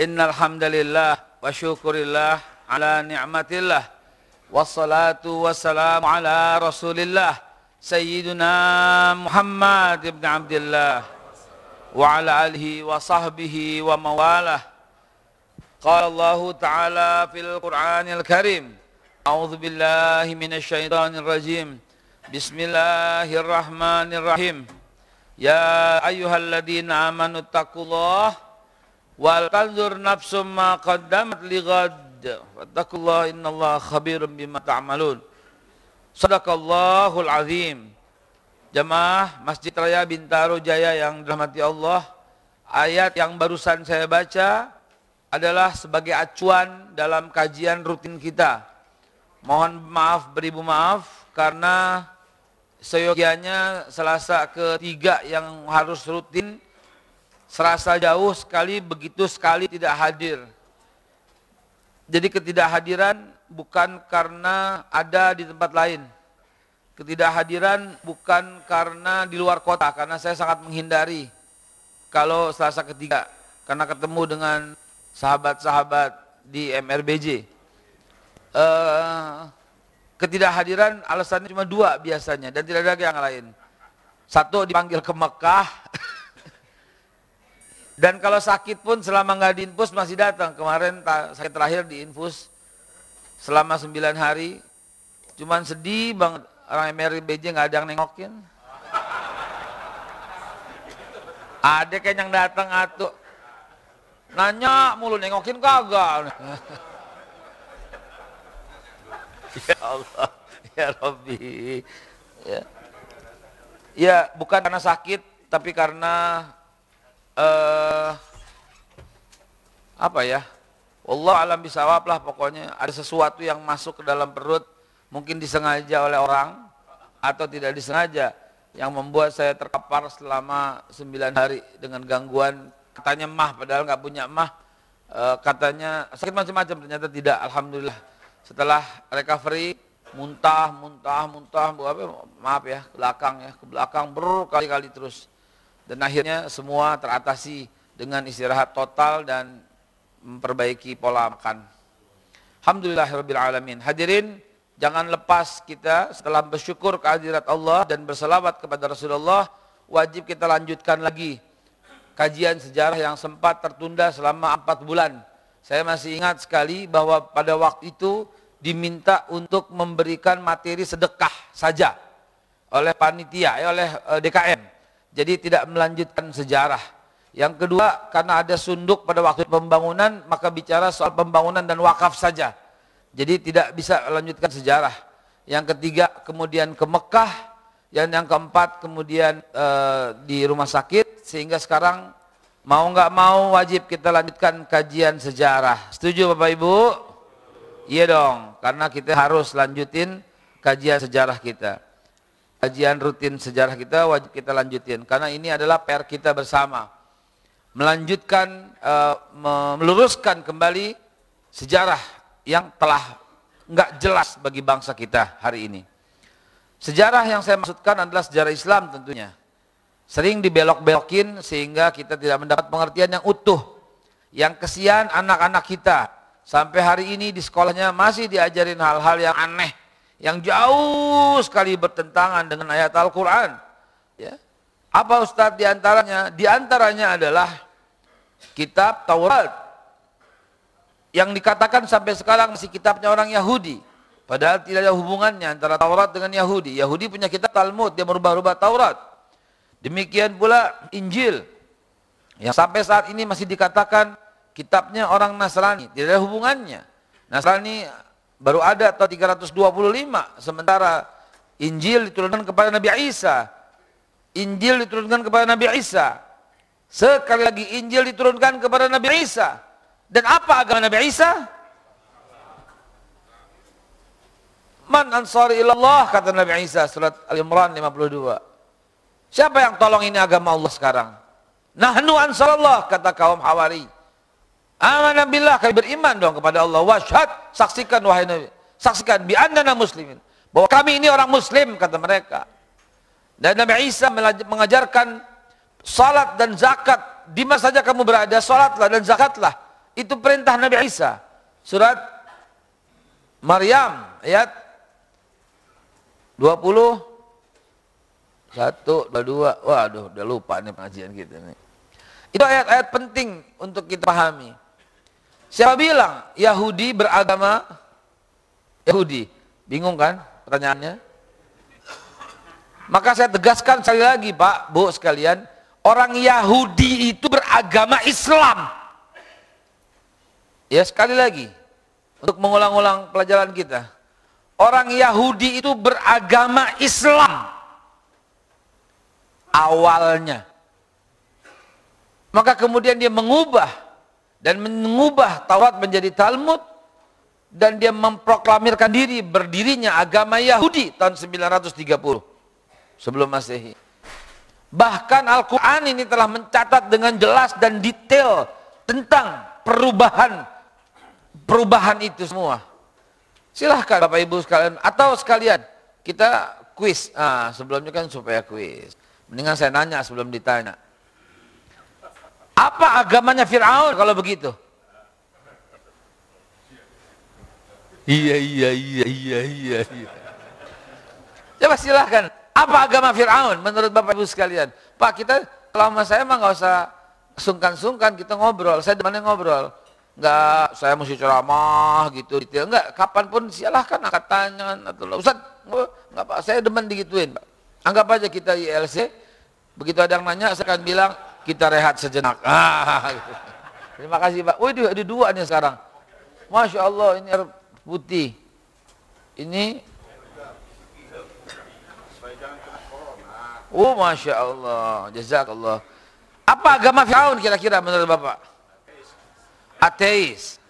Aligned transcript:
Innal 0.00 0.32
hamdalillah 0.32 1.44
wa 1.44 1.52
syukurillah 1.52 2.40
ala 2.64 3.04
ni'matillah. 3.04 3.84
Wassalatu 4.48 5.44
wassalamu 5.44 6.08
ala 6.08 6.56
rasulillah. 6.56 7.36
Sayyidina 7.76 9.12
Muhammad 9.20 10.00
ibn 10.08 10.24
Abdullah 10.24 11.04
wa 11.92 12.16
ala 12.16 12.48
alihi 12.48 12.80
wa 12.80 12.96
sahbihi 12.96 13.84
wa 13.84 14.00
mawalah. 14.00 14.64
Qala 15.82 16.06
Allah 16.08 16.40
ta'ala 16.56 17.28
fil 17.28 17.60
Qur'anil 17.60 18.24
Karim. 18.24 18.72
A'udzu 19.28 19.60
billahi 19.60 20.32
minasy 20.32 20.72
syaithanir 20.72 21.26
rajim. 21.26 21.76
Bismillahirrahmanirrahim. 22.32 24.64
Ya 25.36 26.00
ayyuhalladzina 26.00 27.12
amanu 27.12 27.44
taqullaha 27.44 28.40
wal 29.22 29.46
tanzur 29.46 30.02
nafsum 30.02 30.50
ma 30.50 30.82
qaddamat 30.82 31.46
lighad 31.46 31.94
wattaqullaha 32.58 33.30
innallaha 33.30 33.78
khabirum 33.78 34.34
bima 34.34 34.58
ta'malun. 34.58 35.22
Sadaqallahul 36.10 37.30
azim. 37.30 37.86
Jamaah 38.72 39.44
Masjid 39.44 39.70
Raya 39.70 40.02
Bintaro 40.02 40.58
Jaya 40.58 40.96
yang 40.96 41.22
dirahmati 41.22 41.62
Allah. 41.62 42.02
Ayat 42.66 43.12
yang 43.14 43.36
barusan 43.36 43.84
saya 43.84 44.08
baca 44.08 44.72
adalah 45.28 45.76
sebagai 45.76 46.16
acuan 46.16 46.92
dalam 46.96 47.28
kajian 47.28 47.84
rutin 47.84 48.16
kita. 48.16 48.64
Mohon 49.44 49.82
maaf 49.92 50.32
beribu 50.32 50.64
maaf 50.64 51.28
karena 51.36 52.06
seyogianya 52.80 53.90
selasa 53.92 54.46
ketiga 54.48 55.20
yang 55.26 55.68
harus 55.68 56.06
rutin 56.08 56.56
serasa 57.52 58.00
jauh 58.00 58.32
sekali, 58.32 58.80
begitu 58.80 59.28
sekali 59.28 59.68
tidak 59.68 59.92
hadir. 59.92 60.40
Jadi 62.08 62.32
ketidakhadiran 62.32 63.28
bukan 63.52 64.00
karena 64.08 64.88
ada 64.88 65.36
di 65.36 65.44
tempat 65.44 65.68
lain. 65.76 66.00
Ketidakhadiran 66.96 68.00
bukan 68.00 68.64
karena 68.64 69.28
di 69.28 69.36
luar 69.36 69.60
kota, 69.60 69.92
karena 69.92 70.16
saya 70.16 70.32
sangat 70.32 70.64
menghindari 70.64 71.28
kalau 72.08 72.48
selasa 72.56 72.80
ketiga, 72.88 73.28
karena 73.68 73.84
ketemu 73.84 74.22
dengan 74.24 74.60
sahabat-sahabat 75.12 76.16
di 76.48 76.72
MRBJ. 76.72 77.44
Uh, 78.52 78.60
eh, 78.60 79.36
ketidakhadiran 80.20 81.00
alasannya 81.08 81.48
cuma 81.48 81.64
dua 81.64 81.96
biasanya 81.96 82.48
dan 82.52 82.64
tidak 82.64 82.96
ada 82.96 83.04
yang 83.04 83.20
lain. 83.20 83.44
Satu 84.28 84.64
dipanggil 84.68 85.00
ke 85.00 85.12
Mekah, 85.12 85.81
Dan 87.92 88.16
kalau 88.18 88.40
sakit 88.40 88.80
pun 88.80 89.04
selama 89.04 89.36
nggak 89.36 89.54
diinfus 89.60 89.92
masih 89.92 90.16
datang. 90.16 90.56
Kemarin 90.56 91.04
sakit 91.36 91.52
terakhir 91.52 91.84
diinfus 91.84 92.48
selama 93.36 93.76
9 93.76 93.92
hari. 94.16 94.64
Cuman 95.36 95.64
sedih 95.64 96.16
banget 96.16 96.42
orang 96.68 96.86
MRI 96.96 97.20
BJ 97.20 97.52
nggak 97.52 97.68
ada 97.68 97.76
yang 97.82 97.88
nengokin. 97.88 98.32
Ada 101.62 101.96
kayak 102.02 102.16
yang 102.18 102.32
datang 102.32 102.68
atuh. 102.72 103.12
Nanya 104.32 104.96
mulu 104.96 105.20
nengokin 105.20 105.60
kagak. 105.60 106.32
ya 109.68 109.76
Allah, 109.84 110.28
ya 110.72 110.86
Rabbi. 110.96 111.84
Ya. 112.42 112.62
ya 113.94 114.16
bukan 114.34 114.58
karena 114.64 114.80
sakit, 114.80 115.20
tapi 115.52 115.70
karena 115.76 116.48
uh, 117.36 118.10
apa 119.96 120.20
ya? 120.26 120.42
Allah 121.02 121.34
alam 121.42 121.60
bisawab 121.62 122.06
lah 122.06 122.18
pokoknya. 122.22 122.74
Ada 122.78 123.02
sesuatu 123.02 123.42
yang 123.42 123.58
masuk 123.62 124.00
ke 124.00 124.02
dalam 124.06 124.30
perut 124.30 124.66
mungkin 125.12 125.38
disengaja 125.38 126.06
oleh 126.06 126.18
orang 126.18 126.66
atau 127.22 127.46
tidak 127.46 127.74
disengaja 127.74 128.34
yang 128.72 128.88
membuat 128.90 129.36
saya 129.36 129.52
terkapar 129.52 130.08
selama 130.08 130.82
9 130.90 131.12
hari 131.36 131.60
dengan 131.78 132.00
gangguan. 132.02 132.72
Katanya 132.96 133.28
mah 133.28 133.52
padahal 133.56 133.84
nggak 133.84 134.02
punya 134.02 134.24
mah. 134.30 134.50
E, 135.10 135.22
katanya 135.44 136.08
sakit 136.14 136.32
macam-macam 136.32 136.76
ternyata 136.86 137.06
tidak. 137.10 137.38
Alhamdulillah. 137.50 137.98
Setelah 138.42 138.82
recovery 139.12 139.76
muntah 140.12 140.68
muntah 140.76 141.24
muntah 141.24 141.72
apa 141.72 142.04
maaf 142.36 142.64
ya 142.68 142.84
ke 142.84 142.96
belakang 143.00 143.34
ya 143.40 143.50
ke 143.56 143.64
belakang 143.64 144.04
berkali-kali 144.12 144.92
terus 144.92 145.24
dan 145.92 146.00
akhirnya 146.00 146.48
semua 146.48 146.96
teratasi 146.96 147.68
dengan 147.92 148.24
istirahat 148.24 148.72
total 148.72 149.28
dan 149.28 149.60
memperbaiki 150.24 150.96
pola 150.96 151.28
makan. 151.28 151.60
Alhamdulillahirrabbilalamin. 152.64 153.84
Hadirin, 153.84 154.40
jangan 154.80 155.12
lepas 155.12 155.60
kita 155.68 156.16
setelah 156.16 156.40
bersyukur 156.40 156.96
kehadirat 156.96 157.44
Allah 157.44 157.84
dan 157.84 158.08
berselawat 158.08 158.64
kepada 158.64 158.88
Rasulullah, 158.88 159.52
wajib 159.84 160.24
kita 160.24 160.48
lanjutkan 160.48 161.04
lagi 161.04 161.36
kajian 162.16 162.56
sejarah 162.56 162.96
yang 162.96 163.20
sempat 163.20 163.60
tertunda 163.60 164.08
selama 164.08 164.56
empat 164.56 164.80
bulan. 164.88 165.20
Saya 165.60 165.84
masih 165.84 166.16
ingat 166.16 166.40
sekali 166.40 166.88
bahwa 166.88 167.20
pada 167.20 167.52
waktu 167.52 167.92
itu 167.92 168.24
diminta 168.64 169.28
untuk 169.28 169.68
memberikan 169.68 170.40
materi 170.40 170.88
sedekah 170.88 171.52
saja 171.52 172.00
oleh 172.72 172.96
panitia, 172.96 173.60
eh, 173.60 173.68
oleh 173.68 173.88
eh, 173.92 174.20
DKM. 174.24 174.71
Jadi 175.12 175.48
tidak 175.48 175.68
melanjutkan 175.68 176.32
sejarah. 176.32 176.80
Yang 177.36 177.64
kedua, 177.64 178.08
karena 178.08 178.40
ada 178.40 178.56
sunduk 178.56 179.04
pada 179.04 179.20
waktu 179.20 179.44
pembangunan, 179.44 180.24
maka 180.28 180.48
bicara 180.48 180.88
soal 180.88 181.12
pembangunan 181.12 181.64
dan 181.64 181.76
wakaf 181.80 182.16
saja. 182.16 182.56
Jadi 183.12 183.52
tidak 183.52 183.76
bisa 183.76 184.08
melanjutkan 184.08 184.48
sejarah. 184.48 184.92
Yang 185.44 185.76
ketiga, 185.76 186.08
kemudian 186.24 186.72
ke 186.72 186.84
Mekah. 186.88 187.32
Dan 187.92 188.08
yang 188.08 188.24
keempat, 188.24 188.80
kemudian 188.80 189.44
e, 189.52 189.66
di 190.24 190.48
rumah 190.48 190.64
sakit. 190.64 191.24
Sehingga 191.24 191.60
sekarang 191.60 192.08
mau 192.64 192.88
nggak 192.88 193.10
mau 193.12 193.52
wajib 193.52 193.84
kita 193.84 194.08
lanjutkan 194.08 194.64
kajian 194.64 195.20
sejarah. 195.20 195.92
Setuju 195.92 196.32
Bapak 196.32 196.56
Ibu? 196.56 196.76
Iya 197.92 198.16
dong, 198.16 198.56
karena 198.64 198.88
kita 198.88 199.12
harus 199.12 199.52
lanjutin 199.52 200.24
kajian 200.64 201.04
sejarah 201.04 201.36
kita 201.36 201.91
kajian 202.62 203.02
rutin 203.02 203.42
sejarah 203.42 203.74
kita 203.74 204.06
wajib 204.06 204.30
kita 204.30 204.54
lanjutin. 204.54 205.02
Karena 205.02 205.26
ini 205.26 205.50
adalah 205.50 205.82
PR 205.82 206.06
kita 206.06 206.30
bersama. 206.30 206.86
Melanjutkan 207.74 208.70
uh, 208.78 209.16
meluruskan 209.82 210.46
kembali 210.46 210.94
sejarah 211.50 211.98
yang 212.46 212.70
telah 212.78 213.18
nggak 213.66 213.98
jelas 213.98 214.38
bagi 214.38 214.62
bangsa 214.62 214.94
kita 214.94 215.42
hari 215.42 215.66
ini. 215.66 215.82
Sejarah 216.78 217.26
yang 217.26 217.42
saya 217.42 217.58
maksudkan 217.58 218.06
adalah 218.06 218.22
sejarah 218.22 218.54
Islam 218.54 218.94
tentunya. 218.94 219.34
Sering 220.06 220.38
dibelok-belokin 220.38 221.42
sehingga 221.42 221.90
kita 221.90 222.14
tidak 222.14 222.46
mendapat 222.46 222.70
pengertian 222.70 223.18
yang 223.18 223.24
utuh 223.26 223.58
yang 224.30 224.54
kesian 224.54 225.10
anak-anak 225.10 225.64
kita. 225.66 226.12
Sampai 226.42 226.82
hari 226.82 227.04
ini 227.14 227.30
di 227.30 227.42
sekolahnya 227.42 227.90
masih 227.94 228.26
diajarin 228.26 228.78
hal-hal 228.78 229.16
yang 229.18 229.34
aneh 229.34 229.81
yang 230.22 230.38
jauh 230.38 231.42
sekali 231.42 231.74
bertentangan 231.74 232.46
dengan 232.46 232.70
ayat 232.70 232.94
Al-Quran. 232.94 233.58
Ya. 234.14 234.38
Apa 234.94 235.26
Ustadz 235.26 235.58
di 235.58 235.66
antaranya? 235.66 236.30
Di 236.30 236.46
antaranya 236.46 237.18
adalah 237.18 237.50
kitab 238.54 239.02
Taurat 239.02 239.50
yang 241.10 241.34
dikatakan 241.34 241.90
sampai 241.90 242.14
sekarang 242.14 242.54
masih 242.54 242.70
kitabnya 242.70 243.10
orang 243.10 243.34
Yahudi. 243.34 243.82
Padahal 244.22 244.62
tidak 244.62 244.86
ada 244.86 244.94
hubungannya 244.94 245.58
antara 245.58 245.74
Taurat 245.74 246.14
dengan 246.14 246.30
Yahudi. 246.30 246.78
Yahudi 246.78 247.10
punya 247.10 247.26
kitab 247.26 247.50
Talmud, 247.50 247.98
dia 247.98 248.06
merubah-rubah 248.06 248.54
Taurat. 248.54 248.94
Demikian 249.82 250.38
pula 250.38 250.70
Injil 250.94 251.42
yang 252.38 252.54
sampai 252.54 252.86
saat 252.86 253.10
ini 253.10 253.26
masih 253.26 253.44
dikatakan 253.44 254.14
kitabnya 254.54 255.10
orang 255.10 255.34
Nasrani, 255.34 255.90
tidak 255.90 256.14
ada 256.14 256.22
hubungannya. 256.22 256.80
Nasrani 257.26 257.90
baru 258.42 258.58
ada 258.58 258.90
atau 258.90 259.06
325 259.06 259.54
sementara 260.42 261.06
Injil 261.62 262.10
diturunkan 262.10 262.42
kepada 262.42 262.74
Nabi 262.74 262.90
Isa. 263.06 263.46
Injil 264.34 264.82
diturunkan 264.82 265.22
kepada 265.22 265.46
Nabi 265.46 265.70
Isa. 265.78 266.18
Sekali 266.90 267.46
lagi 267.46 267.64
Injil 267.78 268.02
diturunkan 268.10 268.58
kepada 268.58 268.90
Nabi 268.90 269.22
Isa. 269.22 269.62
Dan 270.10 270.26
apa 270.26 270.66
agama 270.66 270.82
Nabi 270.82 271.06
Isa? 271.06 271.30
Man 274.90 275.08
ansari 275.14 275.62
ilallah 275.62 276.10
kata 276.10 276.34
Nabi 276.34 276.66
Isa 276.66 276.84
surat 276.84 277.16
Al-Imran 277.30 277.72
52 277.72 279.32
Siapa 279.32 279.56
yang 279.64 279.80
tolong 279.80 280.04
ini 280.04 280.20
agama 280.20 280.52
Allah 280.52 280.68
sekarang? 280.68 281.08
Nahnu 281.72 282.12
ansarallah 282.12 282.84
kata 282.92 283.16
kaum 283.16 283.40
Hawari 283.40 283.88
Amanah 284.82 285.30
billah 285.30 285.62
kami 285.62 285.78
beriman 285.78 286.18
dong 286.18 286.42
kepada 286.42 286.66
Allah. 286.66 286.82
Washad 286.82 287.54
saksikan 287.54 288.02
wahai 288.02 288.26
Nabi. 288.26 288.50
Saksikan 288.82 289.22
bi 289.22 289.38
annana 289.38 289.78
muslimin. 289.78 290.18
Bahwa 290.50 290.66
kami 290.66 290.98
ini 290.98 291.06
orang 291.06 291.30
muslim 291.30 291.78
kata 291.78 292.02
mereka. 292.02 292.50
Dan 293.38 293.62
Nabi 293.62 293.86
Isa 293.86 294.10
mengajarkan 294.42 295.22
salat 295.86 296.34
dan 296.34 296.58
zakat. 296.58 296.98
Di 297.30 297.46
mana 297.46 297.62
saja 297.62 297.78
kamu 297.86 298.02
berada, 298.02 298.42
salatlah 298.42 298.90
dan 298.90 299.06
zakatlah. 299.06 299.54
Itu 299.94 300.18
perintah 300.18 300.58
Nabi 300.58 300.82
Isa. 300.82 301.22
Surat 301.62 301.94
Maryam 303.38 304.18
ayat 304.18 304.50
20 306.42 307.12
satu, 308.50 309.06
dua, 309.08 309.22
dua. 309.22 309.50
Waduh, 309.62 310.10
udah 310.10 310.24
lupa 310.26 310.58
nih 310.58 310.74
pengajian 310.74 311.14
kita 311.14 311.38
nih. 311.38 311.58
Itu 312.34 312.42
ayat-ayat 312.42 312.86
penting 312.90 313.46
untuk 313.62 313.86
kita 313.86 314.04
pahami. 314.04 314.61
Siapa 315.52 315.76
bilang 315.76 316.32
Yahudi 316.32 316.96
beragama 316.96 317.60
Yahudi? 318.88 319.28
Bingung 319.68 320.00
kan 320.00 320.24
pertanyaannya? 320.48 320.96
Maka 322.88 323.12
saya 323.12 323.28
tegaskan 323.28 323.84
sekali 323.84 324.00
lagi 324.00 324.30
Pak, 324.32 324.72
Bu 324.72 324.88
sekalian, 324.88 325.44
orang 325.84 326.16
Yahudi 326.16 327.12
itu 327.12 327.28
beragama 327.28 328.00
Islam. 328.08 328.64
Ya 330.72 330.80
sekali 330.88 331.12
lagi, 331.12 331.52
untuk 332.16 332.40
mengulang-ulang 332.40 333.12
pelajaran 333.12 333.52
kita. 333.52 333.92
Orang 334.56 334.88
Yahudi 334.88 335.60
itu 335.60 335.76
beragama 335.76 336.80
Islam 336.80 337.44
awalnya. 339.52 340.48
Maka 342.32 342.56
kemudian 342.56 342.96
dia 342.96 343.12
mengubah 343.12 343.91
dan 344.42 344.58
mengubah 344.58 345.46
Taurat 345.46 345.78
menjadi 345.78 346.10
Talmud 346.10 346.58
dan 347.46 347.78
dia 347.78 347.94
memproklamirkan 347.94 348.90
diri 348.90 349.22
berdirinya 349.22 350.02
agama 350.02 350.42
Yahudi 350.42 350.98
tahun 350.98 351.14
930 351.14 351.78
sebelum 352.98 353.28
Masehi. 353.30 353.78
Bahkan 354.72 355.22
Al-Quran 355.30 355.94
ini 355.94 356.02
telah 356.08 356.26
mencatat 356.26 356.90
dengan 356.90 357.14
jelas 357.14 357.54
dan 357.60 357.78
detail 357.78 358.50
tentang 358.88 359.46
perubahan 359.62 360.42
perubahan 361.46 362.00
itu 362.02 362.24
semua. 362.24 362.64
Silahkan 363.52 364.00
Bapak 364.00 364.20
Ibu 364.24 364.40
sekalian 364.40 364.80
atau 364.80 365.12
sekalian 365.12 365.60
kita 366.00 366.56
kuis. 366.72 367.12
Ah, 367.12 367.52
sebelumnya 367.52 367.92
kan 367.92 368.08
supaya 368.08 368.40
kuis. 368.40 368.96
Mendingan 369.28 369.54
saya 369.54 369.68
nanya 369.68 370.00
sebelum 370.00 370.32
ditanya. 370.32 370.72
Apa 372.52 373.00
agamanya 373.00 373.48
Fir'aun 373.48 373.96
kalau 373.96 374.12
begitu? 374.12 374.52
Iya, 378.02 378.36
iya, 378.36 378.70
iya, 378.74 379.06
iya, 379.06 379.40
iya, 379.46 379.78
iya. 379.86 380.10
Coba 381.62 381.76
silahkan. 381.78 382.26
Apa 382.52 382.84
agama 382.84 383.14
Fir'aun 383.16 383.62
menurut 383.64 383.88
Bapak 383.94 384.12
Ibu 384.18 384.26
sekalian? 384.28 384.68
Pak, 385.00 385.22
kita 385.22 385.34
kalau 385.72 385.88
sama 385.88 386.02
saya 386.04 386.22
mah 386.26 386.36
nggak 386.36 386.54
usah 386.58 386.76
sungkan-sungkan, 387.40 388.12
kita 388.18 388.36
ngobrol. 388.36 388.84
Saya 388.84 388.98
demannya 388.98 389.24
ngobrol. 389.24 389.72
Enggak, 390.12 390.76
saya 390.76 390.92
mesti 390.92 391.16
ceramah 391.16 392.12
gitu, 392.12 392.36
gitu. 392.44 392.68
Enggak, 392.68 392.92
kapan 392.92 393.24
pun 393.32 393.42
silahkan 393.48 393.96
angkat 393.96 394.24
tangan 394.28 394.78
atau 394.84 395.08
Ustaz, 395.16 395.40
enggak 396.12 396.26
Pak, 396.28 396.38
saya 396.44 396.60
demen 396.60 396.84
digituin, 396.84 397.32
Pak. 397.32 397.44
Anggap 397.88 398.06
aja 398.20 398.28
kita 398.28 398.52
ILC, 398.52 399.08
begitu 399.72 400.04
ada 400.04 400.20
yang 400.20 400.28
nanya 400.28 400.52
saya 400.52 400.68
akan 400.68 400.84
bilang 400.84 401.16
kita 401.46 401.70
rehat 401.70 401.98
sejenak. 401.98 402.38
Ah. 402.46 403.12
Terima 403.96 404.18
kasih 404.18 404.42
Pak. 404.42 404.56
Waduh 404.58 404.90
ada 404.90 405.02
dua 405.06 405.30
nih 405.30 405.46
sekarang. 405.46 405.78
Masya 406.50 406.80
Allah 406.82 407.22
ini 407.22 407.28
air 407.30 407.46
putih. 407.86 408.34
Ini 409.38 409.78
Oh 413.72 413.96
Masya 413.96 414.36
Allah, 414.36 415.08
Jazakallah. 415.16 415.80
Apa 416.44 416.76
agama 416.76 417.08
Fir'aun 417.08 417.40
kira-kira 417.40 417.80
menurut 417.80 418.04
Bapak? 418.04 418.36
Ateis. 419.80 420.60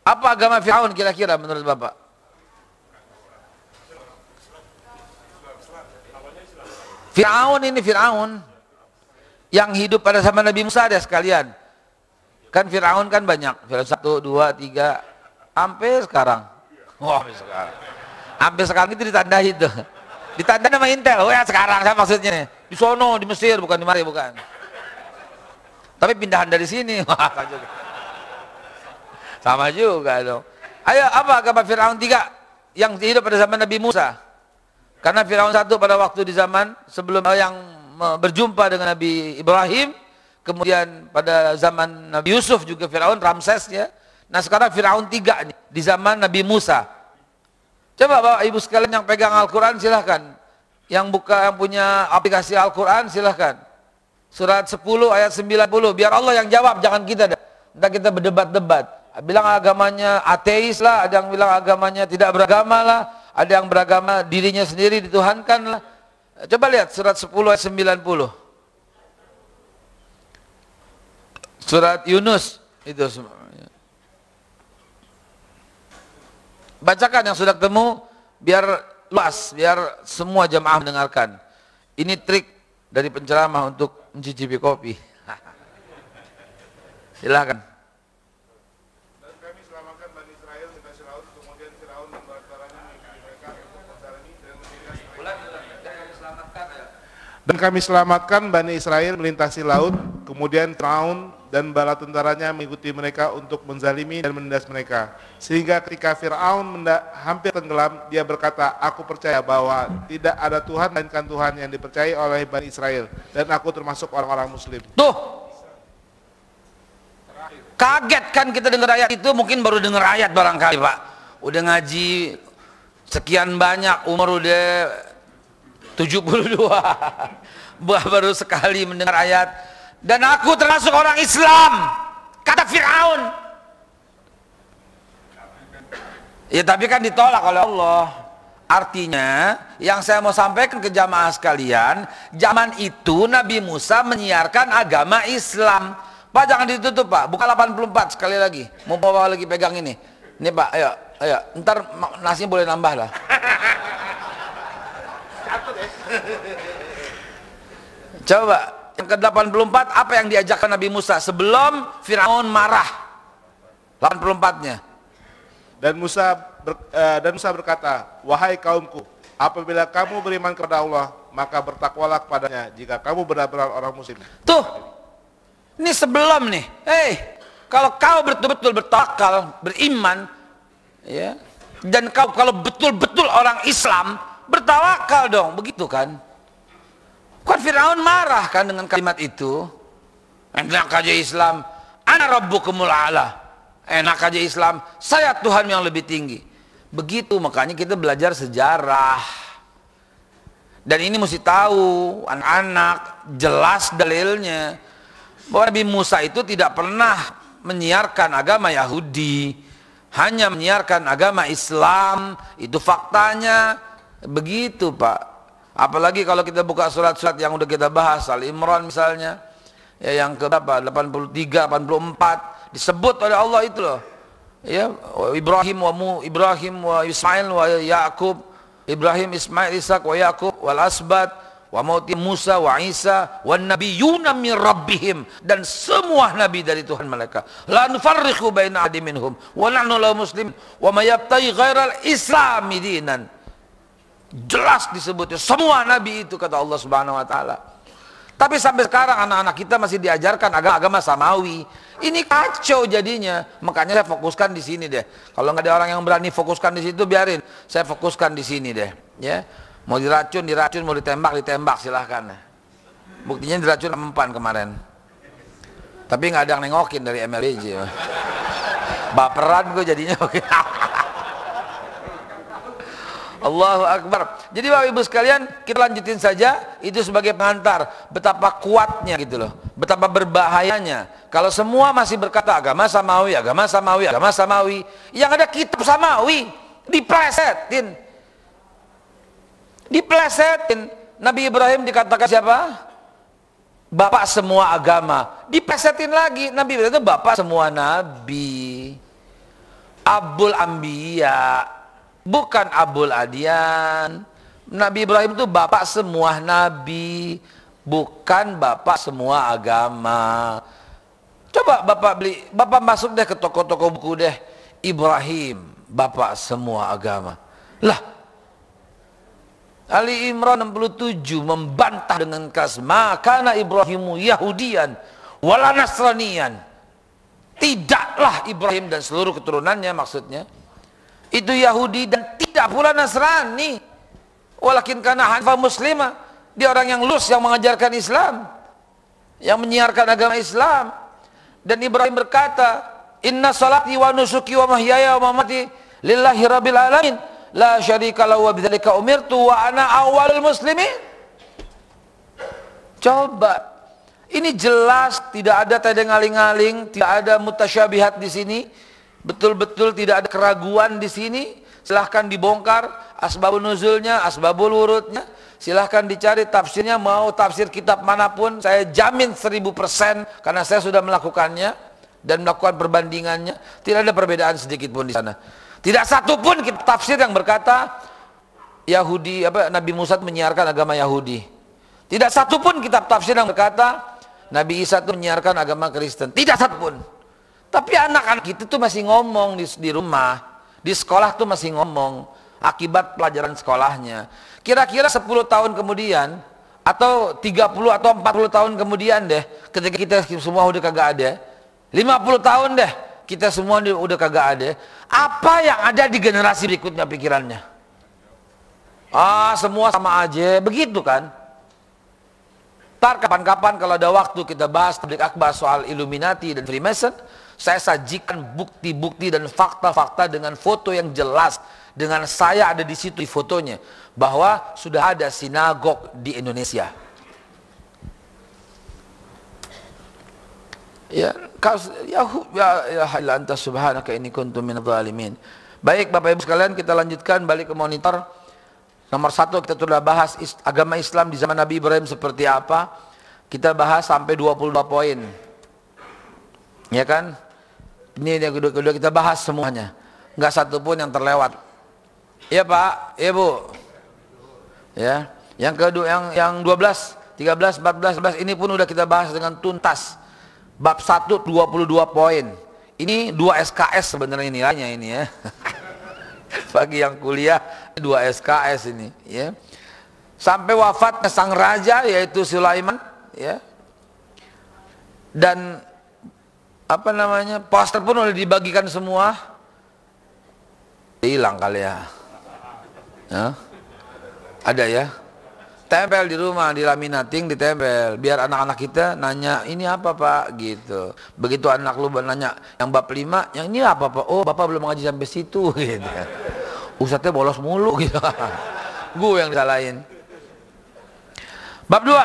Apa 0.00 0.32
agama 0.32 0.56
Fir'aun 0.64 0.96
kira-kira 0.96 1.36
menurut 1.36 1.60
Bapak? 1.60 1.92
Fir'aun 7.12 7.60
ini 7.60 7.80
Fir'aun 7.84 8.53
yang 9.54 9.70
hidup 9.70 10.02
pada 10.02 10.18
zaman 10.18 10.42
Nabi 10.42 10.66
Musa 10.66 10.90
ada 10.90 10.98
sekalian. 10.98 11.54
Kan 12.50 12.66
Fir'aun 12.66 13.06
kan 13.06 13.22
banyak. 13.22 13.70
Fir'aun 13.70 13.86
satu, 13.86 14.18
dua, 14.18 14.50
tiga, 14.50 14.98
sampai 15.54 16.02
sekarang. 16.02 16.42
Wah, 16.98 17.22
sampai 17.22 17.34
sekarang. 17.38 17.74
Sampai 18.34 18.64
sekarang 18.66 18.90
itu 18.98 19.02
ditanda 19.06 19.38
itu. 19.38 19.68
Ditanda 20.34 20.66
nama 20.66 20.86
Intel. 20.90 21.22
Oh 21.22 21.30
ya 21.30 21.46
sekarang 21.46 21.86
saya 21.86 21.94
maksudnya. 21.94 22.50
Di 22.66 22.74
sono, 22.74 23.14
di 23.14 23.26
Mesir, 23.30 23.62
bukan 23.62 23.78
di 23.78 23.86
mari, 23.86 24.02
bukan. 24.02 24.34
Tapi 26.02 26.12
pindahan 26.18 26.50
dari 26.50 26.66
sini. 26.66 26.98
Wah, 27.06 27.30
juga. 27.46 27.68
Sama 29.38 29.70
juga 29.70 30.18
dong. 30.26 30.42
Ayo, 30.82 31.06
apa 31.06 31.38
agama 31.38 31.62
Fir'aun 31.62 31.94
tiga 32.02 32.26
yang 32.74 32.98
hidup 32.98 33.22
pada 33.22 33.38
zaman 33.38 33.62
Nabi 33.62 33.78
Musa? 33.78 34.18
Karena 34.98 35.22
Firaun 35.22 35.54
satu 35.54 35.78
pada 35.78 35.94
waktu 36.00 36.26
di 36.26 36.32
zaman 36.32 36.74
sebelum 36.88 37.22
yang 37.36 37.83
berjumpa 38.20 38.64
dengan 38.70 38.92
Nabi 38.92 39.38
Ibrahim, 39.38 39.94
kemudian 40.44 41.08
pada 41.10 41.54
zaman 41.54 42.10
Nabi 42.10 42.36
Yusuf 42.36 42.62
juga 42.66 42.90
Firaun 42.90 43.18
Ramses 43.18 43.70
ya. 43.70 43.90
Nah 44.28 44.40
sekarang 44.42 44.72
Firaun 44.74 45.06
tiga 45.08 45.42
nih 45.46 45.56
di 45.70 45.80
zaman 45.80 46.20
Nabi 46.20 46.42
Musa. 46.42 46.86
Coba 47.94 48.18
bapak 48.18 48.42
ibu 48.50 48.58
sekalian 48.58 49.02
yang 49.02 49.06
pegang 49.06 49.30
Al-Quran 49.30 49.78
silahkan. 49.78 50.34
Yang 50.90 51.06
buka 51.14 51.48
yang 51.48 51.56
punya 51.56 52.10
aplikasi 52.10 52.58
Al-Quran 52.58 53.06
silahkan. 53.08 53.56
Surat 54.28 54.66
10 54.66 54.82
ayat 55.14 55.30
90. 55.30 55.94
Biar 55.94 56.10
Allah 56.10 56.42
yang 56.42 56.50
jawab, 56.50 56.82
jangan 56.82 57.06
kita. 57.06 57.38
Entah 57.70 57.90
kita 57.90 58.10
berdebat-debat. 58.10 58.84
Bilang 59.22 59.46
agamanya 59.46 60.26
ateis 60.26 60.82
lah, 60.82 61.06
ada 61.06 61.22
yang 61.22 61.30
bilang 61.30 61.54
agamanya 61.54 62.02
tidak 62.02 62.34
beragama 62.34 62.82
lah 62.82 63.00
ada 63.34 63.50
yang 63.58 63.66
beragama 63.66 64.22
dirinya 64.22 64.62
sendiri 64.62 65.02
dituhankan 65.02 65.60
lah. 65.76 65.80
Coba 66.34 66.66
lihat 66.66 66.90
surat 66.90 67.14
10 67.14 67.30
ayat 67.30 67.62
90. 67.62 68.02
Surat 71.62 72.02
Yunus 72.10 72.58
itu. 72.82 73.06
Bacakan 76.84 77.32
yang 77.32 77.38
sudah 77.38 77.56
ketemu 77.56 78.04
biar 78.42 78.66
luas, 79.08 79.56
biar 79.56 80.04
semua 80.04 80.44
jamaah 80.44 80.84
mendengarkan. 80.84 81.40
Ini 81.96 82.20
trik 82.20 82.44
dari 82.92 83.08
penceramah 83.08 83.72
untuk 83.72 84.12
mencicipi 84.12 84.60
kopi. 84.60 84.92
Silakan. 87.22 87.73
Dan 97.44 97.60
kami 97.60 97.76
selamatkan 97.84 98.48
Bani 98.48 98.72
Israel 98.72 99.20
melintasi 99.20 99.60
laut, 99.60 99.92
kemudian 100.24 100.72
Fir'aun 100.72 101.28
dan 101.52 101.76
bala 101.76 101.92
tentaranya 101.92 102.50
mengikuti 102.56 102.88
mereka 102.88 103.36
untuk 103.36 103.62
menzalimi 103.68 104.24
dan 104.24 104.32
menindas 104.32 104.64
mereka. 104.64 105.12
Sehingga 105.36 105.76
ketika 105.84 106.16
Fir'aun 106.16 106.82
hampir 107.20 107.52
tenggelam, 107.52 108.08
dia 108.08 108.24
berkata, 108.24 108.80
aku 108.80 109.04
percaya 109.04 109.44
bahwa 109.44 110.08
tidak 110.08 110.34
ada 110.40 110.58
Tuhan 110.64 110.88
melainkan 110.88 111.24
Tuhan 111.28 111.52
yang 111.60 111.68
dipercayai 111.68 112.16
oleh 112.16 112.48
Bani 112.48 112.72
Israel. 112.72 113.12
Dan 113.36 113.44
aku 113.52 113.68
termasuk 113.76 114.08
orang-orang 114.16 114.48
muslim. 114.48 114.80
Tuh, 114.96 115.14
kaget 117.76 118.24
kan 118.32 118.50
kita 118.56 118.72
dengar 118.72 118.88
ayat 118.96 119.12
itu, 119.12 119.28
mungkin 119.36 119.60
baru 119.60 119.84
dengar 119.84 120.16
ayat 120.16 120.32
barangkali 120.32 120.80
Pak. 120.80 120.96
Udah 121.44 121.60
ngaji 121.60 122.40
sekian 123.04 123.60
banyak, 123.60 124.08
umur 124.08 124.40
udah 124.40 124.88
72 125.94 126.58
baru 127.82 128.30
sekali 128.34 128.86
mendengar 128.86 129.14
ayat. 129.14 129.48
Dan 130.04 130.20
aku 130.20 130.52
termasuk 130.58 130.92
orang 130.92 131.16
Islam. 131.16 131.72
Kata 132.44 132.68
Fir'aun. 132.68 133.22
Ya 136.52 136.62
tapi 136.62 136.84
kan 136.86 137.00
ditolak 137.00 137.40
oleh 137.40 137.62
Allah. 137.64 138.04
Artinya 138.64 139.60
yang 139.76 140.00
saya 140.00 140.24
mau 140.24 140.32
sampaikan 140.32 140.80
ke 140.80 140.88
jamaah 140.88 141.28
sekalian 141.32 142.08
zaman 142.32 142.80
itu 142.80 143.28
Nabi 143.28 143.60
Musa 143.60 144.04
menyiarkan 144.04 144.72
agama 144.72 145.24
Islam. 145.28 145.96
Pak 146.34 146.44
jangan 146.50 146.66
ditutup 146.68 147.06
Pak. 147.08 147.30
Buka 147.30 147.48
84 147.48 148.18
sekali 148.18 148.36
lagi. 148.36 148.64
Mau 148.90 149.00
bawa 149.00 149.30
lagi 149.30 149.46
pegang 149.46 149.72
ini. 149.78 149.94
Ini 150.40 150.50
Pak 150.50 150.68
ayo 150.74 150.90
ayo. 151.22 151.38
Ntar 151.60 151.76
nasinya 152.20 152.50
boleh 152.50 152.66
nambah 152.66 152.92
lah 152.98 153.10
Coba 158.24 158.58
yang 158.94 159.08
ke-84 159.10 159.76
apa 159.90 160.12
yang 160.22 160.26
diajarkan 160.30 160.70
Nabi 160.70 160.88
Musa 160.88 161.18
sebelum 161.18 161.90
Firaun 162.00 162.46
marah? 162.48 162.86
84-nya. 163.98 164.76
Dan 165.80 166.00
Musa 166.00 166.36
ber, 166.64 166.76
uh, 166.92 167.18
dan 167.20 167.30
Musa 167.34 167.48
berkata, 167.52 168.20
"Wahai 168.24 168.56
kaumku, 168.56 169.04
apabila 169.36 169.84
kamu 169.84 170.24
beriman 170.24 170.52
kepada 170.56 170.80
Allah, 170.80 171.12
maka 171.34 171.60
bertakwalah 171.60 172.24
kepadanya 172.24 172.72
jika 172.72 172.96
kamu 173.00 173.24
benar-benar 173.28 173.68
orang 173.72 173.92
muslim." 173.92 174.20
Tuh. 174.46 174.64
Ini 175.74 175.90
sebelum 175.90 176.54
nih. 176.54 176.64
Hei, 176.86 177.18
kalau 177.66 177.98
kau 177.98 178.22
betul-betul 178.22 178.70
bertawakal, 178.70 179.58
beriman, 179.58 180.30
ya, 181.02 181.34
dan 181.82 182.06
kau 182.14 182.30
kalau 182.30 182.54
betul-betul 182.62 183.26
orang 183.26 183.58
Islam, 183.66 184.14
bertawakal 184.48 185.30
dong, 185.30 185.50
begitu 185.56 185.84
kan? 185.88 186.16
Kan 187.44 187.58
Fir'aun 187.60 188.00
marah 188.00 188.48
kan 188.48 188.64
dengan 188.64 188.88
kalimat 188.88 189.20
itu. 189.20 189.68
Enak 190.54 190.88
aja 190.88 191.12
Islam, 191.12 191.66
ana 192.06 192.24
rabbukumul 192.40 192.88
ala. 192.88 193.42
Enak 193.84 194.16
aja 194.32 194.40
Islam, 194.40 194.80
saya 194.96 195.36
Tuhan 195.44 195.68
yang 195.68 195.84
lebih 195.84 196.06
tinggi. 196.08 196.40
Begitu 196.88 197.36
makanya 197.36 197.76
kita 197.76 197.98
belajar 197.98 198.32
sejarah. 198.32 199.20
Dan 200.84 201.00
ini 201.04 201.16
mesti 201.20 201.40
tahu 201.40 202.22
anak-anak 202.28 203.28
jelas 203.40 203.92
dalilnya 203.96 204.76
bahwa 205.48 205.64
Nabi 205.68 205.84
Musa 205.84 206.20
itu 206.24 206.40
tidak 206.44 206.76
pernah 206.76 207.40
menyiarkan 207.64 208.30
agama 208.36 208.68
Yahudi, 208.68 209.56
hanya 210.16 210.52
menyiarkan 210.52 211.08
agama 211.08 211.48
Islam. 211.48 212.36
Itu 212.60 212.78
faktanya 212.78 213.80
begitu, 214.26 214.92
Pak. 214.94 215.34
Apalagi 215.74 216.22
kalau 216.22 216.46
kita 216.46 216.62
buka 216.62 216.86
surat-surat 216.86 217.34
yang 217.34 217.58
udah 217.58 217.66
kita 217.66 217.90
bahas, 217.90 218.30
Al 218.30 218.46
Imran 218.46 218.86
misalnya, 218.86 219.42
ya 219.98 220.24
yang 220.24 220.38
ke 220.38 220.46
berapa? 220.46 220.78
83, 220.80 221.66
84 221.66 222.74
disebut 222.74 223.16
oleh 223.26 223.36
Allah 223.36 223.60
itu 223.66 223.80
loh. 223.82 224.00
Ya, 224.64 224.88
Ibrahim 225.36 225.84
wa 225.84 225.92
Mu, 225.92 226.10
Ibrahim 226.24 226.74
wa 226.88 227.04
Ismail 227.04 227.46
wa 227.52 227.66
Yakub, 227.68 228.40
Ibrahim, 228.88 229.36
Ismail, 229.36 229.76
Ishak 229.76 230.00
wa 230.06 230.16
Yakub 230.16 230.56
wal 230.62 230.80
asbat 230.80 231.44
wa 231.74 231.82
mauti 231.82 232.14
Musa 232.14 232.62
wa 232.62 232.78
Isa 232.78 233.42
wa 233.42 233.58
nabiyuna 233.58 234.30
min 234.30 234.54
rabbihim 234.54 235.26
dan 235.42 235.66
semua 235.66 236.30
nabi 236.30 236.62
dari 236.62 236.86
Tuhan 236.86 237.10
mereka 237.10 237.42
la 237.66 237.90
nufarriqu 237.90 238.54
baina 238.54 238.86
ahadin 238.86 239.02
minhum 239.02 239.34
wa 239.34 239.66
nahnu 239.74 239.98
lahu 239.98 240.22
muslim 240.22 240.54
wa 240.78 240.94
may 240.94 241.10
yabtaghi 241.10 241.50
ghairal 241.50 241.90
islami 242.06 242.78
dinan 242.78 243.26
jelas 244.50 244.90
disebutnya 244.90 245.38
semua 245.38 245.86
nabi 245.86 246.26
itu 246.26 246.34
kata 246.34 246.58
Allah 246.58 246.78
Subhanahu 246.78 247.14
wa 247.14 247.26
taala 247.26 247.56
tapi 248.34 248.58
sampai 248.58 248.90
sekarang 248.90 249.14
anak-anak 249.30 249.54
kita 249.54 249.78
masih 249.78 250.02
diajarkan 250.02 250.50
agama-agama 250.50 250.98
samawi 250.98 251.62
ini 252.02 252.20
kacau 252.26 252.82
jadinya 252.90 253.46
makanya 253.62 254.02
saya 254.02 254.06
fokuskan 254.10 254.50
di 254.50 254.62
sini 254.62 254.90
deh 254.90 255.06
kalau 255.30 255.54
nggak 255.54 255.62
ada 255.62 255.72
orang 255.78 255.88
yang 255.94 256.02
berani 256.02 256.34
fokuskan 256.34 256.74
di 256.74 256.90
situ 256.90 257.06
biarin 257.06 257.38
saya 257.70 257.86
fokuskan 257.86 258.34
di 258.34 258.42
sini 258.42 258.74
deh 258.74 258.90
ya 259.22 259.38
Mau 259.84 260.00
diracun, 260.00 260.48
diracun, 260.48 260.80
mau 260.80 260.96
ditembak, 260.96 261.44
ditembak 261.44 261.76
silahkan. 261.76 262.32
Buktinya 263.28 263.60
diracun 263.60 263.92
empan 263.92 264.32
kemarin. 264.32 264.68
Tapi 266.08 266.24
nggak 266.32 266.44
ada 266.48 266.52
yang 266.56 266.62
nengokin 266.64 267.04
dari 267.04 267.20
MLBJ. 267.24 267.64
Baperan 269.12 269.76
gue 269.76 269.84
jadinya. 269.84 270.16
Allahu 273.44 273.84
Akbar. 273.84 274.40
Jadi 274.56 274.66
Bapak 274.72 274.86
Ibu 274.88 275.00
sekalian, 275.04 275.40
kita 275.68 275.76
lanjutin 275.84 276.16
saja 276.16 276.80
itu 276.80 276.96
sebagai 277.04 277.36
pengantar 277.36 278.08
betapa 278.08 278.56
kuatnya 278.56 279.20
gitu 279.20 279.36
loh. 279.36 279.52
Betapa 279.76 280.08
berbahayanya. 280.08 281.28
Kalau 281.28 281.52
semua 281.52 281.92
masih 281.92 282.16
berkata 282.16 282.56
agama 282.56 282.88
samawi, 282.88 283.36
agama 283.36 283.68
samawi, 283.68 284.08
agama 284.08 284.32
samawi, 284.32 284.80
yang 285.12 285.28
ada 285.28 285.44
kitab 285.44 285.84
samawi 285.84 286.48
diplesetin 286.88 288.00
Diplesetin. 289.94 290.88
Nabi 291.20 291.46
Ibrahim 291.48 291.84
dikatakan 291.86 292.28
siapa? 292.28 292.58
Bapak 293.92 294.26
semua 294.26 294.74
agama. 294.74 295.46
Diplesetin 295.52 296.10
lagi. 296.10 296.50
Nabi 296.50 296.74
Ibrahim 296.74 296.92
itu 296.98 297.02
bapak 297.04 297.38
semua 297.38 297.70
nabi. 297.70 298.96
Abul 300.02 300.50
Ambiya. 300.50 301.62
Bukan 302.24 302.66
Abul 302.72 303.12
Adian. 303.12 304.24
Nabi 304.64 305.04
Ibrahim 305.04 305.36
itu 305.36 305.44
bapak 305.44 305.84
semua 305.84 306.40
nabi. 306.40 307.38
Bukan 307.84 308.56
bapak 308.56 308.96
semua 308.96 309.52
agama. 309.52 310.58
Coba 311.52 311.84
bapak 311.84 312.12
beli, 312.18 312.40
bapak 312.50 312.80
masuk 312.80 313.12
deh 313.12 313.28
ke 313.28 313.36
toko-toko 313.36 313.92
buku 313.92 314.24
deh. 314.24 314.34
Ibrahim, 314.80 315.68
bapak 315.86 316.34
semua 316.34 316.90
agama. 316.90 317.36
Lah, 317.84 318.00
Ali 319.84 320.32
Imran 320.32 320.64
67 320.64 321.20
membantah 321.44 322.16
dengan 322.24 322.48
keras 322.48 322.80
makana 322.80 323.52
Ibrahimu 323.52 324.16
Yahudian 324.16 324.96
wala 325.44 325.76
Nasranian 325.76 326.56
tidaklah 327.60 328.48
Ibrahim 328.48 328.88
dan 328.88 329.04
seluruh 329.04 329.36
keturunannya 329.36 329.92
maksudnya 329.92 330.48
itu 331.34 331.50
Yahudi 331.50 332.06
dan 332.06 332.38
tidak 332.38 332.70
pula 332.70 332.94
Nasrani 332.94 333.82
walakin 334.62 335.02
karena 335.02 335.34
hanfa 335.34 335.58
muslimah 335.58 336.14
dia 336.54 336.70
orang 336.70 336.94
yang 336.94 337.02
lus 337.02 337.26
yang 337.26 337.42
mengajarkan 337.42 337.90
Islam 337.98 338.46
yang 339.42 339.58
menyiarkan 339.58 340.06
agama 340.06 340.38
Islam 340.38 340.94
dan 341.66 341.78
Ibrahim 341.82 342.14
berkata 342.14 342.86
inna 343.26 343.50
salati 343.50 343.98
wa 343.98 344.14
nusuki 344.14 344.54
wa 344.54 344.78
mahyaya 344.78 345.18
wa 345.18 345.34
mamati 345.34 345.66
lillahi 346.06 346.42
rabbil 346.46 346.78
alamin 346.78 347.16
la 347.54 347.78
syarika 347.80 348.26
lahu 348.26 348.44
wa 348.44 348.52
bidzalika 348.52 348.98
umirtu 348.98 349.48
wa 349.48 349.64
ana 349.70 349.86
awalul 350.04 350.42
muslimin. 350.44 350.90
Coba 352.98 353.72
ini 354.34 354.52
jelas 354.58 355.22
tidak 355.30 355.68
ada 355.68 355.76
tedeng 355.78 356.10
aling-aling, 356.10 356.90
tidak 356.90 357.24
ada 357.24 357.34
mutasyabihat 357.38 358.18
di 358.18 358.28
sini. 358.28 358.58
Betul-betul 359.24 359.96
tidak 359.96 360.24
ada 360.24 360.28
keraguan 360.28 361.00
di 361.00 361.08
sini. 361.08 361.64
Silahkan 361.84 362.28
dibongkar 362.28 363.16
asbabun 363.20 363.64
nuzulnya, 363.64 364.24
asbabul 364.24 364.72
wurudnya. 364.72 365.24
Silahkan 365.56 366.04
dicari 366.04 366.44
tafsirnya, 366.44 367.00
mau 367.00 367.32
tafsir 367.32 367.72
kitab 367.72 368.04
mana 368.04 368.28
pun, 368.36 368.60
saya 368.60 368.84
jamin 368.84 369.32
seribu 369.32 369.72
persen 369.72 370.28
karena 370.44 370.60
saya 370.60 370.84
sudah 370.84 371.00
melakukannya 371.00 371.72
dan 372.20 372.44
melakukan 372.44 372.76
perbandingannya. 372.76 373.56
Tidak 373.80 374.04
ada 374.04 374.12
perbedaan 374.12 374.60
sedikit 374.60 374.92
pun 374.92 375.08
di 375.08 375.16
sana. 375.16 375.32
Tidak 375.80 376.04
satu 376.04 376.40
pun 376.40 376.60
tafsir 376.84 377.16
yang 377.16 377.32
berkata 377.32 377.96
Yahudi 378.84 379.44
apa 379.44 379.72
Nabi 379.72 379.92
Musa 379.96 380.20
menyiarkan 380.20 380.72
agama 380.72 380.96
Yahudi. 380.96 381.44
Tidak 382.08 382.28
satu 382.28 382.60
pun 382.60 382.84
kitab 382.84 383.08
tafsir 383.08 383.36
yang 383.36 383.48
berkata 383.48 384.16
Nabi 384.52 384.84
Isa 384.84 385.00
itu 385.00 385.12
menyiarkan 385.16 385.56
agama 385.56 385.88
Kristen. 385.88 386.32
Tidak 386.32 386.56
satu 386.56 386.76
pun. 386.76 387.13
Tapi 387.74 387.90
anak-anak 387.98 388.46
itu 388.54 388.62
tuh 388.70 388.78
masih 388.78 389.02
ngomong 389.02 389.58
di, 389.58 389.66
di 389.66 389.90
rumah, 389.90 390.62
di 390.78 390.94
sekolah 390.94 391.34
tuh 391.34 391.42
masih 391.42 391.74
ngomong 391.74 392.22
akibat 392.62 393.18
pelajaran 393.18 393.58
sekolahnya. 393.58 394.30
Kira-kira 394.62 395.10
10 395.10 395.26
tahun 395.26 395.74
kemudian 395.74 396.38
atau 396.86 397.34
30 397.34 397.98
atau 397.98 398.10
40 398.14 398.54
tahun 398.54 398.72
kemudian 398.78 399.26
deh 399.26 399.42
ketika 399.72 399.96
kita 399.96 400.16
semua 400.36 400.68
udah 400.68 400.84
kagak 400.84 401.16
ada 401.16 401.30
50 401.96 402.04
tahun 402.44 402.70
deh 402.76 402.92
kita 403.24 403.48
semua 403.48 403.80
udah 403.80 404.18
kagak 404.20 404.46
ada 404.52 404.68
apa 405.08 405.54
yang 405.64 405.78
ada 405.80 406.04
di 406.12 406.20
generasi 406.20 406.68
berikutnya 406.68 407.08
pikirannya 407.08 407.56
ah 409.16 409.56
semua 409.56 409.88
sama 409.96 410.20
aja 410.20 410.60
begitu 410.60 411.00
kan 411.00 411.32
Ntar 413.00 413.20
kapan-kapan 413.20 413.76
kalau 413.76 414.00
ada 414.00 414.08
waktu 414.08 414.48
kita 414.48 414.64
bahas 414.64 414.96
tablik 414.96 415.20
akbar 415.20 415.52
soal 415.52 415.84
Illuminati 415.84 416.56
dan 416.56 416.64
Freemason 416.64 417.12
saya 417.54 417.78
sajikan 417.78 418.54
bukti-bukti 418.58 419.30
dan 419.30 419.46
fakta-fakta 419.46 420.26
dengan 420.30 420.58
foto 420.58 420.90
yang 420.90 421.14
jelas 421.14 421.58
dengan 421.94 422.26
saya 422.26 422.74
ada 422.74 422.82
di 422.82 422.94
situ 422.98 423.22
di 423.22 423.28
fotonya 423.30 423.78
bahwa 424.18 424.74
sudah 424.74 425.14
ada 425.14 425.30
sinagog 425.30 426.10
di 426.18 426.38
Indonesia 426.38 427.04
Ya, 431.14 431.30
ya 432.10 432.26
ya 432.50 432.68
ya 433.22 433.32
anta 433.38 433.54
subhanaka 433.54 434.10
ini 434.10 434.34
kuntum 434.34 434.66
min 434.66 434.82
zalimin. 434.82 435.38
Baik 435.78 436.10
Bapak 436.10 436.34
Ibu 436.34 436.42
sekalian 436.42 436.74
kita 436.74 436.90
lanjutkan 436.90 437.46
balik 437.46 437.70
ke 437.70 437.74
monitor. 437.78 438.26
Nomor 439.14 439.30
satu 439.30 439.62
kita 439.62 439.78
sudah 439.78 440.02
bahas 440.02 440.34
agama 440.66 440.98
Islam 440.98 441.30
di 441.30 441.38
zaman 441.38 441.54
Nabi 441.54 441.78
Ibrahim 441.78 442.02
seperti 442.02 442.50
apa. 442.50 442.90
Kita 443.46 443.70
bahas 443.76 444.10
sampai 444.10 444.34
22 444.34 444.74
poin. 444.90 445.18
Ya 446.90 447.06
kan? 447.06 447.38
Ini 448.14 448.38
yang 448.38 448.54
kedua, 448.54 448.70
kedua 448.70 448.92
kita 448.94 449.10
bahas 449.10 449.42
semuanya. 449.42 449.90
Enggak 450.38 450.52
satu 450.54 450.78
pun 450.78 450.94
yang 450.94 451.10
terlewat. 451.10 451.54
Ya 452.50 452.62
Pak, 452.62 453.18
ya 453.18 453.30
Bu. 453.34 453.50
Ya. 454.94 455.16
Yang 455.58 455.74
kedua 455.78 456.04
yang 456.06 456.24
yang 456.34 456.52
12, 456.62 457.38
13, 457.38 457.82
14, 457.82 458.18
14 458.38 458.42
ini 458.42 458.52
pun 458.54 458.70
udah 458.70 458.86
kita 458.86 459.06
bahas 459.06 459.30
dengan 459.30 459.58
tuntas 459.58 460.18
Bab 460.74 460.98
1 460.98 461.30
22 461.30 461.46
poin. 462.10 462.46
Ini 462.98 463.34
2 463.34 463.66
SKS 463.70 464.18
sebenarnya 464.18 464.50
nilainya 464.50 464.86
ini 464.90 465.06
ya. 465.14 465.24
Bagi 466.74 467.02
yang 467.02 467.18
kuliah 467.18 467.58
2 467.98 468.02
SKS 468.30 468.90
ini 468.90 469.08
ya. 469.26 469.54
Sampai 470.38 470.74
wafatnya 470.74 471.30
sang 471.30 471.54
raja 471.54 472.02
yaitu 472.06 472.42
Sulaiman 472.42 472.98
ya. 473.38 473.62
Dan 475.34 475.82
apa 476.84 477.10
namanya 477.10 477.60
poster 477.60 478.00
pun 478.04 478.18
udah 478.20 478.34
dibagikan 478.34 478.86
semua. 478.88 479.34
Hilang 481.24 481.56
kali 481.56 481.80
ya, 481.80 482.04
ya? 483.32 483.46
ada 484.60 484.84
ya. 484.84 485.08
Tempel 485.88 486.28
di 486.28 486.36
rumah 486.36 486.72
di 486.76 486.84
laminating 486.84 487.48
ditempel 487.48 488.20
biar 488.20 488.44
anak-anak 488.44 488.76
kita 488.76 489.16
nanya 489.16 489.64
ini 489.64 489.88
apa 489.88 490.12
pak? 490.12 490.52
Gitu. 490.56 491.16
Begitu 491.36 491.72
anak 491.72 491.96
lu 491.96 492.12
nanya 492.20 492.56
yang 492.76 492.92
bab 492.92 493.08
lima 493.08 493.48
yang 493.56 493.72
ini 493.72 493.80
apa 493.80 494.12
pak? 494.12 494.24
Oh 494.28 494.44
bapak 494.44 494.64
belum 494.68 494.84
ngaji 494.84 495.04
sampai 495.08 495.28
situ. 495.28 495.72
Gitu 495.76 496.08
ustadznya 496.98 497.34
bolos 497.34 497.58
mulu 497.58 497.98
gitu. 497.98 498.18
Gue 499.20 499.42
yang 499.42 499.50
disalahin. 499.50 500.02
Bab 501.86 502.02
dua 502.02 502.24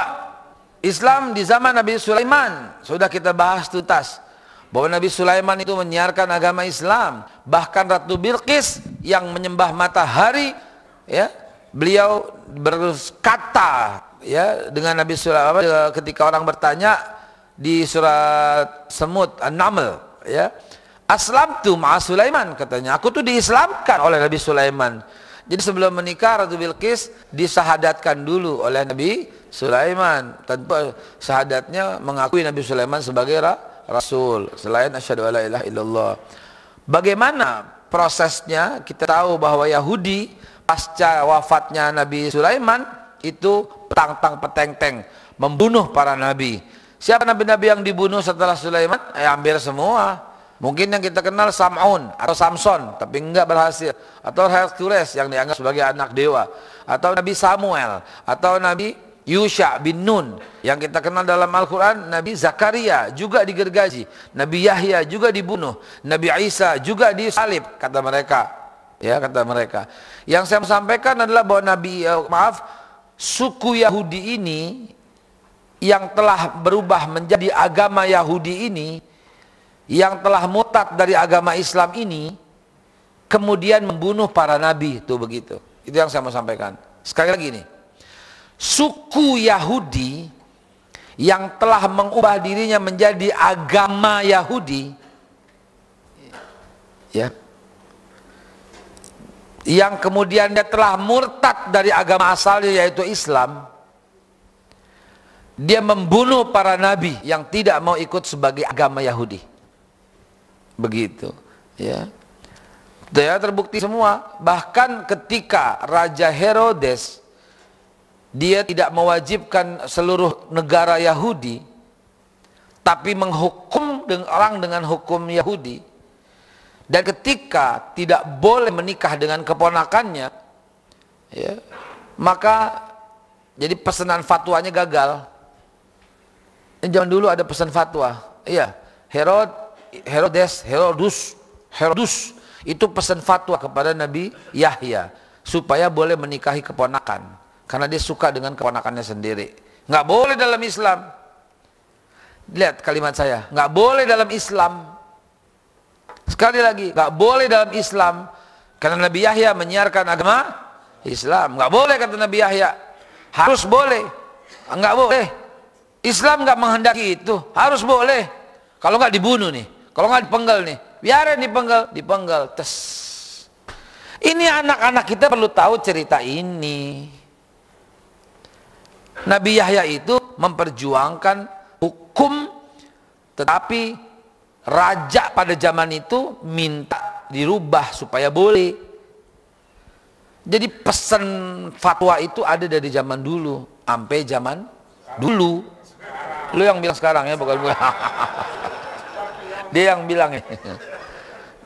Islam 0.82 1.36
di 1.36 1.44
zaman 1.44 1.75
Nabi 1.75 2.00
Sulaiman. 2.00 2.82
Sudah 2.82 3.12
kita 3.12 3.36
bahas 3.36 3.68
tuntas 3.70 4.24
bahwa 4.70 4.88
Nabi 4.98 5.10
Sulaiman 5.10 5.58
itu 5.58 5.74
menyiarkan 5.74 6.30
agama 6.30 6.66
Islam. 6.66 7.26
Bahkan 7.46 7.86
Ratu 7.90 8.16
Bilqis 8.16 8.82
yang 9.02 9.30
menyembah 9.34 9.74
matahari 9.74 10.54
ya 11.10 11.30
beliau 11.74 12.30
berkata 12.54 14.02
ya 14.22 14.70
dengan 14.70 15.02
Nabi 15.02 15.18
Sulaiman 15.18 15.94
ketika 15.94 16.30
orang 16.30 16.46
bertanya 16.46 16.98
di 17.58 17.84
surat 17.84 18.88
Semut 18.88 19.38
An-Naml 19.42 20.00
ya 20.24 20.54
Aslam 21.10 21.66
tu 21.66 21.74
ma 21.74 21.98
Sulaiman? 21.98 22.54
katanya. 22.54 22.94
Aku 23.02 23.10
tuh 23.10 23.26
diislamkan 23.26 23.98
oleh 23.98 24.22
Nabi 24.22 24.38
Sulaiman. 24.38 25.02
Jadi 25.50 25.62
sebelum 25.66 25.98
menikah 25.98 26.46
Ratu 26.46 26.54
Bilqis 26.54 27.10
disahadatkan 27.34 28.22
dulu 28.22 28.62
oleh 28.62 28.86
Nabi 28.86 29.26
Sulaiman. 29.50 30.38
Tentu 30.46 30.94
sahadatnya 31.18 31.98
mengakui 31.98 32.46
Nabi 32.46 32.62
Sulaiman 32.62 33.02
sebagai 33.02 33.42
rasul 33.89 34.53
selain 34.53 34.93
asyhadu 34.93 35.25
alla 35.25 35.41
ilaha 35.41 35.65
illallah 35.65 36.12
bagaimana 36.86 37.65
prosesnya 37.89 38.86
kita 38.86 39.10
tahu 39.10 39.41
bahwa 39.41 39.65
Yahudi 39.65 40.29
pasca 40.63 41.25
wafatnya 41.25 41.89
Nabi 41.89 42.29
Sulaiman 42.29 42.86
itu 43.25 43.65
petang-tang 43.89 44.39
peteng-teng 44.39 45.03
membunuh 45.39 45.89
para 45.89 46.13
nabi. 46.13 46.60
Siapa 47.00 47.24
nabi-nabi 47.24 47.72
yang 47.72 47.81
dibunuh 47.81 48.19
setelah 48.19 48.60
Sulaiman? 48.60 49.00
Eh, 49.15 49.24
hampir 49.24 49.55
semua. 49.63 50.27
Mungkin 50.60 50.91
yang 50.91 51.00
kita 51.00 51.24
kenal 51.24 51.55
Sam'un 51.55 52.12
atau 52.19 52.36
Samson, 52.36 53.00
tapi 53.00 53.24
enggak 53.24 53.48
berhasil. 53.48 53.96
Atau 54.19 54.51
Hercules 54.51 55.08
yang 55.15 55.31
dianggap 55.31 55.55
sebagai 55.55 55.79
anak 55.79 56.12
dewa. 56.12 56.51
Atau 56.84 57.15
Nabi 57.15 57.31
Samuel, 57.31 58.03
atau 58.27 58.60
Nabi 58.60 58.91
Yusha 59.30 59.78
bin 59.78 60.02
Nun 60.02 60.42
yang 60.66 60.82
kita 60.82 60.98
kenal 61.06 61.22
dalam 61.22 61.54
Al-Quran 61.54 62.10
Nabi 62.10 62.34
Zakaria 62.34 63.14
juga 63.14 63.46
digergaji 63.46 64.10
Nabi 64.34 64.66
Yahya 64.66 65.06
juga 65.06 65.30
dibunuh 65.30 65.78
Nabi 66.02 66.34
Isa 66.42 66.82
juga 66.82 67.14
disalib 67.14 67.62
kata 67.78 68.02
mereka. 68.02 68.58
Ya 69.00 69.16
kata 69.16 69.48
mereka. 69.48 69.88
Yang 70.28 70.52
saya 70.52 70.60
sampaikan 70.68 71.16
adalah 71.24 71.46
bahwa 71.46 71.64
Nabi 71.64 72.04
uh, 72.04 72.28
maaf 72.28 72.60
suku 73.16 73.80
Yahudi 73.80 74.36
ini 74.36 74.92
yang 75.80 76.12
telah 76.12 76.52
berubah 76.60 77.08
menjadi 77.08 77.48
agama 77.56 78.04
Yahudi 78.04 78.68
ini 78.68 79.00
yang 79.88 80.20
telah 80.20 80.44
mutat 80.52 81.00
dari 81.00 81.16
agama 81.16 81.56
Islam 81.56 81.96
ini 81.96 82.36
kemudian 83.32 83.88
membunuh 83.88 84.28
para 84.28 84.60
nabi 84.60 85.00
itu 85.00 85.16
begitu. 85.16 85.64
Itu 85.88 85.96
yang 85.96 86.12
saya 86.12 86.20
mau 86.20 86.36
sampaikan. 86.36 86.76
Sekali 87.00 87.32
lagi 87.32 87.48
nih 87.56 87.79
suku 88.60 89.48
Yahudi 89.48 90.28
yang 91.16 91.56
telah 91.56 91.88
mengubah 91.88 92.36
dirinya 92.44 92.78
menjadi 92.78 93.32
agama 93.32 94.20
Yahudi 94.20 94.92
ya 97.15 97.32
yang 99.63 99.95
kemudian 99.98 100.52
dia 100.52 100.67
telah 100.67 101.00
murtad 101.00 101.72
dari 101.72 101.91
agama 101.91 102.36
asalnya 102.36 102.84
yaitu 102.84 103.08
Islam 103.08 103.69
dia 105.60 105.84
membunuh 105.84 106.48
para 106.56 106.80
nabi 106.80 107.19
yang 107.19 107.43
tidak 107.52 107.84
mau 107.84 108.00
ikut 108.00 108.24
sebagai 108.24 108.63
agama 108.63 109.04
Yahudi. 109.04 109.43
Begitu 110.80 111.36
ya. 111.76 112.08
Dia 113.12 113.36
terbukti 113.36 113.84
semua. 113.84 114.39
Bahkan 114.39 115.04
ketika 115.04 115.84
Raja 115.84 116.32
Herodes 116.32 117.19
dia 118.30 118.62
tidak 118.62 118.94
mewajibkan 118.94 119.89
seluruh 119.89 120.50
negara 120.54 121.02
Yahudi 121.02 121.65
tapi 122.86 123.18
menghukum 123.18 124.06
orang 124.30 124.62
dengan 124.62 124.82
hukum 124.86 125.30
Yahudi. 125.30 125.82
Dan 126.89 127.06
ketika 127.06 127.94
tidak 127.94 128.26
boleh 128.42 128.74
menikah 128.74 129.13
dengan 129.13 129.46
keponakannya 129.46 130.34
ya, 131.30 131.54
maka 132.18 132.82
jadi 133.54 133.78
pesanan 133.78 134.26
fatwanya 134.26 134.74
gagal. 134.74 135.30
Ini 136.82 136.89
zaman 136.89 137.10
dulu 137.10 137.30
ada 137.30 137.46
pesan 137.46 137.70
fatwa. 137.70 138.18
Iya 138.42 138.74
Herod 139.06 139.54
Herodes 140.06 140.65
Herodus 140.65 141.18
Herodus. 141.70 142.34
Itu 142.65 142.92
pesan 142.92 143.24
fatwa 143.24 143.56
kepada 143.56 143.96
Nabi 143.96 144.36
Yahya 144.52 145.13
supaya 145.48 145.88
boleh 145.88 146.20
menikahi 146.20 146.60
keponakan 146.60 147.38
karena 147.69 147.86
dia 147.86 148.01
suka 148.01 148.34
dengan 148.34 148.58
keponakannya 148.58 149.05
sendiri 149.05 149.53
nggak 149.86 150.05
boleh 150.10 150.34
dalam 150.34 150.58
Islam 150.65 151.05
lihat 152.49 152.82
kalimat 152.82 153.13
saya 153.13 153.45
nggak 153.53 153.69
boleh 153.69 154.10
dalam 154.10 154.29
Islam 154.34 154.99
Sekali 156.29 156.62
lagi, 156.62 156.93
nggak 156.93 157.12
boleh 157.17 157.49
dalam 157.49 157.73
Islam 157.73 158.29
karena 158.77 159.10
Nabi 159.10 159.25
Yahya 159.25 159.58
menyiarkan 159.58 160.05
agama 160.05 160.45
Islam. 161.01 161.58
Nggak 161.58 161.71
boleh 161.73 161.95
kata 161.97 162.15
Nabi 162.15 162.38
Yahya. 162.38 162.69
Harus 163.34 163.65
boleh. 163.65 164.05
Nggak 164.69 164.95
boleh. 164.95 165.25
Islam 166.05 166.45
nggak 166.45 166.58
menghendaki 166.62 167.17
itu. 167.17 167.36
Harus 167.58 167.82
boleh. 167.82 168.29
Kalau 168.77 169.01
nggak 169.01 169.12
dibunuh 169.12 169.49
nih. 169.49 169.65
Kalau 169.89 170.08
nggak 170.13 170.29
dipenggal 170.29 170.60
nih. 170.62 170.77
Biarin 171.01 171.41
dipenggal. 171.41 171.82
Dipenggal. 171.91 172.53
Tes. 172.53 172.71
Ini 174.21 174.45
anak-anak 174.63 175.03
kita 175.10 175.34
perlu 175.34 175.49
tahu 175.49 175.82
cerita 175.82 176.21
ini. 176.21 177.10
Nabi 179.27 179.60
Yahya 179.60 179.84
itu 179.84 180.15
memperjuangkan 180.39 181.38
hukum 181.84 182.47
tetapi 183.36 183.95
raja 184.67 185.32
pada 185.32 185.55
zaman 185.55 185.95
itu 185.95 186.39
minta 186.43 187.27
dirubah 187.32 187.91
supaya 187.95 188.27
boleh. 188.27 188.75
Jadi 190.43 190.67
pesan 190.71 191.23
fatwa 191.75 192.19
itu 192.19 192.43
ada 192.43 192.67
dari 192.67 192.88
zaman 192.91 193.19
dulu 193.19 193.84
sampai 193.84 194.27
zaman 194.27 194.58
dulu. 195.19 195.63
Lu 196.55 196.62
yang 196.65 196.82
bilang 196.82 196.97
sekarang 196.97 197.29
ya 197.29 197.38
bukan 197.38 197.55
gue 197.62 197.75
dia 199.75 199.93
yang 199.93 200.03
bilang 200.10 200.34
ya. 200.36 200.43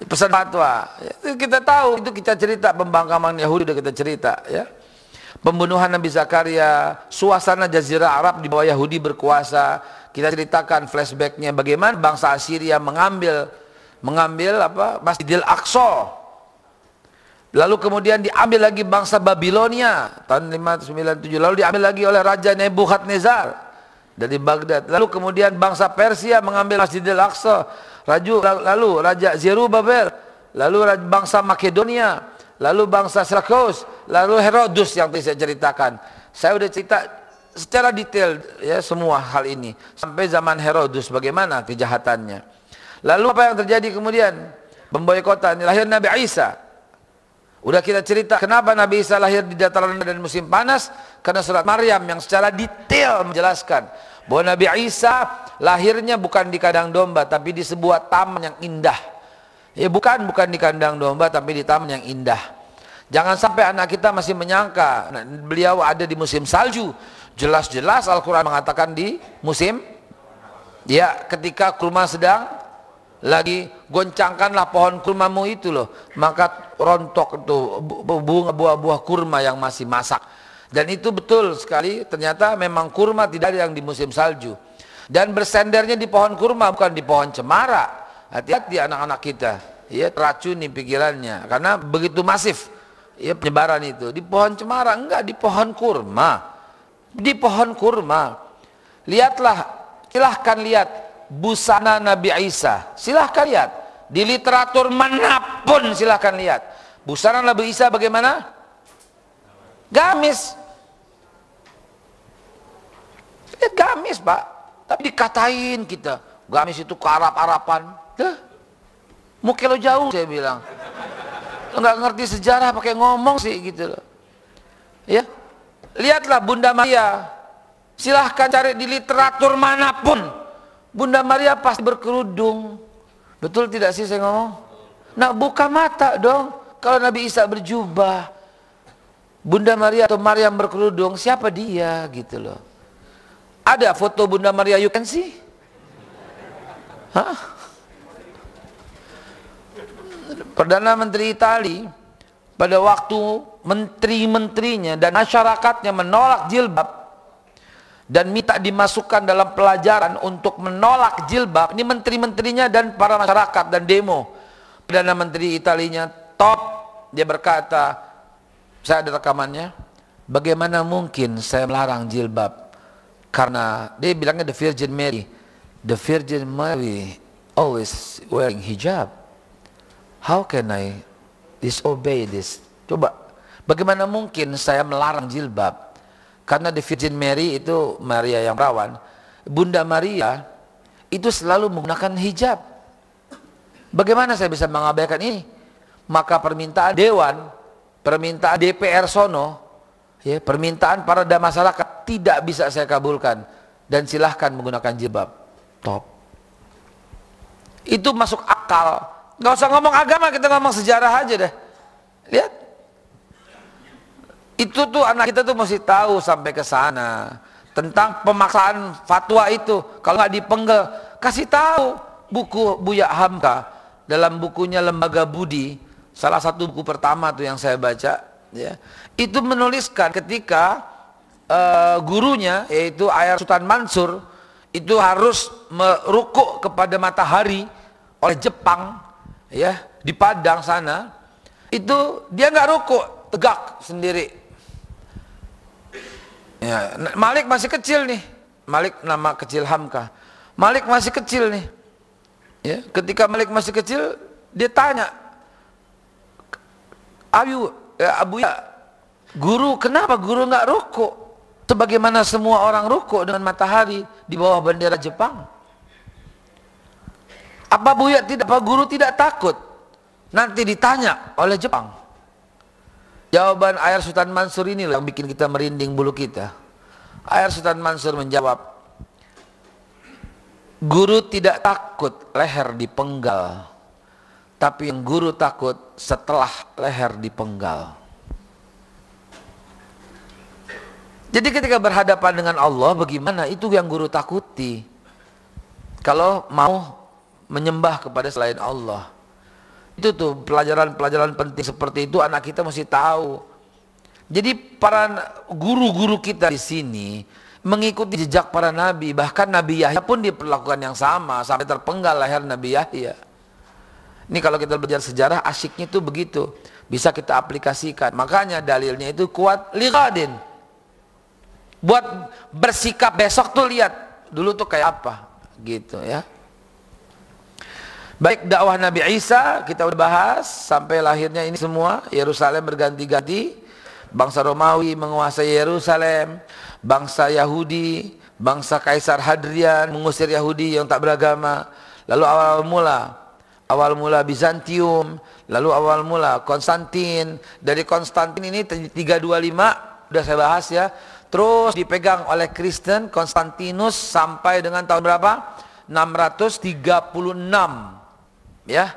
Pesan 0.03 0.29
fatwa. 0.29 0.83
Kita 1.23 1.63
tahu 1.63 2.03
itu 2.03 2.09
kita 2.11 2.33
cerita 2.35 2.75
pembangkaman 2.75 3.39
Yahudi 3.39 3.71
udah 3.71 3.77
kita 3.77 3.91
cerita 3.95 4.33
ya 4.51 4.67
pembunuhan 5.41 5.89
Nabi 5.89 6.11
Zakaria 6.11 7.01
suasana 7.09 7.65
jazirah 7.65 8.19
Arab 8.19 8.43
di 8.43 8.51
bawah 8.51 8.67
Yahudi 8.67 9.01
berkuasa. 9.01 9.81
Kita 10.13 10.29
ceritakan 10.29 10.85
flashbacknya 10.85 11.49
bagaimana 11.55 11.97
bangsa 11.97 12.37
Assyria 12.37 12.77
mengambil 12.77 13.49
mengambil 14.03 14.61
apa? 14.61 15.01
Masjidil 15.01 15.41
Aqsa. 15.41 16.21
Lalu 17.53 17.75
kemudian 17.77 18.21
diambil 18.21 18.69
lagi 18.69 18.81
bangsa 18.81 19.21
Babilonia 19.21 20.09
tahun 20.25 20.49
597 20.49 21.37
lalu 21.37 21.55
diambil 21.61 21.81
lagi 21.85 22.03
oleh 22.05 22.21
Raja 22.21 22.51
Nebukadnezar 22.57 23.47
dari 24.13 24.37
Baghdad. 24.37 24.89
Lalu 24.89 25.05
kemudian 25.09 25.53
bangsa 25.57 25.89
Persia 25.93 26.41
mengambil 26.41 26.81
Masjidil 26.85 27.17
Aqsa. 27.17 27.65
Raju, 28.03 28.43
lalu 28.43 28.89
Raja 28.99 29.33
Zerubabel 29.39 30.11
lalu 30.53 30.85
bangsa 31.09 31.41
Makedonia 31.41 32.32
lalu 32.63 32.87
bangsa 32.87 33.27
Syracuse 33.27 33.83
lalu 34.07 34.39
Herodus 34.39 34.95
yang 34.95 35.11
tadi 35.11 35.19
saya 35.19 35.35
ceritakan 35.35 35.99
saya 36.31 36.55
udah 36.55 36.69
cerita 36.71 36.97
secara 37.53 37.93
detail 37.93 38.41
ya 38.59 38.81
semua 38.81 39.21
hal 39.21 39.45
ini 39.45 39.77
sampai 39.93 40.25
zaman 40.25 40.57
Herodus 40.57 41.13
bagaimana 41.13 41.61
kejahatannya. 41.61 42.41
Lalu 43.05 43.25
apa 43.29 43.41
yang 43.53 43.55
terjadi 43.63 43.87
kemudian? 43.93 44.33
Pemboikotan 44.89 45.61
lahir 45.61 45.85
Nabi 45.89 46.05
Isa. 46.21 46.53
Udah 47.63 47.79
kita 47.79 48.03
cerita 48.03 48.37
kenapa 48.37 48.75
Nabi 48.75 49.01
Isa 49.01 49.17
lahir 49.17 49.45
di 49.45 49.55
dataran 49.55 49.95
dan 50.01 50.19
musim 50.19 50.45
panas 50.49 50.91
karena 51.23 51.41
surat 51.41 51.63
Maryam 51.63 52.03
yang 52.03 52.19
secara 52.19 52.51
detail 52.51 53.23
menjelaskan 53.23 53.87
bahwa 54.27 54.53
Nabi 54.53 54.65
Isa 54.83 55.47
lahirnya 55.57 56.19
bukan 56.19 56.51
di 56.51 56.59
kandang 56.59 56.91
domba 56.93 57.25
tapi 57.25 57.55
di 57.55 57.63
sebuah 57.65 58.09
taman 58.09 58.41
yang 58.51 58.57
indah. 58.61 59.12
Ya 59.73 59.89
bukan 59.89 60.29
bukan 60.29 60.53
di 60.53 60.61
kandang 60.61 61.01
domba 61.01 61.33
tapi 61.33 61.57
di 61.57 61.65
taman 61.65 61.97
yang 61.97 62.03
indah. 62.05 62.37
Jangan 63.09 63.37
sampai 63.37 63.73
anak 63.73 63.89
kita 63.89 64.13
masih 64.13 64.37
menyangka 64.37 65.09
nah, 65.09 65.25
beliau 65.25 65.81
ada 65.81 66.05
di 66.05 66.13
musim 66.13 66.45
salju. 66.45 66.93
Jelas-jelas 67.33 68.05
Al-Quran 68.05 68.45
mengatakan 68.45 68.93
di 68.93 69.17
musim 69.41 69.81
ya 70.85 71.25
ketika 71.25 71.73
kurma 71.73 72.05
sedang 72.05 72.45
lagi 73.25 73.65
goncangkanlah 73.89 74.69
pohon 74.69 75.01
kurmamu 75.01 75.49
itu 75.49 75.73
loh. 75.73 75.89
Maka 76.21 76.77
rontok 76.77 77.41
itu 77.41 77.57
bunga 78.05 78.53
buah-buah 78.53 78.99
kurma 79.01 79.41
yang 79.41 79.57
masih 79.57 79.89
masak. 79.89 80.21
Dan 80.69 80.85
itu 80.89 81.09
betul 81.09 81.57
sekali 81.57 82.05
ternyata 82.05 82.53
memang 82.53 82.93
kurma 82.93 83.25
tidak 83.25 83.57
ada 83.57 83.65
yang 83.65 83.73
di 83.73 83.81
musim 83.81 84.13
salju. 84.13 84.53
Dan 85.09 85.33
bersendernya 85.33 85.97
di 85.97 86.05
pohon 86.05 86.37
kurma 86.37 86.69
bukan 86.69 86.93
di 86.93 87.01
pohon 87.01 87.33
cemara 87.33 88.02
hati-hati 88.33 88.81
anak-anak 88.81 89.19
kita 89.21 89.53
ya 89.93 90.09
teracuni 90.09 90.65
pikirannya 90.73 91.45
karena 91.45 91.77
begitu 91.77 92.25
masif 92.25 92.73
ya 93.21 93.37
penyebaran 93.37 93.85
itu 93.85 94.09
di 94.09 94.25
pohon 94.25 94.57
cemara 94.57 94.97
enggak 94.97 95.21
di 95.21 95.37
pohon 95.37 95.69
kurma 95.77 96.41
di 97.13 97.37
pohon 97.37 97.77
kurma 97.77 98.33
lihatlah 99.05 99.57
silahkan 100.09 100.57
lihat 100.57 100.89
busana 101.33 101.97
Nabi 101.97 102.29
Isa. 102.45 102.93
Silahkan 102.93 103.49
lihat. 103.49 103.69
Di 104.13 104.21
literatur 104.21 104.93
mana 104.93 105.65
pun 105.65 105.89
silahkan 105.97 106.37
lihat. 106.37 106.61
Busana 107.01 107.41
Nabi 107.41 107.73
Isa 107.73 107.89
bagaimana? 107.89 108.53
Gamis. 109.89 110.53
Ya, 113.57 113.69
gamis 113.73 114.21
pak. 114.21 114.41
Tapi 114.85 115.01
dikatain 115.09 115.81
kita. 115.89 116.21
Gamis 116.45 116.83
itu 116.83 116.93
ke 116.93 117.07
Arab-Arapan. 118.17 118.51
Mau 119.43 119.51
kilo 119.59 119.75
jauh 119.75 120.07
saya 120.07 120.23
bilang. 120.23 120.63
Enggak 121.75 121.95
ngerti 121.99 122.23
sejarah 122.39 122.71
pakai 122.71 122.95
ngomong 122.95 123.35
sih 123.41 123.59
gitu 123.59 123.91
loh. 123.91 124.03
Ya. 125.03 125.27
Lihatlah 125.99 126.39
Bunda 126.39 126.71
Maria. 126.71 127.27
Silahkan 127.99 128.49
cari 128.49 128.73
di 128.73 128.87
literatur 128.89 129.53
mana 129.53 129.93
pun 130.01 130.17
Bunda 130.95 131.21
Maria 131.21 131.59
pasti 131.59 131.83
berkerudung. 131.83 132.79
Betul 133.43 133.67
tidak 133.67 133.91
sih 133.91 134.07
saya 134.07 134.23
ngomong? 134.23 134.51
Nah 135.19 135.35
buka 135.35 135.67
mata 135.67 136.15
dong. 136.15 136.55
Kalau 136.79 137.03
Nabi 137.03 137.27
Isa 137.27 137.43
berjubah. 137.43 138.31
Bunda 139.43 139.75
Maria 139.75 140.07
atau 140.07 140.15
Maryam 140.15 140.55
berkerudung, 140.55 141.19
siapa 141.19 141.51
dia 141.51 142.07
gitu 142.15 142.39
loh. 142.39 142.63
Ada 143.67 143.91
foto 143.91 144.23
Bunda 144.23 144.55
Maria 144.55 144.79
you 144.79 144.87
can 144.87 145.03
see? 145.03 145.35
Hah? 147.11 147.52
Perdana 150.53 150.97
Menteri 150.97 151.33
Itali 151.33 151.83
pada 152.53 152.77
waktu 152.77 153.19
menteri-menterinya 153.65 154.93
dan 154.99 155.11
masyarakatnya 155.15 155.91
menolak 155.95 156.51
jilbab 156.53 156.87
dan 158.05 158.29
minta 158.29 158.59
dimasukkan 158.59 159.23
dalam 159.23 159.55
pelajaran 159.55 160.19
untuk 160.21 160.59
menolak 160.59 161.25
jilbab 161.31 161.73
ini 161.73 161.81
menteri-menterinya 161.87 162.67
dan 162.67 162.93
para 162.99 163.17
masyarakat 163.17 163.65
dan 163.71 163.83
demo. 163.87 164.35
Perdana 164.83 165.15
Menteri 165.15 165.55
Italinya 165.55 166.11
top. 166.35 166.83
Dia 167.15 167.23
berkata 167.23 167.97
saya 168.83 169.01
ada 169.01 169.17
rekamannya. 169.17 169.71
Bagaimana 170.27 170.83
mungkin 170.83 171.39
saya 171.39 171.67
melarang 171.67 172.07
jilbab? 172.11 172.75
Karena 173.31 173.95
dia 173.97 174.11
bilangnya 174.13 174.45
the 174.45 174.55
Virgin 174.55 174.91
Mary. 174.91 175.23
The 175.83 175.95
Virgin 175.95 176.43
Mary 176.47 177.17
always 177.55 178.23
wearing 178.27 178.59
hijab 178.59 179.22
how 180.23 180.47
can 180.47 180.71
I 180.71 180.95
disobey 181.59 182.23
this 182.23 182.63
coba 182.87 183.11
bagaimana 183.67 184.07
mungkin 184.07 184.55
saya 184.55 184.87
melarang 184.87 185.27
jilbab 185.27 185.93
karena 186.43 186.69
the 186.75 186.83
Virgin 186.83 187.15
Mary 187.15 187.55
itu 187.59 187.95
Maria 188.03 188.43
yang 188.43 188.55
perawan. 188.59 188.99
Bunda 189.47 189.83
Maria 189.87 190.43
itu 191.07 191.31
selalu 191.31 191.71
menggunakan 191.71 192.15
hijab. 192.19 192.59
Bagaimana 193.95 194.35
saya 194.35 194.51
bisa 194.51 194.67
mengabaikan 194.67 195.19
ini? 195.23 195.47
Maka 196.07 196.39
permintaan 196.43 196.95
dewan, 196.99 197.47
permintaan 198.03 198.59
DPR 198.59 199.07
sono, 199.07 199.61
ya, 200.19 200.43
permintaan 200.43 201.07
para 201.07 201.23
masyarakat 201.23 202.03
tidak 202.03 202.43
bisa 202.43 202.67
saya 202.67 202.83
kabulkan 202.83 203.47
dan 203.87 204.03
silahkan 204.03 204.51
menggunakan 204.51 204.91
jilbab. 204.99 205.29
Top. 205.79 206.03
Itu 207.87 208.11
masuk 208.11 208.43
akal. 208.43 209.12
Gak 209.43 209.59
usah 209.59 209.67
ngomong 209.67 209.91
agama, 209.91 210.31
kita 210.31 210.47
ngomong 210.47 210.71
sejarah 210.71 211.11
aja 211.19 211.35
deh. 211.35 211.51
Lihat, 212.31 212.51
itu 214.55 214.81
tuh 214.87 215.03
anak 215.03 215.35
kita 215.35 215.43
tuh 215.43 215.51
mesti 215.51 215.83
tahu 215.83 216.23
sampai 216.23 216.55
ke 216.55 216.63
sana 216.63 217.43
tentang 217.75 218.23
pemaksaan 218.23 218.95
fatwa 219.03 219.51
itu. 219.51 219.83
Kalau 219.99 220.23
nggak 220.23 220.33
dipenggal, 220.39 220.81
kasih 221.19 221.43
tahu 221.51 221.99
buku 222.31 222.79
Buya 222.79 223.11
Hamka 223.11 223.67
dalam 224.07 224.39
bukunya 224.39 224.79
Lembaga 224.79 225.27
Budi, 225.27 225.75
salah 226.15 226.39
satu 226.39 226.71
buku 226.71 226.87
pertama 226.87 227.35
tuh 227.35 227.43
yang 227.43 227.59
saya 227.59 227.75
baca, 227.75 228.23
ya, 228.55 228.79
itu 229.19 229.43
menuliskan 229.43 230.15
ketika 230.15 230.87
uh, 231.51 231.99
gurunya 231.99 232.63
yaitu 232.71 233.11
Ayar 233.11 233.43
Sultan 233.43 233.67
Mansur 233.67 234.23
itu 234.71 234.95
harus 234.95 235.51
merukuk 235.67 236.63
kepada 236.63 236.95
matahari 236.95 237.67
oleh 238.23 238.37
Jepang, 238.39 239.02
ya 239.53 239.77
di 240.01 240.11
Padang 240.11 240.65
sana, 240.65 241.13
itu 241.69 242.25
dia 242.33 242.49
nggak 242.49 242.67
rukuk 242.73 243.05
tegak 243.29 243.79
sendiri 243.85 244.43
Ya, 246.63 246.95
Malik 247.19 247.43
masih 247.43 247.67
kecil 247.67 248.07
nih. 248.07 248.23
Malik 248.63 249.03
nama 249.03 249.35
kecil 249.35 249.67
Hamka. 249.67 250.07
Malik 250.55 250.87
masih 250.87 251.11
kecil 251.11 251.51
nih. 251.51 251.65
Ya, 252.63 252.79
ketika 252.95 253.27
Malik 253.27 253.51
masih 253.51 253.75
kecil, 253.75 254.15
dia 254.55 254.71
tanya, 254.71 255.11
Ayu, 257.35 257.75
ya, 257.99 258.23
Abu 258.23 258.39
ya, 258.39 258.55
guru 259.35 259.75
kenapa 259.75 260.15
guru 260.15 260.47
nggak 260.47 260.67
ruku? 260.71 261.07
Sebagaimana 261.67 262.23
semua 262.23 262.63
orang 262.63 262.87
ruku 262.87 263.25
dengan 263.27 263.43
matahari 263.43 264.05
di 264.29 264.35
bawah 264.39 264.63
bendera 264.63 264.95
Jepang. 264.95 265.43
Apa 267.73 267.97
Buya 267.97 268.21
tidak, 268.21 268.45
apa 268.45 268.61
guru 268.61 268.85
tidak 268.85 269.17
takut? 269.17 269.57
Nanti 270.29 270.61
ditanya 270.61 271.33
oleh 271.41 271.57
Jepang. 271.57 271.89
Jawaban 273.33 273.81
Ayar 273.81 274.05
Sultan 274.05 274.29
Mansur 274.29 274.69
ini 274.69 274.85
yang 274.85 275.01
bikin 275.01 275.25
kita 275.25 275.49
merinding 275.49 275.97
bulu 275.97 276.13
kita. 276.13 276.53
Ayar 277.25 277.49
Sultan 277.49 277.81
Mansur 277.81 278.13
menjawab, 278.13 278.73
Guru 280.83 281.23
tidak 281.31 281.63
takut 281.63 282.11
leher 282.35 282.75
dipenggal, 282.75 283.71
tapi 284.59 284.91
yang 284.91 284.99
guru 284.99 285.31
takut 285.31 285.79
setelah 285.95 286.51
leher 286.75 287.15
dipenggal. 287.23 287.95
Jadi 291.31 291.47
ketika 291.55 291.79
berhadapan 291.79 292.35
dengan 292.35 292.55
Allah 292.59 292.91
bagaimana 292.99 293.47
itu 293.47 293.71
yang 293.71 293.87
guru 293.87 294.11
takuti. 294.11 294.83
Kalau 296.03 296.51
mau 296.51 297.02
menyembah 297.47 298.07
kepada 298.07 298.27
selain 298.31 298.59
Allah. 298.59 299.09
Itu 299.93 300.13
tuh 300.13 300.41
pelajaran-pelajaran 300.41 301.37
penting 301.37 301.65
seperti 301.65 302.09
itu 302.09 302.17
anak 302.19 302.41
kita 302.49 302.65
mesti 302.65 302.83
tahu. 302.87 303.41
Jadi 304.31 304.55
para 304.55 305.13
guru-guru 305.51 306.17
kita 306.17 306.49
di 306.49 306.57
sini 306.57 307.09
mengikuti 307.63 308.19
jejak 308.19 308.51
para 308.51 308.73
nabi, 308.73 309.15
bahkan 309.15 309.47
Nabi 309.47 309.85
Yahya 309.85 310.03
pun 310.03 310.19
diperlakukan 310.19 310.79
yang 310.83 310.95
sama 310.97 311.45
sampai 311.47 311.63
terpenggal 311.63 312.19
leher 312.19 312.43
Nabi 312.43 312.75
Yahya. 312.75 313.15
Ini 314.27 314.39
kalau 314.39 314.57
kita 314.57 314.75
belajar 314.79 315.03
sejarah 315.03 315.39
asyiknya 315.43 315.85
itu 315.87 315.99
begitu, 315.99 316.51
bisa 316.87 317.11
kita 317.13 317.39
aplikasikan. 317.39 318.15
Makanya 318.15 318.59
dalilnya 318.63 319.11
itu 319.11 319.27
kuat 319.31 319.71
liqadin. 319.75 320.31
Buat 321.83 322.31
bersikap 322.51 323.15
besok 323.19 323.51
tuh 323.51 323.67
lihat 323.67 323.91
dulu 324.31 324.55
tuh 324.55 324.67
kayak 324.67 324.99
apa 324.99 325.27
gitu 325.59 325.99
ya. 326.01 326.23
Baik 328.21 328.45
dakwah 328.45 328.77
Nabi 328.77 329.01
Isa 329.09 329.65
kita 329.65 329.89
udah 329.89 329.97
bahas 329.97 330.45
sampai 330.45 331.01
lahirnya 331.01 331.49
ini 331.49 331.57
semua 331.57 332.05
Yerusalem 332.13 332.61
berganti-ganti 332.61 333.57
bangsa 334.13 334.45
Romawi 334.45 334.93
menguasai 334.93 335.49
Yerusalem 335.49 336.37
bangsa 336.85 337.33
Yahudi 337.33 338.13
bangsa 338.37 338.77
Kaisar 338.77 339.17
Hadrian 339.17 339.89
mengusir 339.89 340.29
Yahudi 340.29 340.77
yang 340.77 340.85
tak 340.85 341.01
beragama 341.01 341.65
lalu 342.05 342.25
awal 342.29 342.61
mula 342.61 343.17
awal 343.65 343.97
mula 343.97 344.21
Bizantium 344.21 345.17
lalu 345.49 345.73
awal 345.73 346.05
mula 346.05 346.45
Konstantin 346.45 347.41
dari 347.65 347.81
Konstantin 347.81 348.45
ini 348.45 348.61
325 348.61 350.13
udah 350.13 350.21
saya 350.21 350.37
bahas 350.37 350.69
ya 350.69 350.93
terus 351.33 351.73
dipegang 351.73 352.29
oleh 352.29 352.53
Kristen 352.53 353.09
Konstantinus 353.09 353.97
sampai 353.97 354.61
dengan 354.61 354.85
tahun 354.85 355.01
berapa? 355.01 355.57
636 355.89 358.02
ya. 358.67 358.91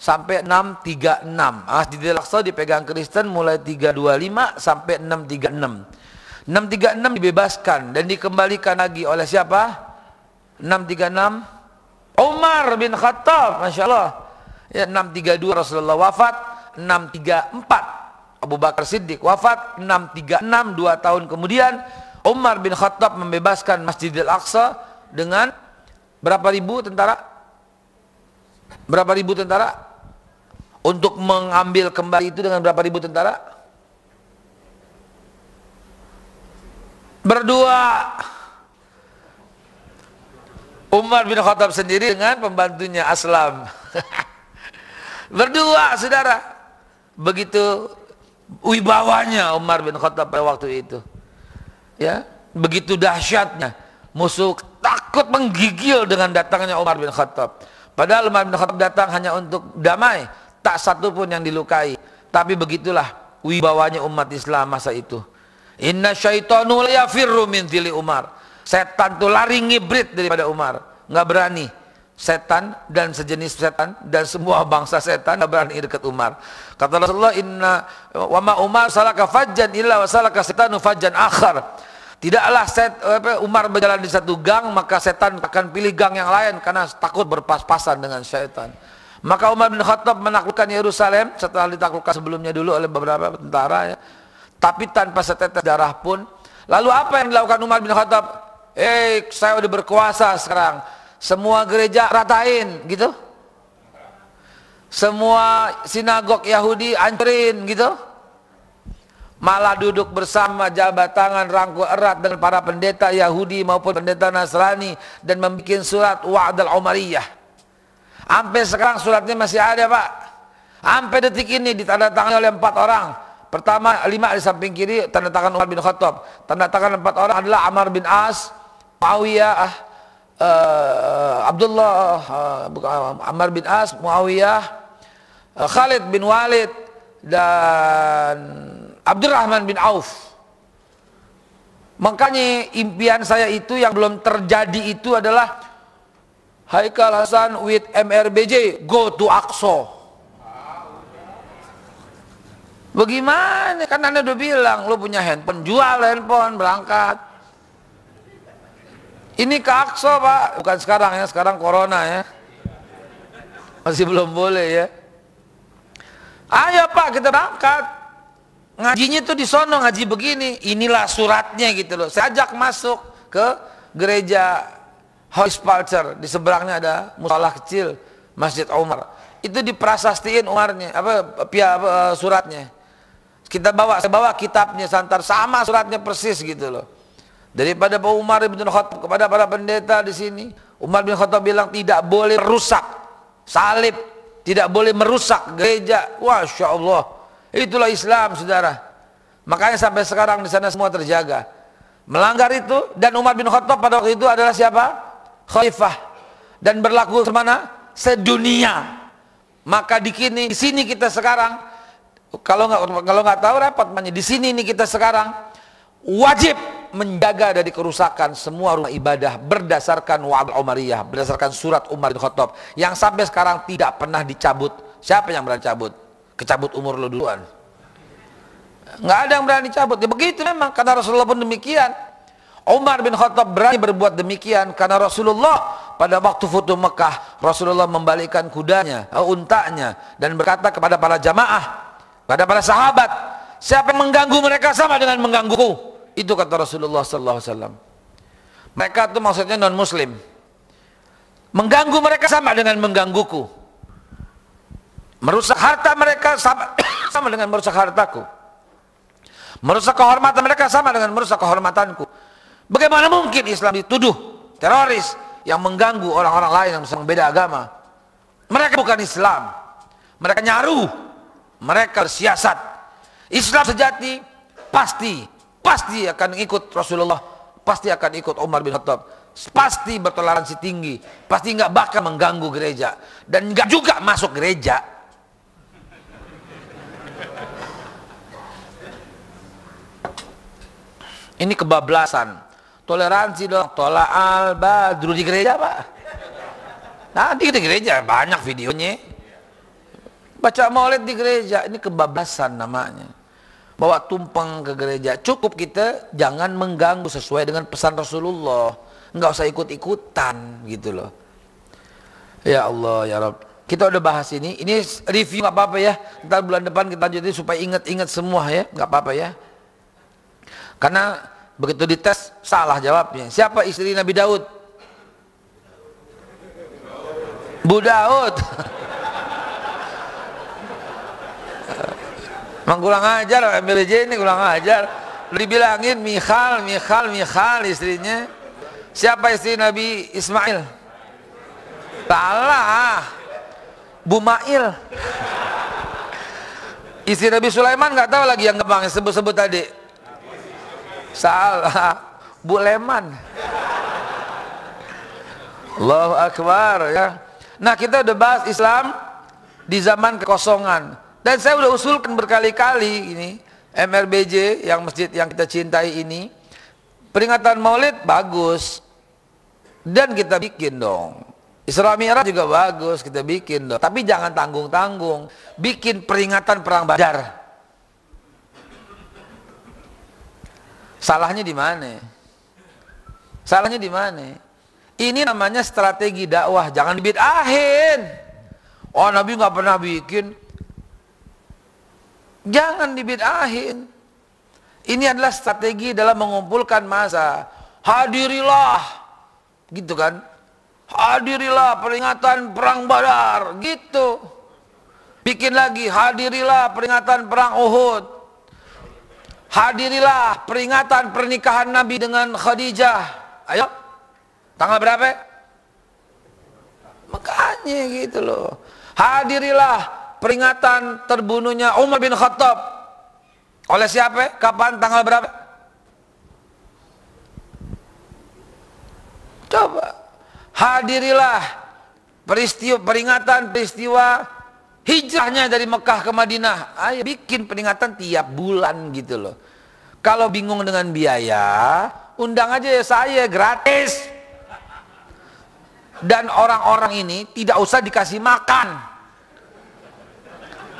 Sampai 0.00 0.40
636 0.40 1.28
Masjidil 1.68 2.16
Aqsa 2.16 2.40
dipegang 2.40 2.88
Kristen 2.88 3.28
mulai 3.28 3.60
325 3.60 4.56
sampai 4.56 4.96
636 4.96 6.48
636 6.48 7.20
dibebaskan 7.20 7.80
dan 7.92 8.08
dikembalikan 8.08 8.80
lagi 8.80 9.04
oleh 9.04 9.28
siapa? 9.28 9.76
636 10.56 11.60
Umar 12.20 12.64
bin 12.76 12.92
Khattab, 12.96 13.64
Masya 13.64 13.82
Allah. 13.84 14.08
Ya, 14.72 14.84
632 14.88 15.52
Rasulullah 15.52 15.96
wafat, 15.98 16.34
634 16.80 18.40
Abu 18.40 18.56
Bakar 18.56 18.84
Siddiq 18.88 19.20
wafat, 19.20 19.78
636 19.78 20.78
dua 20.78 20.96
tahun 20.96 21.28
kemudian 21.28 21.80
Umar 22.24 22.58
bin 22.60 22.72
Khattab 22.72 23.14
membebaskan 23.20 23.84
Masjidil 23.84 24.28
Aqsa 24.28 24.74
dengan 25.14 25.52
berapa 26.18 26.50
ribu 26.52 26.82
tentara? 26.82 27.29
Berapa 28.90 29.12
ribu 29.14 29.32
tentara? 29.36 29.74
Untuk 30.80 31.20
mengambil 31.20 31.92
kembali 31.92 32.32
itu 32.32 32.40
dengan 32.40 32.64
berapa 32.64 32.80
ribu 32.80 32.98
tentara? 32.98 33.36
Berdua 37.20 37.78
Umar 40.90 41.28
bin 41.28 41.38
Khattab 41.38 41.70
sendiri 41.70 42.16
dengan 42.16 42.40
pembantunya 42.40 43.06
Aslam. 43.06 43.68
Berdua 45.38 45.94
saudara. 46.00 46.40
Begitu 47.14 47.92
wibawanya 48.64 49.54
Umar 49.54 49.84
bin 49.84 49.94
Khattab 49.94 50.32
pada 50.32 50.42
waktu 50.42 50.82
itu. 50.82 50.98
Ya, 52.00 52.24
begitu 52.56 52.96
dahsyatnya 52.96 53.76
musuh 54.10 54.58
takut 54.82 55.30
menggigil 55.30 56.06
dengan 56.06 56.34
datangnya 56.34 56.78
Umar 56.78 56.98
bin 56.98 57.10
Khattab. 57.10 57.62
Padahal 58.00 58.32
Umar 58.32 58.48
bin 58.48 58.56
Khattab 58.56 58.80
datang 58.80 59.12
hanya 59.12 59.36
untuk 59.36 59.76
damai, 59.76 60.24
tak 60.64 60.80
satu 60.80 61.12
pun 61.12 61.28
yang 61.28 61.44
dilukai. 61.44 62.00
Tapi 62.32 62.56
begitulah 62.56 63.36
wibawanya 63.44 64.00
umat 64.08 64.32
Islam 64.32 64.72
masa 64.72 64.88
itu. 64.88 65.20
Inna 65.84 66.16
syaitanu 66.16 66.80
yafirru 66.88 67.44
min 67.44 67.68
Umar. 67.92 68.32
Setan 68.64 69.20
tuh 69.20 69.28
lari 69.28 69.60
ngibrit 69.60 70.16
daripada 70.16 70.48
Umar. 70.48 71.04
Nggak 71.12 71.26
berani. 71.28 71.66
Setan 72.16 72.72
dan 72.88 73.12
sejenis 73.12 73.60
setan 73.60 73.92
dan 74.08 74.24
semua 74.24 74.64
bangsa 74.64 74.96
setan 74.96 75.36
nggak 75.36 75.50
berani 75.52 75.76
dekat 75.84 76.00
Umar. 76.08 76.40
Kata 76.80 77.04
Rasulullah 77.04 77.36
inna 77.36 77.84
wama 78.16 78.64
Umar 78.64 78.88
salaka 78.88 79.28
fajjan 79.28 79.76
illa 79.76 80.00
wa 80.00 80.08
salaka 80.08 80.40
setanu 80.40 80.80
fajjan 80.80 81.12
akhar. 81.12 81.76
Tidaklah 82.20 82.64
set, 82.68 83.00
Umar 83.40 83.72
berjalan 83.72 84.04
di 84.04 84.10
satu 84.12 84.36
gang 84.36 84.68
maka 84.76 85.00
setan 85.00 85.40
akan 85.40 85.72
pilih 85.72 85.96
gang 85.96 86.20
yang 86.20 86.28
lain 86.28 86.60
karena 86.60 86.84
takut 86.84 87.24
berpas-pasan 87.24 87.96
dengan 87.96 88.20
setan. 88.20 88.76
Maka 89.24 89.48
Umar 89.52 89.72
bin 89.72 89.80
Khattab 89.80 90.20
menaklukkan 90.20 90.68
Yerusalem 90.68 91.32
setelah 91.40 91.72
ditaklukkan 91.72 92.20
sebelumnya 92.20 92.52
dulu 92.52 92.76
oleh 92.76 92.88
beberapa 92.88 93.36
tentara 93.36 93.80
ya 93.92 93.96
tapi 94.60 94.92
tanpa 94.92 95.24
setetes 95.24 95.64
darah 95.64 95.96
pun. 95.96 96.22
Lalu 96.68 96.88
apa 96.92 97.24
yang 97.24 97.32
dilakukan 97.32 97.58
Umar 97.64 97.80
bin 97.80 97.90
Khattab? 97.90 98.24
Eh, 98.76 99.26
saya 99.32 99.58
udah 99.58 99.70
berkuasa 99.72 100.36
sekarang. 100.36 100.84
Semua 101.16 101.64
gereja 101.64 102.06
ratain, 102.12 102.84
gitu. 102.86 103.10
Semua 104.92 105.74
sinagog 105.88 106.44
Yahudi 106.44 106.94
ancurin, 106.94 107.64
gitu. 107.66 107.90
Malah 109.40 109.72
duduk 109.80 110.12
bersama 110.12 110.68
jabat 110.68 111.16
tangan 111.16 111.48
rangkul 111.48 111.88
erat 111.88 112.20
dengan 112.20 112.36
para 112.36 112.60
pendeta 112.60 113.08
Yahudi 113.08 113.64
maupun 113.64 113.96
pendeta 113.96 114.28
Nasrani 114.28 114.92
dan 115.24 115.40
membuat 115.40 115.80
surat 115.80 116.20
Wa'dal 116.28 116.68
Umariyah. 116.76 117.24
Sampai 118.28 118.62
sekarang 118.68 119.00
suratnya 119.00 119.34
masih 119.34 119.56
ada, 119.56 119.88
Pak. 119.88 120.08
Sampai 120.84 121.18
detik 121.24 121.48
ini 121.48 121.72
ditandatangani 121.72 122.36
oleh 122.36 122.52
empat 122.52 122.74
orang 122.76 123.06
Pertama 123.50 124.06
lima 124.06 124.30
di 124.30 124.38
samping 124.38 124.70
kiri 124.70 125.10
tanda 125.10 125.26
tangan 125.26 125.50
Umar 125.58 125.66
bin 125.66 125.82
Khattab. 125.82 126.22
Tanda 126.46 126.70
tangan 126.70 127.02
empat 127.02 127.14
orang 127.18 127.36
adalah 127.42 127.66
Amr 127.66 127.90
bin 127.90 128.06
As, 128.06 128.54
Muawiyah, 129.02 129.70
uh, 130.38 131.50
Abdullah, 131.50 132.22
uh, 132.70 133.26
Amr 133.26 133.50
bin 133.50 133.66
As, 133.66 133.90
Muawiyah, 133.98 134.62
uh, 135.58 135.66
Khalid 135.66 136.14
bin 136.14 136.22
Walid 136.22 136.70
dan 137.26 138.38
Abdurrahman 139.04 139.64
bin 139.64 139.80
Auf. 139.80 140.30
Makanya 142.00 142.72
impian 142.72 143.20
saya 143.28 143.44
itu 143.52 143.76
yang 143.76 143.92
belum 143.92 144.24
terjadi 144.24 144.80
itu 144.88 145.20
adalah 145.20 145.60
Haikal 146.70 147.12
Hasan 147.12 147.60
with 147.60 147.84
MRBJ 147.92 148.86
go 148.88 149.12
to 149.12 149.28
Aqsa. 149.28 150.00
Bagaimana? 152.90 153.86
Kan 153.86 154.02
anda 154.02 154.24
udah 154.24 154.38
bilang, 154.38 154.90
lo 154.90 154.98
punya 154.98 155.22
handphone, 155.22 155.62
jual 155.62 155.98
handphone, 156.02 156.58
berangkat. 156.58 157.20
Ini 159.38 159.56
ke 159.62 159.72
Akso 159.72 160.10
pak, 160.20 160.58
bukan 160.60 160.76
sekarang 160.80 161.12
ya, 161.16 161.24
sekarang 161.24 161.56
corona 161.56 162.00
ya. 162.04 162.22
Masih 163.86 164.04
belum 164.04 164.34
boleh 164.34 164.66
ya. 164.68 164.86
Ayo 166.50 166.84
pak 166.90 167.14
kita 167.14 167.30
berangkat. 167.30 167.99
Ngajinya 168.80 169.20
tuh 169.20 169.36
di 169.36 169.44
sono 169.44 169.76
ngaji 169.76 170.02
begini. 170.08 170.72
Inilah 170.72 171.04
suratnya 171.04 171.68
gitu 171.76 172.00
loh. 172.00 172.08
Saya 172.08 172.32
ajak 172.32 172.56
masuk 172.56 173.28
ke 173.28 173.46
gereja 173.92 174.64
Hospalter. 175.30 176.16
Di 176.16 176.26
seberangnya 176.26 176.74
ada 176.80 176.94
musola 177.20 177.52
kecil 177.52 177.94
Masjid 178.34 178.64
Umar. 178.72 179.20
Itu 179.40 179.60
diprasastiin 179.64 180.44
Umarnya, 180.48 180.92
apa 180.92 181.44
pia 181.48 181.76
suratnya. 182.16 182.68
Kita 183.50 183.74
bawa, 183.74 183.98
saya 183.98 184.12
bawa 184.12 184.30
kitabnya 184.36 184.86
santar 184.86 185.24
sama 185.26 185.64
suratnya 185.66 185.98
persis 185.98 186.38
gitu 186.38 186.70
loh. 186.70 186.86
Daripada 187.50 187.98
Pak 187.98 188.12
Umar 188.14 188.46
bin 188.46 188.62
Khattab 188.62 189.02
kepada 189.02 189.26
para 189.26 189.50
pendeta 189.50 190.06
di 190.06 190.14
sini, 190.14 190.54
Umar 190.78 191.02
bin 191.02 191.18
Khattab 191.18 191.42
bilang 191.42 191.66
tidak 191.74 192.06
boleh 192.06 192.38
merusak 192.38 192.84
salib, 193.42 193.98
tidak 194.46 194.70
boleh 194.70 194.94
merusak 194.94 195.58
gereja. 195.58 196.20
Masya 196.22 196.66
Allah, 196.70 197.02
itulah 197.52 197.90
Islam, 197.90 198.38
saudara. 198.38 198.78
Makanya 199.46 199.76
sampai 199.80 200.06
sekarang 200.06 200.46
di 200.46 200.50
sana 200.50 200.70
semua 200.70 200.86
terjaga. 200.92 201.48
Melanggar 202.06 202.50
itu 202.54 202.90
dan 202.98 203.14
Umar 203.14 203.34
bin 203.34 203.46
Khattab 203.46 203.78
pada 203.78 204.02
waktu 204.02 204.18
itu 204.18 204.26
adalah 204.26 204.54
siapa? 204.54 204.98
Khalifah 205.46 205.94
dan 206.62 206.82
berlaku 206.82 207.26
ke 207.26 207.32
mana? 207.34 207.66
Sedunia. 207.94 208.98
Maka 209.66 209.98
di 209.98 210.14
sini, 210.14 210.50
di 210.50 210.56
sini 210.56 210.82
kita 210.86 211.10
sekarang 211.10 211.58
kalau 212.42 212.70
nggak 212.70 212.80
kalau 213.06 213.22
nggak 213.26 213.40
tahu 213.42 213.56
repot 213.58 213.88
banyak. 213.90 214.14
Di 214.14 214.22
sini 214.22 214.54
nih 214.54 214.74
kita 214.74 214.86
sekarang 214.86 215.30
wajib 216.06 216.54
menjaga 216.90 217.62
dari 217.62 217.70
kerusakan 217.70 218.34
semua 218.34 218.74
rumah 218.74 218.90
ibadah 218.90 219.38
berdasarkan 219.38 220.18
wa'ad 220.26 220.48
Umariyah, 220.58 221.06
berdasarkan 221.06 221.50
surat 221.54 221.86
Umar 221.94 222.10
bin 222.10 222.18
Khattab 222.22 222.58
yang 222.74 222.98
sampai 222.98 223.26
sekarang 223.26 223.62
tidak 223.70 223.98
pernah 223.98 224.26
dicabut. 224.26 224.74
Siapa 224.98 225.30
yang 225.30 225.46
berani 225.46 225.62
cabut? 225.62 226.09
Kecabut 226.40 226.72
umur 226.72 226.96
lo 226.96 227.12
duluan. 227.12 227.44
Nggak 229.04 229.18
ada 229.28 229.32
yang 229.36 229.44
berani 229.44 229.68
cabut. 229.68 230.00
Ya 230.00 230.08
begitu 230.08 230.40
memang 230.40 230.72
karena 230.72 230.96
Rasulullah 230.96 231.28
pun 231.28 231.36
demikian. 231.36 231.92
Umar 232.64 233.04
bin 233.04 233.12
Khattab 233.12 233.52
berani 233.52 233.76
berbuat 233.76 234.16
demikian 234.16 234.72
karena 234.72 234.96
Rasulullah 235.00 235.76
pada 236.00 236.16
waktu 236.16 236.44
foto 236.48 236.76
Mekah 236.76 237.40
Rasulullah 237.44 237.88
membalikkan 237.88 238.48
kudanya, 238.48 239.08
untanya 239.20 239.96
dan 240.16 240.36
berkata 240.36 240.72
kepada 240.72 240.96
para 240.96 241.20
jamaah 241.20 241.92
pada 242.24 242.46
para 242.46 242.62
sahabat 242.62 243.10
siapa 243.58 243.90
yang 243.90 244.08
mengganggu 244.08 244.38
mereka 244.38 244.70
sama 244.70 244.96
dengan 245.02 245.18
menggangguku 245.18 245.70
itu 246.14 246.30
kata 246.30 246.62
Rasulullah 246.62 247.02
sallallahu 247.02 247.36
alaihi 247.42 247.48
wasallam 247.50 247.72
mereka 248.76 249.00
itu 249.10 249.18
maksudnya 249.18 249.56
non 249.58 249.74
muslim 249.74 250.14
mengganggu 251.50 251.98
mereka 251.98 252.30
sama 252.30 252.54
dengan 252.54 252.78
menggangguku 252.78 253.59
merusak 255.20 255.56
harta 255.56 255.92
mereka 255.96 256.36
sama, 256.40 256.76
sama 257.14 257.28
dengan 257.28 257.48
merusak 257.52 257.72
hartaku. 257.72 258.24
Merusak 259.60 259.92
kehormatan 259.92 260.40
mereka 260.40 260.72
sama 260.72 260.88
dengan 260.90 261.12
merusak 261.12 261.36
kehormatanku. 261.36 262.08
Bagaimana 262.70 263.12
mungkin 263.12 263.44
Islam 263.44 263.76
dituduh 263.76 264.14
teroris 264.56 265.16
yang 265.44 265.60
mengganggu 265.60 266.08
orang-orang 266.08 266.52
lain 266.52 266.70
yang 266.80 267.04
beda 267.04 267.28
agama? 267.28 267.68
Mereka 268.48 268.74
bukan 268.80 268.98
Islam. 269.04 269.52
Mereka 270.16 270.40
nyaru. 270.40 270.88
Mereka 271.60 272.08
bersiasat. 272.08 272.56
Islam 273.30 273.68
sejati 273.68 274.16
pasti 274.72 275.22
pasti 275.60 276.08
akan 276.08 276.34
ikut 276.40 276.72
Rasulullah, 276.72 277.20
pasti 277.62 277.92
akan 277.92 278.10
ikut 278.16 278.36
Umar 278.40 278.64
bin 278.64 278.72
Khattab, 278.74 279.30
pasti 279.52 280.00
bertoleransi 280.00 280.56
tinggi, 280.58 280.98
pasti 281.28 281.54
nggak 281.54 281.70
bakal 281.70 282.00
mengganggu 282.02 282.48
gereja. 282.50 282.96
Dan 283.22 283.52
nggak 283.52 283.68
juga 283.68 284.00
masuk 284.00 284.34
gereja. 284.34 284.99
Ini 291.40 291.56
kebablasan. 291.56 292.36
Toleransi 292.84 293.48
dong, 293.48 293.72
tola 293.72 294.12
al 294.12 294.60
badru 294.60 295.16
di 295.16 295.24
gereja 295.24 295.56
pak. 295.56 295.76
Nanti 297.16 297.48
di 297.48 297.60
gereja 297.62 298.04
banyak 298.04 298.40
videonya. 298.44 298.92
Baca 300.40 300.64
maulid 300.72 301.04
di 301.04 301.14
gereja, 301.16 301.64
ini 301.64 301.80
kebablasan 301.80 302.60
namanya. 302.60 303.08
Bawa 303.80 304.04
tumpeng 304.04 304.60
ke 304.60 304.72
gereja. 304.76 305.16
Cukup 305.16 305.56
kita 305.56 306.12
jangan 306.12 306.52
mengganggu 306.52 307.08
sesuai 307.08 307.48
dengan 307.48 307.64
pesan 307.64 307.96
Rasulullah. 307.96 308.76
Enggak 309.16 309.32
usah 309.32 309.48
ikut-ikutan 309.48 310.68
gitu 310.68 310.92
loh. 310.92 311.10
Ya 312.44 312.68
Allah 312.68 313.08
ya 313.08 313.16
Rabb. 313.16 313.48
Kita 313.64 313.88
udah 313.88 314.02
bahas 314.02 314.28
ini. 314.36 314.60
Ini 314.60 314.84
review 315.08 315.40
nggak 315.46 315.54
apa-apa 315.56 315.78
ya. 315.80 315.94
Ntar 316.26 316.44
bulan 316.44 316.62
depan 316.66 316.90
kita 316.92 317.00
lanjutin 317.08 317.32
supaya 317.32 317.58
ingat-ingat 317.62 318.08
semua 318.12 318.50
ya. 318.52 318.68
Nggak 318.68 318.88
apa-apa 318.90 319.12
ya. 319.16 319.32
Karena 320.80 321.20
begitu 321.60 321.84
dites 321.84 322.32
salah 322.40 322.80
jawabnya. 322.80 323.28
Siapa 323.28 323.68
istri 323.68 323.92
Nabi 323.92 324.16
Daud? 324.16 324.40
Bu 327.60 327.84
Daud. 327.84 328.40
Emang 332.64 332.80
kurang 332.80 333.04
ajar, 333.04 333.60
MBJ 333.60 334.08
ini 334.08 334.16
kurang 334.16 334.40
ajar. 334.40 334.88
Dibilangin 335.30 336.00
Michal, 336.00 336.64
Michal, 336.64 337.12
Michal 337.12 337.68
istrinya. 337.68 338.24
Siapa 338.96 339.36
istri 339.36 339.60
Nabi 339.60 340.08
Ismail? 340.16 340.64
Salah. 342.08 343.04
Bu 344.02 344.18
Mail. 344.18 344.74
Istri 347.10 347.30
Nabi 347.30 347.50
Sulaiman 347.50 347.90
nggak 347.94 348.10
tahu 348.10 348.24
lagi 348.26 348.46
yang 348.46 348.58
kebang 348.58 348.86
sebut-sebut 348.86 349.34
tadi. 349.34 349.79
Salah. 351.14 352.10
Bu 352.40 352.56
Leman. 352.56 353.12
Allahu 355.80 356.14
Akbar 356.16 356.78
ya. 356.92 357.06
Nah 357.60 357.74
kita 357.76 358.04
udah 358.04 358.16
bahas 358.16 358.42
Islam 358.48 358.92
di 359.64 359.80
zaman 359.80 360.20
kekosongan. 360.20 360.96
Dan 361.20 361.36
saya 361.36 361.60
udah 361.60 361.70
usulkan 361.72 362.16
berkali-kali 362.16 363.12
ini 363.12 363.30
MRBJ 363.76 364.64
yang 364.64 364.84
masjid 364.84 365.08
yang 365.12 365.28
kita 365.28 365.44
cintai 365.44 366.00
ini 366.00 366.32
peringatan 367.12 367.60
Maulid 367.60 368.02
bagus 368.08 368.80
dan 369.84 370.16
kita 370.16 370.40
bikin 370.40 370.80
dong. 370.80 371.22
Isra 371.68 371.94
Mi'raj 371.94 372.26
juga 372.26 372.50
bagus 372.50 373.04
kita 373.04 373.22
bikin 373.22 373.68
dong. 373.68 373.80
Tapi 373.80 374.02
jangan 374.02 374.34
tanggung-tanggung. 374.34 375.30
Bikin 375.54 376.02
peringatan 376.02 376.66
perang 376.66 376.88
Badar. 376.88 377.39
Salahnya 381.00 381.40
di 381.40 381.56
mana? 381.56 381.96
Salahnya 383.42 383.80
di 383.80 383.88
mana? 383.88 384.36
Ini 385.00 385.24
namanya 385.24 385.64
strategi 385.64 386.28
dakwah, 386.28 386.68
jangan 386.68 386.94
dibid'ahin. 387.00 388.00
Oh 388.92 389.08
Nabi 389.08 389.32
nggak 389.32 389.54
pernah 389.56 389.80
bikin, 389.80 390.36
Jangan 392.46 392.96
dibid'ahin. 392.96 393.84
Ini 394.88 395.04
adalah 395.12 395.28
strategi 395.28 395.92
dalam 395.92 396.16
mengumpulkan 396.16 396.88
masa. 396.88 397.44
Hadirilah. 397.84 398.80
Gitu 399.68 399.92
kan. 399.92 400.24
Hadirilah 400.88 401.78
peringatan 401.84 402.56
perang 402.56 402.88
badar. 402.88 403.60
Gitu. 403.60 404.16
Bikin 405.20 405.52
lagi. 405.52 405.84
Hadirilah 405.84 406.72
peringatan 406.72 407.28
perang 407.28 407.60
Uhud. 407.60 408.04
Hadirilah 409.50 410.46
peringatan 410.46 411.10
pernikahan 411.10 411.68
Nabi 411.74 411.98
dengan 411.98 412.32
Khadijah. 412.38 413.02
Ayo. 413.50 413.66
Tanggal 414.54 414.78
berapa? 414.78 415.10
Makanya 417.10 417.78
gitu 417.90 418.22
loh. 418.22 418.62
Hadirilah 418.94 419.78
peringatan 420.22 421.02
terbunuhnya 421.10 421.82
Umar 421.82 421.98
bin 421.98 422.14
Khattab 422.14 422.80
oleh 423.70 423.86
siapa? 423.90 424.38
Kapan? 424.38 424.78
Tanggal 424.78 425.02
berapa? 425.02 425.28
Coba 429.50 429.86
hadirilah 430.54 431.42
peristiwa 432.22 432.78
peringatan 432.78 433.50
peristiwa 433.50 434.22
hijrahnya 434.84 435.50
dari 435.50 435.66
Mekah 435.68 436.00
ke 436.04 436.10
Madinah. 436.12 436.76
Ayo 436.76 437.04
bikin 437.04 437.44
peringatan 437.44 437.96
tiap 437.96 438.32
bulan 438.32 438.92
gitu 438.94 439.16
loh. 439.20 439.36
Kalau 440.00 440.32
bingung 440.32 440.64
dengan 440.64 440.88
biaya, 440.88 441.88
undang 442.16 442.48
aja 442.56 442.68
ya 442.72 442.84
saya 442.84 443.28
gratis. 443.28 444.08
Dan 446.00 446.32
orang-orang 446.32 447.04
ini 447.04 447.18
tidak 447.36 447.60
usah 447.60 447.84
dikasih 447.84 448.24
makan. 448.24 448.72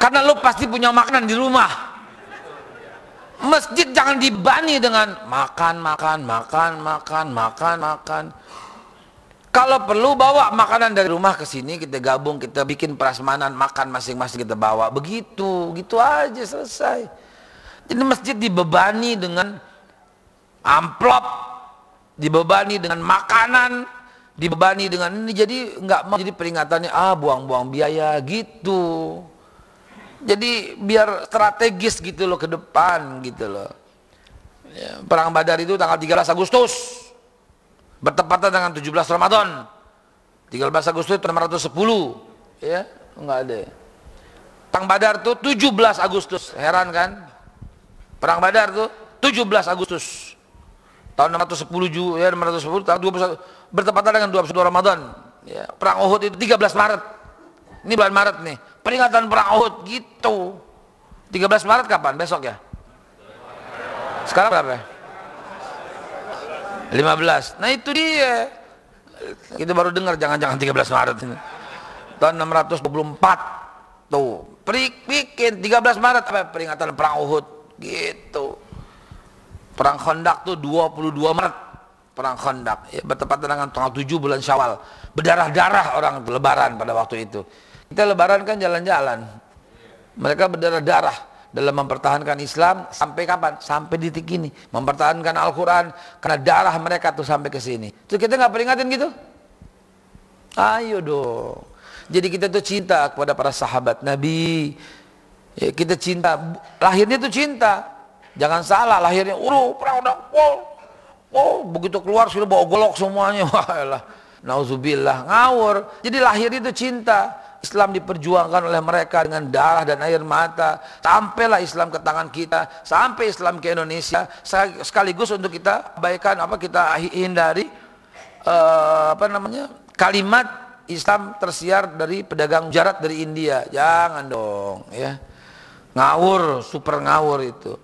Karena 0.00 0.24
lu 0.24 0.40
pasti 0.40 0.64
punya 0.64 0.88
makanan 0.88 1.28
di 1.28 1.36
rumah. 1.36 1.92
Masjid 3.44 3.88
jangan 3.92 4.16
dibani 4.16 4.80
dengan 4.80 5.12
makan, 5.28 5.80
makan, 5.80 6.18
makan, 6.24 6.72
makan, 6.80 7.26
makan, 7.32 7.76
makan. 7.76 8.24
Kalau 9.50 9.82
perlu 9.82 10.14
bawa 10.14 10.54
makanan 10.54 10.94
dari 10.94 11.10
rumah 11.10 11.34
ke 11.34 11.42
sini, 11.42 11.74
kita 11.74 11.98
gabung, 11.98 12.38
kita 12.38 12.62
bikin 12.62 12.94
prasmanan, 12.94 13.50
makan 13.50 13.90
masing-masing 13.90 14.46
kita 14.46 14.54
bawa. 14.54 14.94
Begitu, 14.94 15.74
gitu 15.74 15.98
aja 15.98 16.38
selesai. 16.38 17.10
Jadi 17.90 18.02
masjid 18.06 18.38
dibebani 18.38 19.18
dengan 19.18 19.58
amplop, 20.62 21.26
dibebani 22.14 22.78
dengan 22.78 23.02
makanan, 23.02 23.90
dibebani 24.38 24.86
dengan 24.86 25.10
ini. 25.18 25.34
Jadi 25.34 25.82
nggak 25.82 26.06
mau 26.06 26.14
jadi 26.14 26.30
peringatannya, 26.30 26.90
ah 26.94 27.18
buang-buang 27.18 27.74
biaya 27.74 28.14
gitu. 28.22 29.18
Jadi 30.22 30.78
biar 30.78 31.26
strategis 31.26 31.98
gitu 31.98 32.22
loh 32.30 32.38
ke 32.38 32.46
depan 32.46 33.18
gitu 33.26 33.50
loh. 33.50 33.70
Ya, 34.70 35.02
perang 35.02 35.34
Badar 35.34 35.58
itu 35.58 35.74
tanggal 35.74 35.98
13 35.98 36.30
Agustus. 36.30 37.02
Bertepatan 38.00 38.50
dengan 38.50 38.70
17 38.72 38.88
Ramadan. 39.12 39.68
13 40.50 40.90
Agustus 40.90 41.16
610. 41.20 42.64
Ya, 42.64 42.88
enggak 43.14 43.38
ada. 43.46 43.58
Perang 44.70 44.86
Badar 44.86 45.14
tuh 45.22 45.36
17 45.38 46.00
Agustus. 46.00 46.52
Heran 46.56 46.90
kan? 46.90 47.28
Perang 48.18 48.40
Badar 48.42 48.72
tuh 48.72 48.88
17 49.22 49.46
Agustus. 49.68 50.34
Tahun 51.14 51.30
610 51.36 52.16
ya 52.16 52.32
610 52.32 52.88
tahun 52.88 53.00
21 53.04 53.36
bertepatan 53.70 54.10
dengan 54.16 54.30
21 54.32 54.68
Ramadan. 54.68 54.98
Ya, 55.44 55.68
perang 55.76 56.04
Uhud 56.04 56.24
itu 56.24 56.36
13 56.36 56.56
Maret. 56.72 57.00
Ini 57.84 57.92
bulan 57.96 58.12
Maret 58.12 58.36
nih 58.44 58.56
peringatan 58.80 59.28
perang 59.28 59.60
Uhud 59.60 59.74
gitu 59.86 60.56
13 61.30 61.68
Maret 61.68 61.86
kapan? 61.86 62.18
besok 62.18 62.42
ya? 62.48 62.56
sekarang 64.26 64.50
berapa? 64.52 64.78
15 66.90 67.62
nah 67.62 67.70
itu 67.70 67.90
dia. 67.94 68.50
Kita 69.54 69.70
baru 69.76 69.92
dengar 69.92 70.16
jangan-jangan 70.16 70.56
13 70.58 70.74
Maret 70.74 71.16
ini. 71.28 71.36
Tahun 72.18 72.34
624 72.34 74.10
tuh 74.10 74.58
bikin 75.06 75.60
13 75.60 76.00
Maret. 76.00 76.24
Apa 76.26 76.50
peringatan 76.50 76.96
perang 76.98 77.22
Uhud? 77.22 77.76
Gitu. 77.78 78.56
Perang 79.76 79.96
Khandaq 80.00 80.44
tuh 80.48 80.56
22 80.58 81.14
Maret. 81.36 81.56
Perang 82.10 82.36
Khandaq 82.36 82.90
ya, 82.90 83.00
bertepatan 83.06 83.46
dengan 83.48 83.68
tanggal 83.70 83.92
7 83.94 84.04
bulan 84.18 84.40
Syawal. 84.42 84.82
Berdarah-darah 85.14 85.86
orang 85.94 86.14
lebaran 86.26 86.74
pada 86.74 86.92
waktu 86.96 87.28
itu. 87.28 87.40
Kita 87.86 88.02
lebaran 88.08 88.42
kan 88.42 88.58
jalan-jalan. 88.58 89.24
Mereka 90.18 90.50
berdarah-darah 90.50 91.29
dalam 91.50 91.74
mempertahankan 91.74 92.38
Islam 92.38 92.86
sampai 92.94 93.26
kapan? 93.26 93.58
Sampai 93.58 93.98
detik 93.98 94.26
ini. 94.30 94.50
Mempertahankan 94.70 95.34
Al-Quran 95.34 95.90
karena 96.22 96.38
darah 96.38 96.74
mereka 96.78 97.10
tuh 97.10 97.26
sampai 97.26 97.50
ke 97.50 97.58
sini. 97.58 97.90
Terus 98.06 98.22
kita 98.22 98.38
nggak 98.38 98.52
peringatin 98.54 98.86
gitu? 98.86 99.08
Ayo 100.54 100.98
dong. 101.02 101.62
Jadi 102.10 102.26
kita 102.26 102.46
tuh 102.50 102.62
cinta 102.62 103.06
kepada 103.10 103.34
para 103.34 103.54
sahabat 103.54 104.02
Nabi. 104.02 104.74
Ya, 105.54 105.70
kita 105.70 105.94
cinta. 105.94 106.38
Lahirnya 106.82 107.18
tuh 107.18 107.30
cinta. 107.30 107.86
Jangan 108.34 108.62
salah 108.62 108.98
lahirnya. 109.02 109.34
Uh, 109.38 109.74
perang 109.78 110.02
udah. 110.02 110.16
Wow. 110.30 110.54
Oh, 111.30 111.62
begitu 111.62 112.02
keluar 112.02 112.26
sudah 112.26 112.46
bawa 112.46 112.66
golok 112.66 112.94
semuanya. 112.98 113.46
Wah, 113.54 114.02
Nauzubillah 114.42 115.28
ngawur. 115.28 116.00
Jadi 116.02 116.18
lahir 116.18 116.50
itu 116.50 116.70
cinta. 116.74 117.49
Islam 117.60 117.92
diperjuangkan 117.92 118.72
oleh 118.72 118.80
mereka 118.80 119.20
dengan 119.20 119.44
darah 119.52 119.84
dan 119.84 120.00
air 120.00 120.24
mata. 120.24 120.80
Sampailah 121.04 121.60
Islam 121.60 121.92
ke 121.92 122.00
tangan 122.00 122.32
kita, 122.32 122.80
sampai 122.80 123.28
Islam 123.28 123.60
ke 123.60 123.76
Indonesia. 123.76 124.24
Sekaligus 124.80 125.28
untuk 125.36 125.52
kita 125.52 126.00
abaikan 126.00 126.40
apa 126.40 126.56
kita 126.56 126.96
hindari 127.12 127.68
uh, 128.48 129.12
apa 129.12 129.28
namanya 129.28 129.68
kalimat 129.92 130.48
Islam 130.88 131.36
tersiar 131.36 132.00
dari 132.00 132.24
pedagang 132.24 132.72
jarat 132.72 133.04
dari 133.04 133.20
India. 133.20 133.68
Jangan 133.68 134.24
dong, 134.26 134.88
ya. 134.96 135.20
Ngawur, 135.92 136.64
super 136.64 136.96
ngawur 137.04 137.44
itu. 137.44 137.76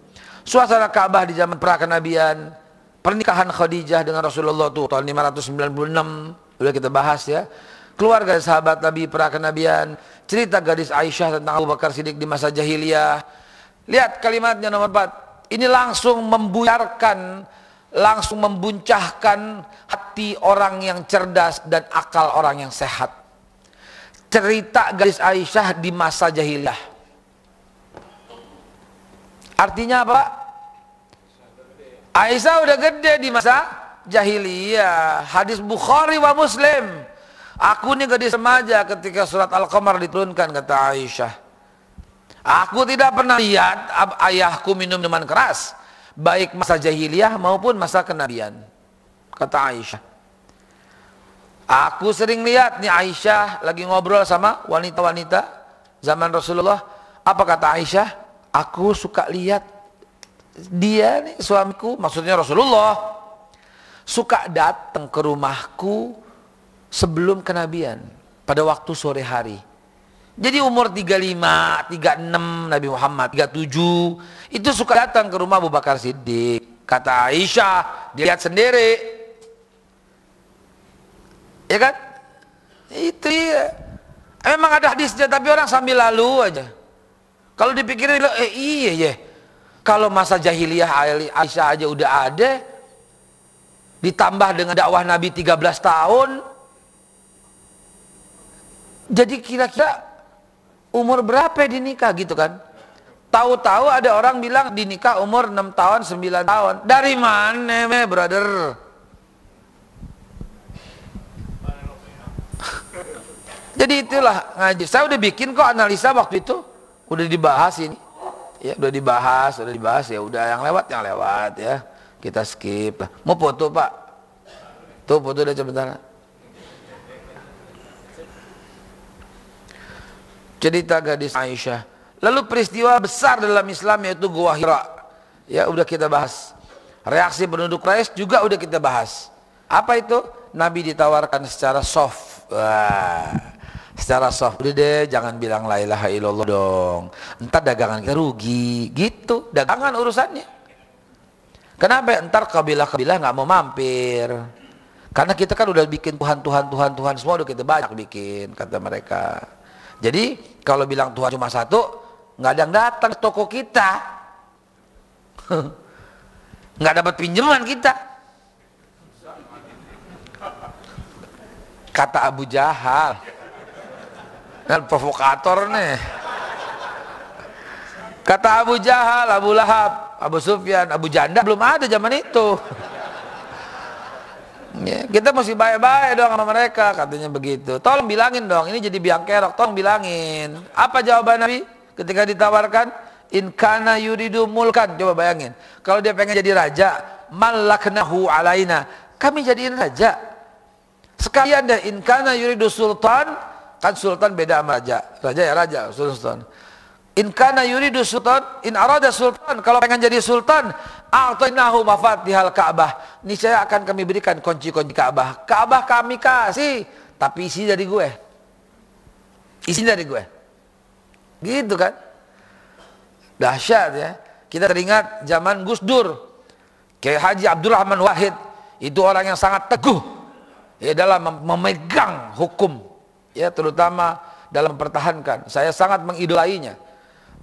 Suasana 0.47 0.89
Ka'bah 0.89 1.29
di 1.29 1.35
zaman 1.37 1.59
prakenabian, 1.61 2.49
pernikahan 3.05 3.51
Khadijah 3.51 4.07
dengan 4.07 4.24
Rasulullah 4.24 4.70
tuh 4.72 4.89
tahun 4.89 5.05
596, 5.05 6.62
udah 6.62 6.72
kita 6.72 6.89
bahas 6.89 7.27
ya 7.29 7.45
keluarga 7.97 8.36
sahabat 8.38 8.84
Nabi 8.84 9.09
pra 9.09 9.32
kenabian, 9.32 9.97
cerita 10.28 10.61
gadis 10.61 10.92
Aisyah 10.92 11.40
tentang 11.40 11.55
Abu 11.57 11.66
Bakar 11.66 11.90
Siddiq 11.90 12.20
di 12.20 12.28
masa 12.28 12.53
jahiliyah. 12.53 13.24
Lihat 13.88 14.20
kalimatnya 14.20 14.68
nomor 14.68 14.92
4. 14.92 15.51
Ini 15.51 15.66
langsung 15.66 16.20
membuyarkan, 16.28 17.42
langsung 17.97 18.38
membuncahkan 18.44 19.64
hati 19.88 20.36
orang 20.44 20.82
yang 20.84 20.99
cerdas 21.09 21.64
dan 21.64 21.86
akal 21.90 22.36
orang 22.36 22.66
yang 22.66 22.72
sehat. 22.74 23.26
cerita 24.26 24.92
gadis 24.92 25.22
Aisyah 25.22 25.78
di 25.78 25.90
masa 25.94 26.28
jahiliyah. 26.28 26.76
Artinya 29.57 30.05
apa? 30.05 30.20
Aisyah 32.12 32.55
udah 32.64 32.76
gede 32.76 33.12
di 33.24 33.28
masa 33.32 33.64
jahiliyah. 34.05 35.24
Hadis 35.24 35.62
Bukhari 35.64 36.20
wa 36.20 36.36
Muslim. 36.36 36.84
Aku 37.57 37.96
ini 37.96 38.04
gadis 38.04 38.36
remaja 38.36 38.84
ketika 38.84 39.24
surat 39.24 39.48
Al-Qamar 39.48 39.96
diturunkan 39.96 40.52
kata 40.52 40.92
Aisyah. 40.92 41.32
Aku 42.44 42.84
tidak 42.84 43.16
pernah 43.16 43.40
lihat 43.40 43.90
ayahku 44.20 44.76
minum 44.76 45.00
minuman 45.00 45.24
keras. 45.24 45.72
Baik 46.12 46.52
masa 46.52 46.76
jahiliyah 46.76 47.40
maupun 47.40 47.80
masa 47.80 48.04
kenabian. 48.04 48.61
Kata 49.32 49.72
Aisyah. 49.72 50.00
Aku 51.66 52.12
sering 52.12 52.44
lihat 52.44 52.78
nih 52.78 52.92
Aisyah 52.92 53.64
lagi 53.64 53.88
ngobrol 53.88 54.22
sama 54.28 54.62
wanita-wanita 54.68 55.48
zaman 56.04 56.30
Rasulullah. 56.30 56.78
Apa 57.24 57.42
kata 57.42 57.66
Aisyah? 57.80 58.09
Aku 58.52 58.92
suka 58.92 59.26
lihat 59.32 59.64
dia 60.57 61.20
nih 61.24 61.36
suamiku, 61.40 62.00
maksudnya 62.00 62.36
Rasulullah, 62.38 62.96
suka 64.07 64.48
datang 64.48 65.11
ke 65.12 65.20
rumahku 65.20 66.26
sebelum 66.97 67.44
kenabian 67.44 68.01
pada 68.49 68.64
waktu 68.64 68.97
sore 68.97 69.20
hari. 69.20 69.61
Jadi 70.36 70.64
umur 70.64 70.88
35, 70.92 71.92
36 71.92 72.72
Nabi 72.72 72.88
Muhammad, 72.88 73.28
37 73.32 74.57
itu 74.57 74.68
suka 74.72 75.05
datang 75.05 75.28
ke 75.28 75.36
rumah 75.36 75.61
Abu 75.61 75.68
Bakar 75.68 76.01
Siddiq. 76.01 76.88
Kata 76.88 77.28
Aisyah, 77.28 78.12
dilihat 78.16 78.40
sendiri. 78.40 78.90
Ya 81.68 81.78
kan? 81.82 81.94
Itu 82.92 83.28
ya. 83.28 83.74
Memang 84.47 84.78
ada 84.78 84.94
hadisnya 84.94 85.26
tapi 85.26 85.51
orang 85.51 85.66
sambil 85.66 85.99
lalu 85.99 86.53
aja. 86.53 86.64
Kalau 87.59 87.72
dipikirin 87.74 88.22
eh 88.22 88.53
iya 88.55 88.92
ya. 88.92 89.12
Kalau 89.82 90.12
masa 90.12 90.38
jahiliyah 90.38 90.88
Aisyah 91.34 91.66
aja 91.74 91.86
udah 91.90 92.11
ada 92.30 92.62
ditambah 94.05 94.51
dengan 94.55 94.74
dakwah 94.78 95.03
Nabi 95.03 95.32
13 95.34 95.59
tahun 95.82 96.55
jadi 99.07 99.38
kira-kira 99.38 100.02
umur 100.90 101.22
berapa 101.22 101.62
dinikah 101.68 102.11
gitu 102.16 102.34
kan? 102.34 102.59
Tahu-tahu 103.30 103.90
ada 103.90 104.16
orang 104.16 104.40
bilang 104.40 104.72
dinikah 104.72 105.20
umur 105.20 105.52
6 105.52 105.76
tahun, 105.76 106.00
9 106.09 106.46
tahun. 106.46 106.74
Dari 106.88 107.14
mana, 107.18 107.84
me, 107.84 108.00
brother? 108.09 108.46
Jadi 113.78 113.94
itulah 114.09 114.57
ngaji. 114.57 114.84
Saya 114.88 115.04
udah 115.04 115.18
bikin 115.20 115.52
kok 115.52 115.68
analisa 115.68 116.16
waktu 116.16 116.40
itu. 116.40 116.64
Udah 117.12 117.28
dibahas 117.28 117.76
ini. 117.82 117.98
Ya, 118.64 118.72
udah 118.74 118.88
dibahas, 118.88 119.61
udah 119.61 119.74
dibahas 119.74 120.09
ya. 120.09 120.18
Udah 120.24 120.57
yang 120.57 120.64
lewat, 120.64 120.88
yang 120.88 121.02
lewat 121.04 121.52
ya. 121.61 121.84
Kita 122.18 122.40
skip. 122.40 123.04
Mau 123.22 123.36
foto, 123.36 123.68
Pak? 123.68 123.90
Tuh 125.04 125.20
foto 125.20 125.44
udah 125.44 125.52
sebentar. 125.54 126.00
Cerita 130.61 131.00
gadis 131.00 131.36
Aisyah. 131.36 131.84
Lalu 132.20 132.48
peristiwa 132.48 132.96
besar 132.96 133.40
dalam 133.40 133.66
Islam 133.68 133.98
yaitu 134.09 134.26
Gua 134.32 134.57
Hira. 134.57 134.82
Ya 135.46 135.68
udah 135.68 135.84
kita 135.84 136.09
bahas. 136.09 136.57
Reaksi 137.07 137.46
penduduk 137.46 137.86
Quraisy 137.86 138.18
juga 138.18 138.42
udah 138.42 138.59
kita 138.59 138.82
bahas. 138.82 139.30
Apa 139.70 140.00
itu? 140.00 140.18
Nabi 140.57 140.90
ditawarkan 140.90 141.46
secara 141.46 141.84
soft. 141.84 142.50
Wah, 142.50 143.30
secara 143.94 144.32
soft. 144.34 144.59
Udah 144.59 144.74
deh, 144.74 145.07
jangan 145.07 145.38
bilang 145.38 145.70
la 145.70 145.78
ilaha 145.78 146.09
illallah 146.11 146.46
dong. 146.48 147.02
Entar 147.38 147.62
dagangan 147.62 148.02
kita 148.02 148.16
rugi. 148.16 148.90
Gitu, 148.90 149.52
dagangan 149.54 149.94
urusannya. 149.94 150.46
Kenapa? 151.76 152.18
Entar 152.18 152.48
kabilah-kabilah 152.48 153.20
nggak 153.20 153.34
mau 153.36 153.46
mampir. 153.46 154.32
Karena 155.12 155.32
kita 155.36 155.52
kan 155.52 155.68
udah 155.68 155.84
bikin 155.84 156.16
Tuhan, 156.16 156.40
Tuhan, 156.40 156.64
Tuhan, 156.72 156.90
Tuhan 156.96 157.14
semua 157.20 157.40
udah 157.40 157.48
kita 157.48 157.62
banyak 157.62 157.92
bikin, 158.04 158.52
kata 158.57 158.76
mereka. 158.80 159.44
Jadi 160.01 160.36
kalau 160.61 160.84
bilang 160.84 161.16
Tuhan 161.16 161.32
cuma 161.36 161.49
satu, 161.49 161.80
nggak 162.36 162.53
ada 162.53 162.61
yang 162.61 162.72
datang 162.74 163.11
ke 163.16 163.18
toko 163.20 163.49
kita, 163.49 163.90
nggak 166.80 166.94
dapat 167.01 167.14
pinjaman 167.16 167.62
kita. 167.64 167.92
Kata 171.97 172.28
Abu 172.28 172.44
Jahal, 172.44 173.16
dan 174.66 174.84
provokator 174.84 175.70
nih. 175.70 175.97
Kata 178.26 178.66
Abu 178.66 178.74
Jahal, 178.82 179.30
Abu 179.38 179.55
Lahab, 179.55 180.18
Abu 180.18 180.42
Sufyan, 180.42 180.90
Abu 180.90 181.07
Janda 181.07 181.47
belum 181.47 181.62
ada 181.62 181.86
zaman 181.86 182.11
itu. 182.11 182.59
Ya, 184.85 185.09
kita 185.09 185.33
mesti 185.33 185.57
baik-baik 185.57 186.20
dong 186.20 186.31
sama 186.37 186.45
mereka, 186.45 186.93
katanya 186.93 187.33
begitu. 187.33 187.81
Tolong 187.81 188.05
bilangin 188.05 188.45
dong, 188.45 188.68
ini 188.68 188.77
jadi 188.77 188.99
biang 189.01 189.24
kerok, 189.24 189.57
tolong 189.57 189.72
bilangin. 189.72 190.61
Apa 190.77 191.01
jawaban 191.01 191.49
Nabi 191.49 191.64
ketika 191.97 192.29
ditawarkan? 192.29 192.93
In 193.33 193.51
kana 193.51 193.97
yuridu 193.97 194.45
mulkan. 194.45 194.95
Coba 194.95 195.16
bayangin. 195.16 195.57
Kalau 195.81 196.05
dia 196.05 196.12
pengen 196.12 196.39
jadi 196.39 196.53
raja, 196.55 196.89
malaknahu 197.33 198.29
alaina. 198.29 198.85
Kami 199.16 199.43
jadiin 199.43 199.74
raja. 199.74 200.14
Sekalian 201.16 201.64
deh, 201.64 201.89
in 201.89 202.05
kana 202.05 202.37
yuridu 202.37 202.68
sultan, 202.68 203.33
kan 203.81 203.95
sultan 203.97 204.37
beda 204.37 204.61
sama 204.61 204.79
raja. 204.79 204.99
Raja 205.24 205.43
ya 205.43 205.53
raja, 205.57 205.81
sultan. 205.91 206.45
In 207.16 207.33
kana 207.33 207.64
yuridu 207.64 208.05
sultan, 208.05 208.45
in 208.61 208.77
arada 208.77 209.09
sultan. 209.09 209.64
Kalau 209.64 209.81
pengen 209.81 210.05
jadi 210.05 210.20
sultan, 210.20 210.68
a'tainahu 211.11 211.82
mafatihal 211.82 212.50
Ka'bah. 212.50 213.22
Ini 213.22 213.34
saya 213.36 213.62
akan 213.66 213.82
kami 213.82 214.02
berikan 214.07 214.38
kunci-kunci 214.38 214.94
Ka'bah. 214.94 215.46
Ka'bah 215.46 215.82
kami 215.86 216.16
kasih, 216.20 216.86
tapi 217.16 217.50
isi 217.50 217.66
dari 217.66 217.84
gue. 217.84 218.09
Isi 219.66 219.82
dari 219.82 220.07
gue. 220.07 220.22
Gitu 221.42 221.74
kan? 221.74 221.92
Dahsyat 223.36 223.90
ya. 223.96 224.11
Kita 224.46 224.70
teringat 224.70 225.26
zaman 225.26 225.66
Gus 225.66 225.82
Dur. 225.82 226.38
Kayak 227.02 227.20
Haji 227.34 227.44
Abdurrahman 227.50 228.00
Wahid. 228.00 228.32
Itu 228.78 229.02
orang 229.04 229.34
yang 229.34 229.38
sangat 229.38 229.68
teguh. 229.68 230.00
Ya 230.78 230.94
dalam 230.94 231.42
memegang 231.44 232.36
hukum. 232.38 232.80
Ya 233.36 233.52
terutama 233.52 234.16
dalam 234.48 234.78
mempertahankan. 234.78 235.50
Saya 235.50 235.74
sangat 235.74 236.07
mengidolainya 236.07 236.86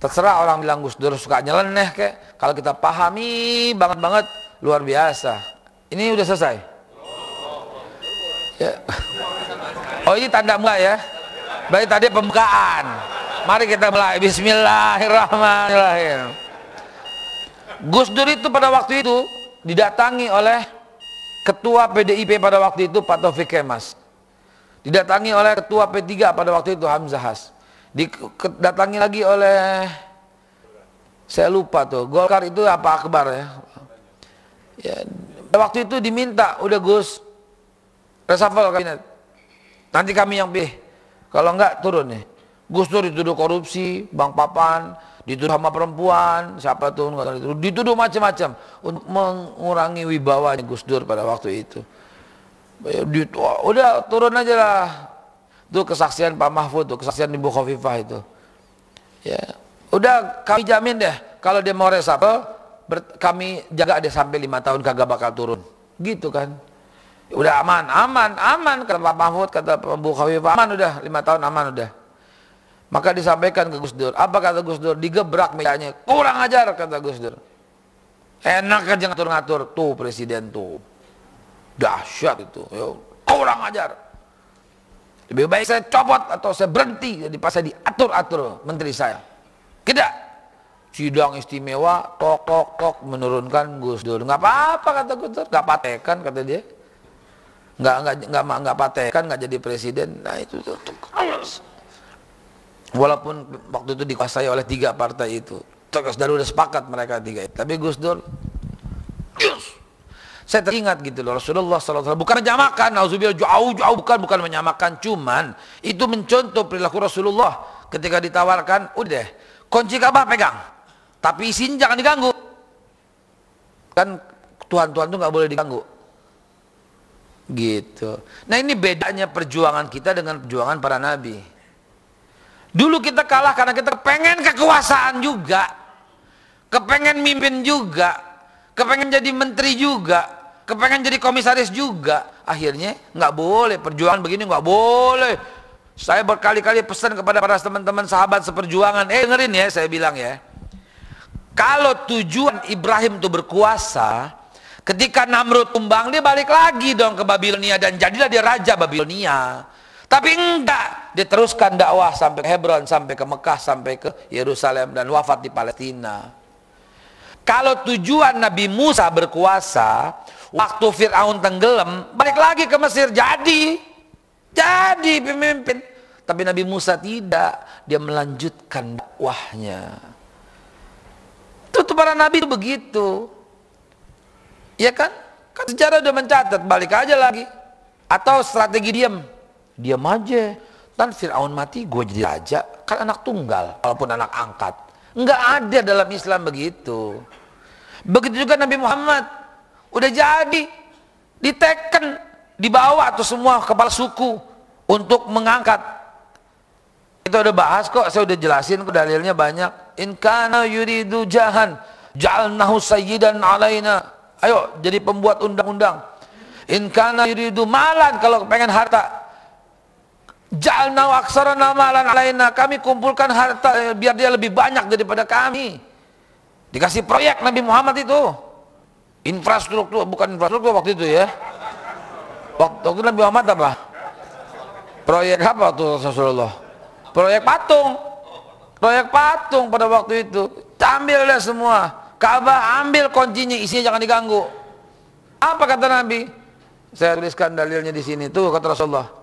Terserah 0.04 0.44
orang 0.44 0.60
bilang 0.60 0.84
Gus 0.84 1.00
Dur 1.00 1.16
suka 1.16 1.40
nyeleneh 1.40 1.96
kek. 1.96 2.36
Kalau 2.36 2.52
kita 2.52 2.76
pahami 2.76 3.72
banget 3.72 4.04
banget 4.04 4.28
luar 4.60 4.84
biasa. 4.84 5.40
Ini 5.96 6.12
udah 6.12 6.28
selesai. 6.28 6.60
Ya. 8.60 8.84
Oh 10.04 10.20
ini 10.20 10.28
tanda 10.28 10.60
mulai 10.60 10.84
ya. 10.84 11.00
Baik 11.72 11.88
tadi 11.88 12.12
pembukaan. 12.12 12.84
Mari 13.48 13.64
kita 13.64 13.88
mulai. 13.96 14.20
Bismillahirrahmanirrahim. 14.20 16.36
Gus 17.88 18.12
Dur 18.12 18.28
itu 18.28 18.52
pada 18.52 18.76
waktu 18.76 19.08
itu 19.08 19.24
didatangi 19.64 20.28
oleh 20.28 20.68
ketua 21.48 21.88
PDIP 21.88 22.44
pada 22.44 22.60
waktu 22.60 22.92
itu 22.92 23.00
Pak 23.00 23.24
Taufik 23.24 23.48
Kemas. 23.48 23.96
Didatangi 24.84 25.32
oleh 25.32 25.64
ketua 25.64 25.88
P3 25.88 26.36
pada 26.36 26.52
waktu 26.52 26.76
itu 26.76 26.84
Hamzah 26.84 27.24
Has 27.24 27.53
didatangi 27.94 28.98
lagi 28.98 29.22
oleh 29.22 29.88
saya 31.30 31.48
lupa 31.48 31.86
tuh. 31.86 32.10
Golkar 32.10 32.44
itu 32.46 32.66
apa 32.66 33.00
akbar 33.00 33.26
ya? 33.30 33.46
Ya 34.82 34.96
waktu 35.54 35.86
itu 35.86 36.02
diminta 36.02 36.58
udah 36.60 36.82
Gus 36.82 37.22
reshuffle 38.26 38.74
kabinet. 38.74 39.00
Nanti 39.94 40.12
kami 40.12 40.42
yang 40.42 40.50
pilih. 40.50 40.74
Kalau 41.30 41.54
enggak 41.54 41.86
turun 41.86 42.10
nih. 42.10 42.24
Gus 42.66 42.90
Dur 42.90 43.06
dituduh 43.06 43.38
korupsi 43.38 44.10
Bang 44.10 44.34
Papan 44.34 44.98
dituduh 45.24 45.56
sama 45.56 45.70
perempuan 45.70 46.58
siapa 46.58 46.90
tuh 46.90 47.14
enggak 47.14 47.38
dituduh, 47.38 47.58
dituduh 47.62 47.96
macam-macam 47.96 48.50
untuk 48.82 49.06
mengurangi 49.06 50.04
wibawanya 50.10 50.66
Gus 50.66 50.82
Dur 50.82 51.06
pada 51.06 51.22
waktu 51.22 51.62
itu. 51.62 51.86
Udah 53.64 54.04
turun 54.10 54.34
aja 54.34 54.54
lah 54.58 55.13
itu 55.74 55.82
kesaksian 55.82 56.38
Pak 56.38 56.54
Mahfud, 56.54 56.86
tuh, 56.86 57.02
kesaksian 57.02 57.34
Ibu 57.34 57.50
Khofifah 57.50 57.96
itu. 57.98 58.22
Ya. 59.26 59.42
Udah 59.90 60.46
kami 60.46 60.62
jamin 60.62 61.02
deh, 61.02 61.16
kalau 61.42 61.66
dia 61.66 61.74
mau 61.74 61.90
resapel, 61.90 62.46
kami 63.18 63.66
jaga 63.74 63.98
dia 63.98 64.14
sampai 64.14 64.38
lima 64.38 64.62
tahun 64.62 64.86
kagak 64.86 65.10
bakal 65.10 65.34
turun. 65.34 65.62
Gitu 65.98 66.30
kan. 66.30 66.54
Udah 67.34 67.66
aman, 67.66 67.90
aman, 67.90 68.38
aman 68.38 68.78
kata 68.86 69.02
Pak 69.02 69.16
Mahfud, 69.18 69.50
kata 69.50 69.74
Ibu 69.82 70.10
Khofifah, 70.14 70.52
aman 70.54 70.70
udah, 70.78 70.92
lima 71.02 71.26
tahun 71.26 71.42
aman 71.42 71.66
udah. 71.74 71.90
Maka 72.94 73.10
disampaikan 73.10 73.74
ke 73.74 73.82
Gus 73.82 73.98
Dur. 73.98 74.14
Apa 74.14 74.38
kata 74.38 74.62
Gus 74.62 74.78
Dur? 74.78 74.94
Digebrak 74.94 75.58
mejanya. 75.58 75.98
Kurang 76.06 76.38
ajar 76.46 76.70
kata 76.78 77.02
Gus 77.02 77.18
Dur. 77.18 77.34
Enak 78.46 78.94
aja 78.94 79.10
ngatur-ngatur. 79.10 79.74
Tuh 79.74 79.98
presiden 79.98 80.54
tuh. 80.54 80.78
Dahsyat 81.74 82.46
itu. 82.46 82.62
Yo, 82.70 83.02
kurang 83.26 83.66
ajar 83.66 84.03
Lebih 85.34 85.50
baik 85.50 85.66
saya 85.66 85.82
copot 85.90 86.30
atau 86.30 86.54
saya 86.54 86.70
berhenti 86.70 87.26
jadi 87.26 87.36
pas 87.42 87.50
saya 87.50 87.66
diatur-atur 87.66 88.62
menteri 88.70 88.94
saya. 88.94 89.18
Tidak. 89.82 90.12
Sidang 90.94 91.34
istimewa, 91.34 92.06
tok 92.22 92.46
tok 92.46 92.68
tok 92.78 92.96
menurunkan 93.02 93.82
Gus 93.82 94.06
Dur. 94.06 94.22
Nggak 94.22 94.38
apa-apa 94.38 94.90
kata 95.02 95.14
Gus 95.18 95.32
Dur, 95.34 95.46
nggak 95.50 95.66
patekan 95.66 96.22
kata 96.22 96.40
dia. 96.46 96.62
Nggak 97.82 97.96
nggak 98.06 98.16
nggak 98.30 98.44
nggak 98.62 98.78
patekan, 98.78 99.24
nggak 99.26 99.42
jadi 99.50 99.58
presiden. 99.58 100.22
Nah 100.22 100.38
itu 100.38 100.62
tuh. 100.62 100.78
Walaupun 102.94 103.36
waktu 103.74 103.98
itu 103.98 104.06
dikuasai 104.06 104.46
oleh 104.46 104.62
tiga 104.70 104.94
partai 104.94 105.42
itu. 105.42 105.58
Terus 105.90 106.14
dari 106.14 106.30
udah 106.30 106.46
sepakat 106.46 106.86
mereka 106.86 107.18
tiga 107.18 107.42
itu. 107.42 107.58
Tapi 107.58 107.74
Gus 107.82 107.98
Dur, 107.98 108.22
yes. 109.42 109.82
Saya 110.44 110.62
teringat 110.68 111.00
gitu 111.00 111.24
loh 111.24 111.40
Rasulullah 111.40 111.80
SAW 111.80 112.20
bukan 112.20 112.44
menyamakan, 112.44 112.92
nauzubillah 112.92 113.36
jauh-jauh 113.36 113.96
bukan 114.04 114.18
bukan 114.20 114.40
menyamakan, 114.44 115.00
cuman 115.00 115.56
itu 115.80 116.04
mencontoh 116.04 116.68
perilaku 116.68 117.00
Rasulullah 117.00 117.64
ketika 117.88 118.20
ditawarkan, 118.20 118.92
udah 119.00 119.26
kunci 119.72 119.96
Ka'bah 119.98 120.28
pegang, 120.28 120.58
tapi 121.24 121.56
isinya 121.56 121.88
jangan 121.88 121.96
diganggu. 121.96 122.32
Kan 123.96 124.20
Tuhan-Tuhan 124.68 125.08
itu 125.08 125.18
nggak 125.22 125.34
boleh 125.34 125.48
diganggu. 125.48 125.82
Gitu. 127.48 128.12
Nah 128.50 128.58
ini 128.60 128.74
bedanya 128.76 129.32
perjuangan 129.32 129.88
kita 129.88 130.12
dengan 130.16 130.44
perjuangan 130.44 130.80
para 130.84 131.00
nabi. 131.00 131.38
Dulu 132.74 132.98
kita 133.00 133.30
kalah 133.30 133.54
karena 133.54 133.72
kita 133.78 134.02
pengen 134.02 134.42
kekuasaan 134.42 135.22
juga, 135.22 135.70
kepengen 136.74 137.22
mimpin 137.22 137.62
juga, 137.62 138.33
kepengen 138.74 139.10
jadi 139.10 139.30
menteri 139.34 139.78
juga, 139.78 140.26
kepengen 140.66 141.06
jadi 141.06 141.18
komisaris 141.18 141.70
juga. 141.70 142.44
Akhirnya 142.44 142.98
nggak 143.16 143.34
boleh 143.34 143.78
perjuangan 143.80 144.20
begini 144.20 144.44
nggak 144.46 144.66
boleh. 144.66 145.36
Saya 145.94 146.26
berkali-kali 146.26 146.82
pesan 146.82 147.14
kepada 147.14 147.38
para 147.38 147.56
teman-teman 147.62 148.10
sahabat 148.10 148.42
seperjuangan, 148.44 149.14
eh 149.14 149.30
dengerin 149.30 149.54
ya 149.54 149.66
saya 149.70 149.86
bilang 149.86 150.18
ya. 150.18 150.42
Kalau 151.54 152.10
tujuan 152.10 152.66
Ibrahim 152.66 153.22
itu 153.22 153.30
berkuasa, 153.30 154.34
ketika 154.82 155.30
Namrud 155.30 155.70
tumbang 155.70 156.10
dia 156.10 156.18
balik 156.18 156.50
lagi 156.50 156.98
dong 156.98 157.14
ke 157.14 157.22
Babilonia 157.22 157.78
dan 157.78 157.94
jadilah 157.94 158.26
dia 158.26 158.42
raja 158.42 158.74
Babilonia. 158.74 159.70
Tapi 160.10 160.30
enggak, 160.34 161.14
dia 161.18 161.26
teruskan 161.26 161.74
dakwah 161.74 162.14
sampai 162.14 162.46
ke 162.46 162.50
Hebron, 162.50 162.86
sampai 162.86 163.14
ke 163.18 163.26
Mekah, 163.26 163.58
sampai 163.58 163.94
ke 163.98 164.10
Yerusalem 164.30 164.94
dan 164.94 165.10
wafat 165.10 165.42
di 165.42 165.50
Palestina. 165.50 166.43
Kalau 167.44 167.84
tujuan 167.84 168.40
Nabi 168.40 168.72
Musa 168.72 169.08
berkuasa, 169.12 170.16
waktu 170.56 170.86
Fir'aun 170.96 171.44
tenggelam, 171.44 172.16
balik 172.16 172.40
lagi 172.40 172.64
ke 172.68 172.78
Mesir, 172.80 173.12
jadi. 173.12 173.80
Jadi 174.56 175.14
pemimpin. 175.20 175.84
Tapi 176.24 176.42
Nabi 176.48 176.64
Musa 176.64 176.96
tidak, 176.96 177.84
dia 177.84 178.00
melanjutkan 178.00 178.96
dakwahnya. 178.96 180.00
Itu 181.74 181.92
para 181.98 182.16
nabi 182.16 182.40
itu 182.40 182.48
begitu. 182.48 183.08
Ya 184.80 184.96
kan? 184.96 185.12
Kan 185.52 185.68
sejarah 185.68 186.00
udah 186.00 186.14
mencatat, 186.16 186.62
balik 186.64 186.96
aja 186.96 187.20
lagi. 187.20 187.44
Atau 188.08 188.40
strategi 188.46 189.04
diam 189.04 189.20
diam 189.78 190.02
aja 190.06 190.54
dan 190.94 191.10
Fir'aun 191.10 191.50
mati 191.54 191.90
gue 191.90 192.04
jadi 192.06 192.22
raja 192.22 192.60
kan 192.86 193.02
anak 193.02 193.26
tunggal 193.26 193.82
walaupun 193.82 194.10
anak 194.14 194.30
angkat 194.30 194.76
nggak 195.14 195.42
ada 195.62 195.80
dalam 195.82 196.10
Islam 196.10 196.46
begitu. 196.46 197.22
Begitu 198.04 198.44
juga 198.44 198.60
Nabi 198.60 198.76
Muhammad. 198.76 199.24
Udah 199.94 200.10
jadi. 200.12 200.68
Diteken 201.40 202.20
dibawa 202.60 203.12
atau 203.12 203.24
semua 203.24 203.64
kepala 203.64 203.92
suku 203.92 204.40
untuk 204.88 205.28
mengangkat. 205.32 205.80
Itu 207.24 207.40
udah 207.40 207.56
bahas 207.56 207.88
kok 207.88 208.12
saya 208.12 208.28
udah 208.28 208.36
jelasin 208.36 208.84
kok 208.84 208.92
dalilnya 208.92 209.32
banyak. 209.32 210.00
In 210.04 210.20
kana 210.20 210.68
yuridu 210.68 211.24
jahan 211.28 211.80
ja'alnahu 212.20 212.84
sayyidan 212.84 213.40
alaina. 213.40 214.04
Ayo 214.44 214.76
jadi 214.84 215.00
pembuat 215.00 215.40
undang-undang. 215.40 216.04
In 216.68 216.92
kana 216.92 217.28
yuridu 217.28 217.64
malan 217.64 218.20
kalau 218.20 218.44
pengen 218.48 218.72
harta 218.72 219.23
Jalna 220.54 221.10
aksara 221.18 221.58
namalan 221.58 222.06
alaina. 222.06 222.54
Kami 222.54 222.78
kumpulkan 222.78 223.26
harta 223.34 223.74
eh, 223.74 223.94
biar 223.98 224.14
dia 224.14 224.30
lebih 224.30 224.54
banyak 224.54 224.86
daripada 224.86 225.26
kami. 225.26 225.82
Dikasih 226.70 227.02
proyek 227.06 227.42
Nabi 227.42 227.62
Muhammad 227.66 227.98
itu. 227.98 228.22
Infrastruktur, 229.24 230.04
bukan 230.06 230.38
infrastruktur 230.38 230.76
waktu 230.78 230.94
itu 230.94 231.06
ya. 231.10 231.26
Waktu 232.60 232.86
itu 232.86 233.02
Nabi 233.02 233.20
Muhammad 233.24 233.46
apa? 233.50 233.72
Proyek 235.10 235.42
apa 235.42 235.74
tuh 235.74 235.98
Rasulullah? 235.98 236.52
Proyek 237.10 237.42
patung. 237.42 237.98
Proyek 238.78 239.10
patung 239.10 239.74
pada 239.74 239.90
waktu 239.90 240.28
itu. 240.28 240.50
Ambil 240.84 241.26
deh 241.26 241.40
semua. 241.40 241.90
Ka'bah 242.20 242.84
ambil 242.84 243.10
kuncinya, 243.10 243.56
isinya 243.56 243.90
jangan 243.90 244.04
diganggu. 244.04 244.46
Apa 245.40 245.64
kata 245.64 245.88
Nabi? 245.90 246.28
Saya 246.94 247.18
tuliskan 247.18 247.58
dalilnya 247.58 247.90
di 247.90 248.04
sini 248.04 248.30
tuh 248.30 248.54
kata 248.54 248.76
Rasulullah 248.76 249.23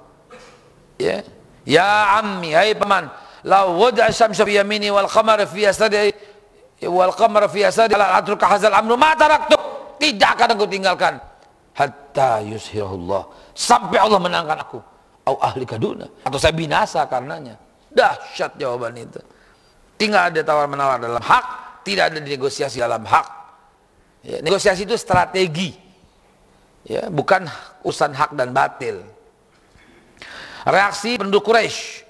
ya. 1.00 1.18
Ya 1.64 2.20
ammi 2.20 2.52
hai 2.52 2.76
paman. 2.76 3.08
La 3.44 3.64
wada 3.68 4.12
syamsu 4.12 4.44
fi 4.44 4.60
yamini 4.60 4.92
wal 4.92 5.08
qamara 5.08 5.48
fi 5.48 5.64
yasadi. 5.64 6.12
Wal 6.84 7.12
qamara 7.16 7.48
fi 7.48 7.64
yasadi. 7.64 7.96
La 7.96 8.20
atruka 8.20 8.44
hazal 8.48 8.72
amru. 8.76 9.00
Ma 9.00 9.16
taraktu. 9.16 9.56
Tidak 10.00 10.30
akan 10.36 10.56
aku 10.56 10.64
tinggalkan. 10.68 11.20
Hatta 11.76 12.40
yushirullah 12.44 13.52
sampai 13.56 14.00
Allah 14.00 14.20
menangkan 14.20 14.58
aku. 14.60 14.78
Au 15.28 15.36
ahli 15.40 15.64
kaduna. 15.68 16.08
Atau 16.24 16.40
saya 16.40 16.56
binasa 16.56 17.04
karenanya. 17.08 17.56
Dahsyat 17.92 18.56
jawaban 18.56 18.96
itu. 18.96 19.20
Tinggal 20.00 20.32
ada 20.32 20.40
tawar 20.40 20.64
menawar 20.64 20.96
dalam 20.96 21.20
hak. 21.20 21.44
Tidak 21.84 22.12
ada 22.12 22.18
negosiasi 22.20 22.80
dalam 22.80 23.04
hak. 23.04 23.26
Ya, 24.24 24.36
negosiasi 24.44 24.84
itu 24.84 24.96
strategi. 24.96 25.76
Ya 26.84 27.12
bukan 27.12 27.44
urusan 27.84 28.16
hak 28.16 28.32
dan 28.32 28.56
batil 28.56 29.04
reaksi 30.70 31.18
penduduk 31.18 31.44
Quraisy. 31.44 32.06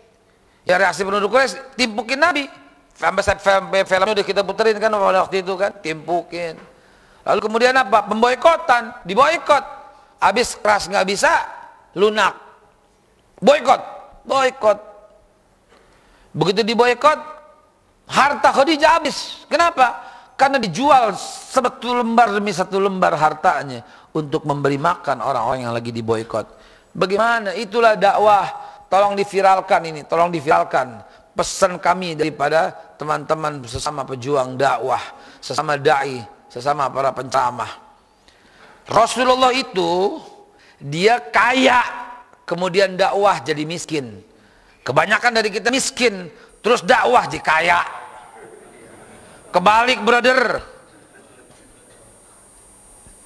Ya 0.68 0.76
reaksi 0.76 1.02
penduduk 1.02 1.32
Quraisy 1.32 1.56
timpukin 1.74 2.20
Nabi. 2.20 2.44
Sampai 3.00 3.88
filmnya 3.88 4.12
udah 4.12 4.26
kita 4.28 4.44
puterin 4.44 4.76
kan 4.76 4.92
waktu 4.92 5.40
itu 5.40 5.56
kan 5.56 5.72
timpukin. 5.80 6.60
Lalu 7.24 7.40
kemudian 7.40 7.72
apa? 7.72 8.04
Pemboikotan 8.04 9.00
diboikot. 9.08 9.64
Habis 10.20 10.60
keras 10.60 10.84
nggak 10.84 11.08
bisa 11.08 11.32
lunak. 11.96 12.36
Boikot 13.40 13.80
boikot. 14.28 14.78
Begitu 16.36 16.60
diboikot 16.62 17.18
harta 18.06 18.48
Khadijah 18.52 19.00
habis. 19.00 19.48
Kenapa? 19.48 20.06
Karena 20.36 20.60
dijual 20.60 21.16
satu 21.16 22.00
lembar 22.00 22.32
demi 22.32 22.52
satu 22.52 22.80
lembar 22.80 23.16
hartanya 23.16 23.84
untuk 24.12 24.44
memberi 24.44 24.80
makan 24.80 25.20
orang-orang 25.20 25.68
yang 25.68 25.74
lagi 25.76 25.92
diboikot 25.92 26.59
Bagaimana? 26.94 27.54
Itulah 27.54 27.94
dakwah. 27.94 28.46
Tolong 28.90 29.14
diviralkan 29.14 29.86
ini, 29.86 30.02
tolong 30.02 30.34
diviralkan. 30.34 30.98
Pesan 31.30 31.78
kami 31.78 32.18
daripada 32.18 32.74
teman-teman 32.98 33.62
sesama 33.62 34.02
pejuang 34.02 34.58
dakwah, 34.58 35.00
sesama 35.38 35.78
dai, 35.78 36.18
sesama 36.50 36.90
para 36.90 37.14
penceramah. 37.14 37.70
Rasulullah 38.90 39.54
itu 39.54 40.18
dia 40.82 41.22
kaya, 41.22 41.78
kemudian 42.42 42.98
dakwah 42.98 43.38
jadi 43.38 43.62
miskin. 43.62 44.26
Kebanyakan 44.82 45.38
dari 45.38 45.54
kita 45.54 45.70
miskin, 45.70 46.26
terus 46.58 46.82
dakwah 46.82 47.30
jadi 47.30 47.46
kaya. 47.46 47.80
Kebalik 49.54 50.02
brother. 50.02 50.66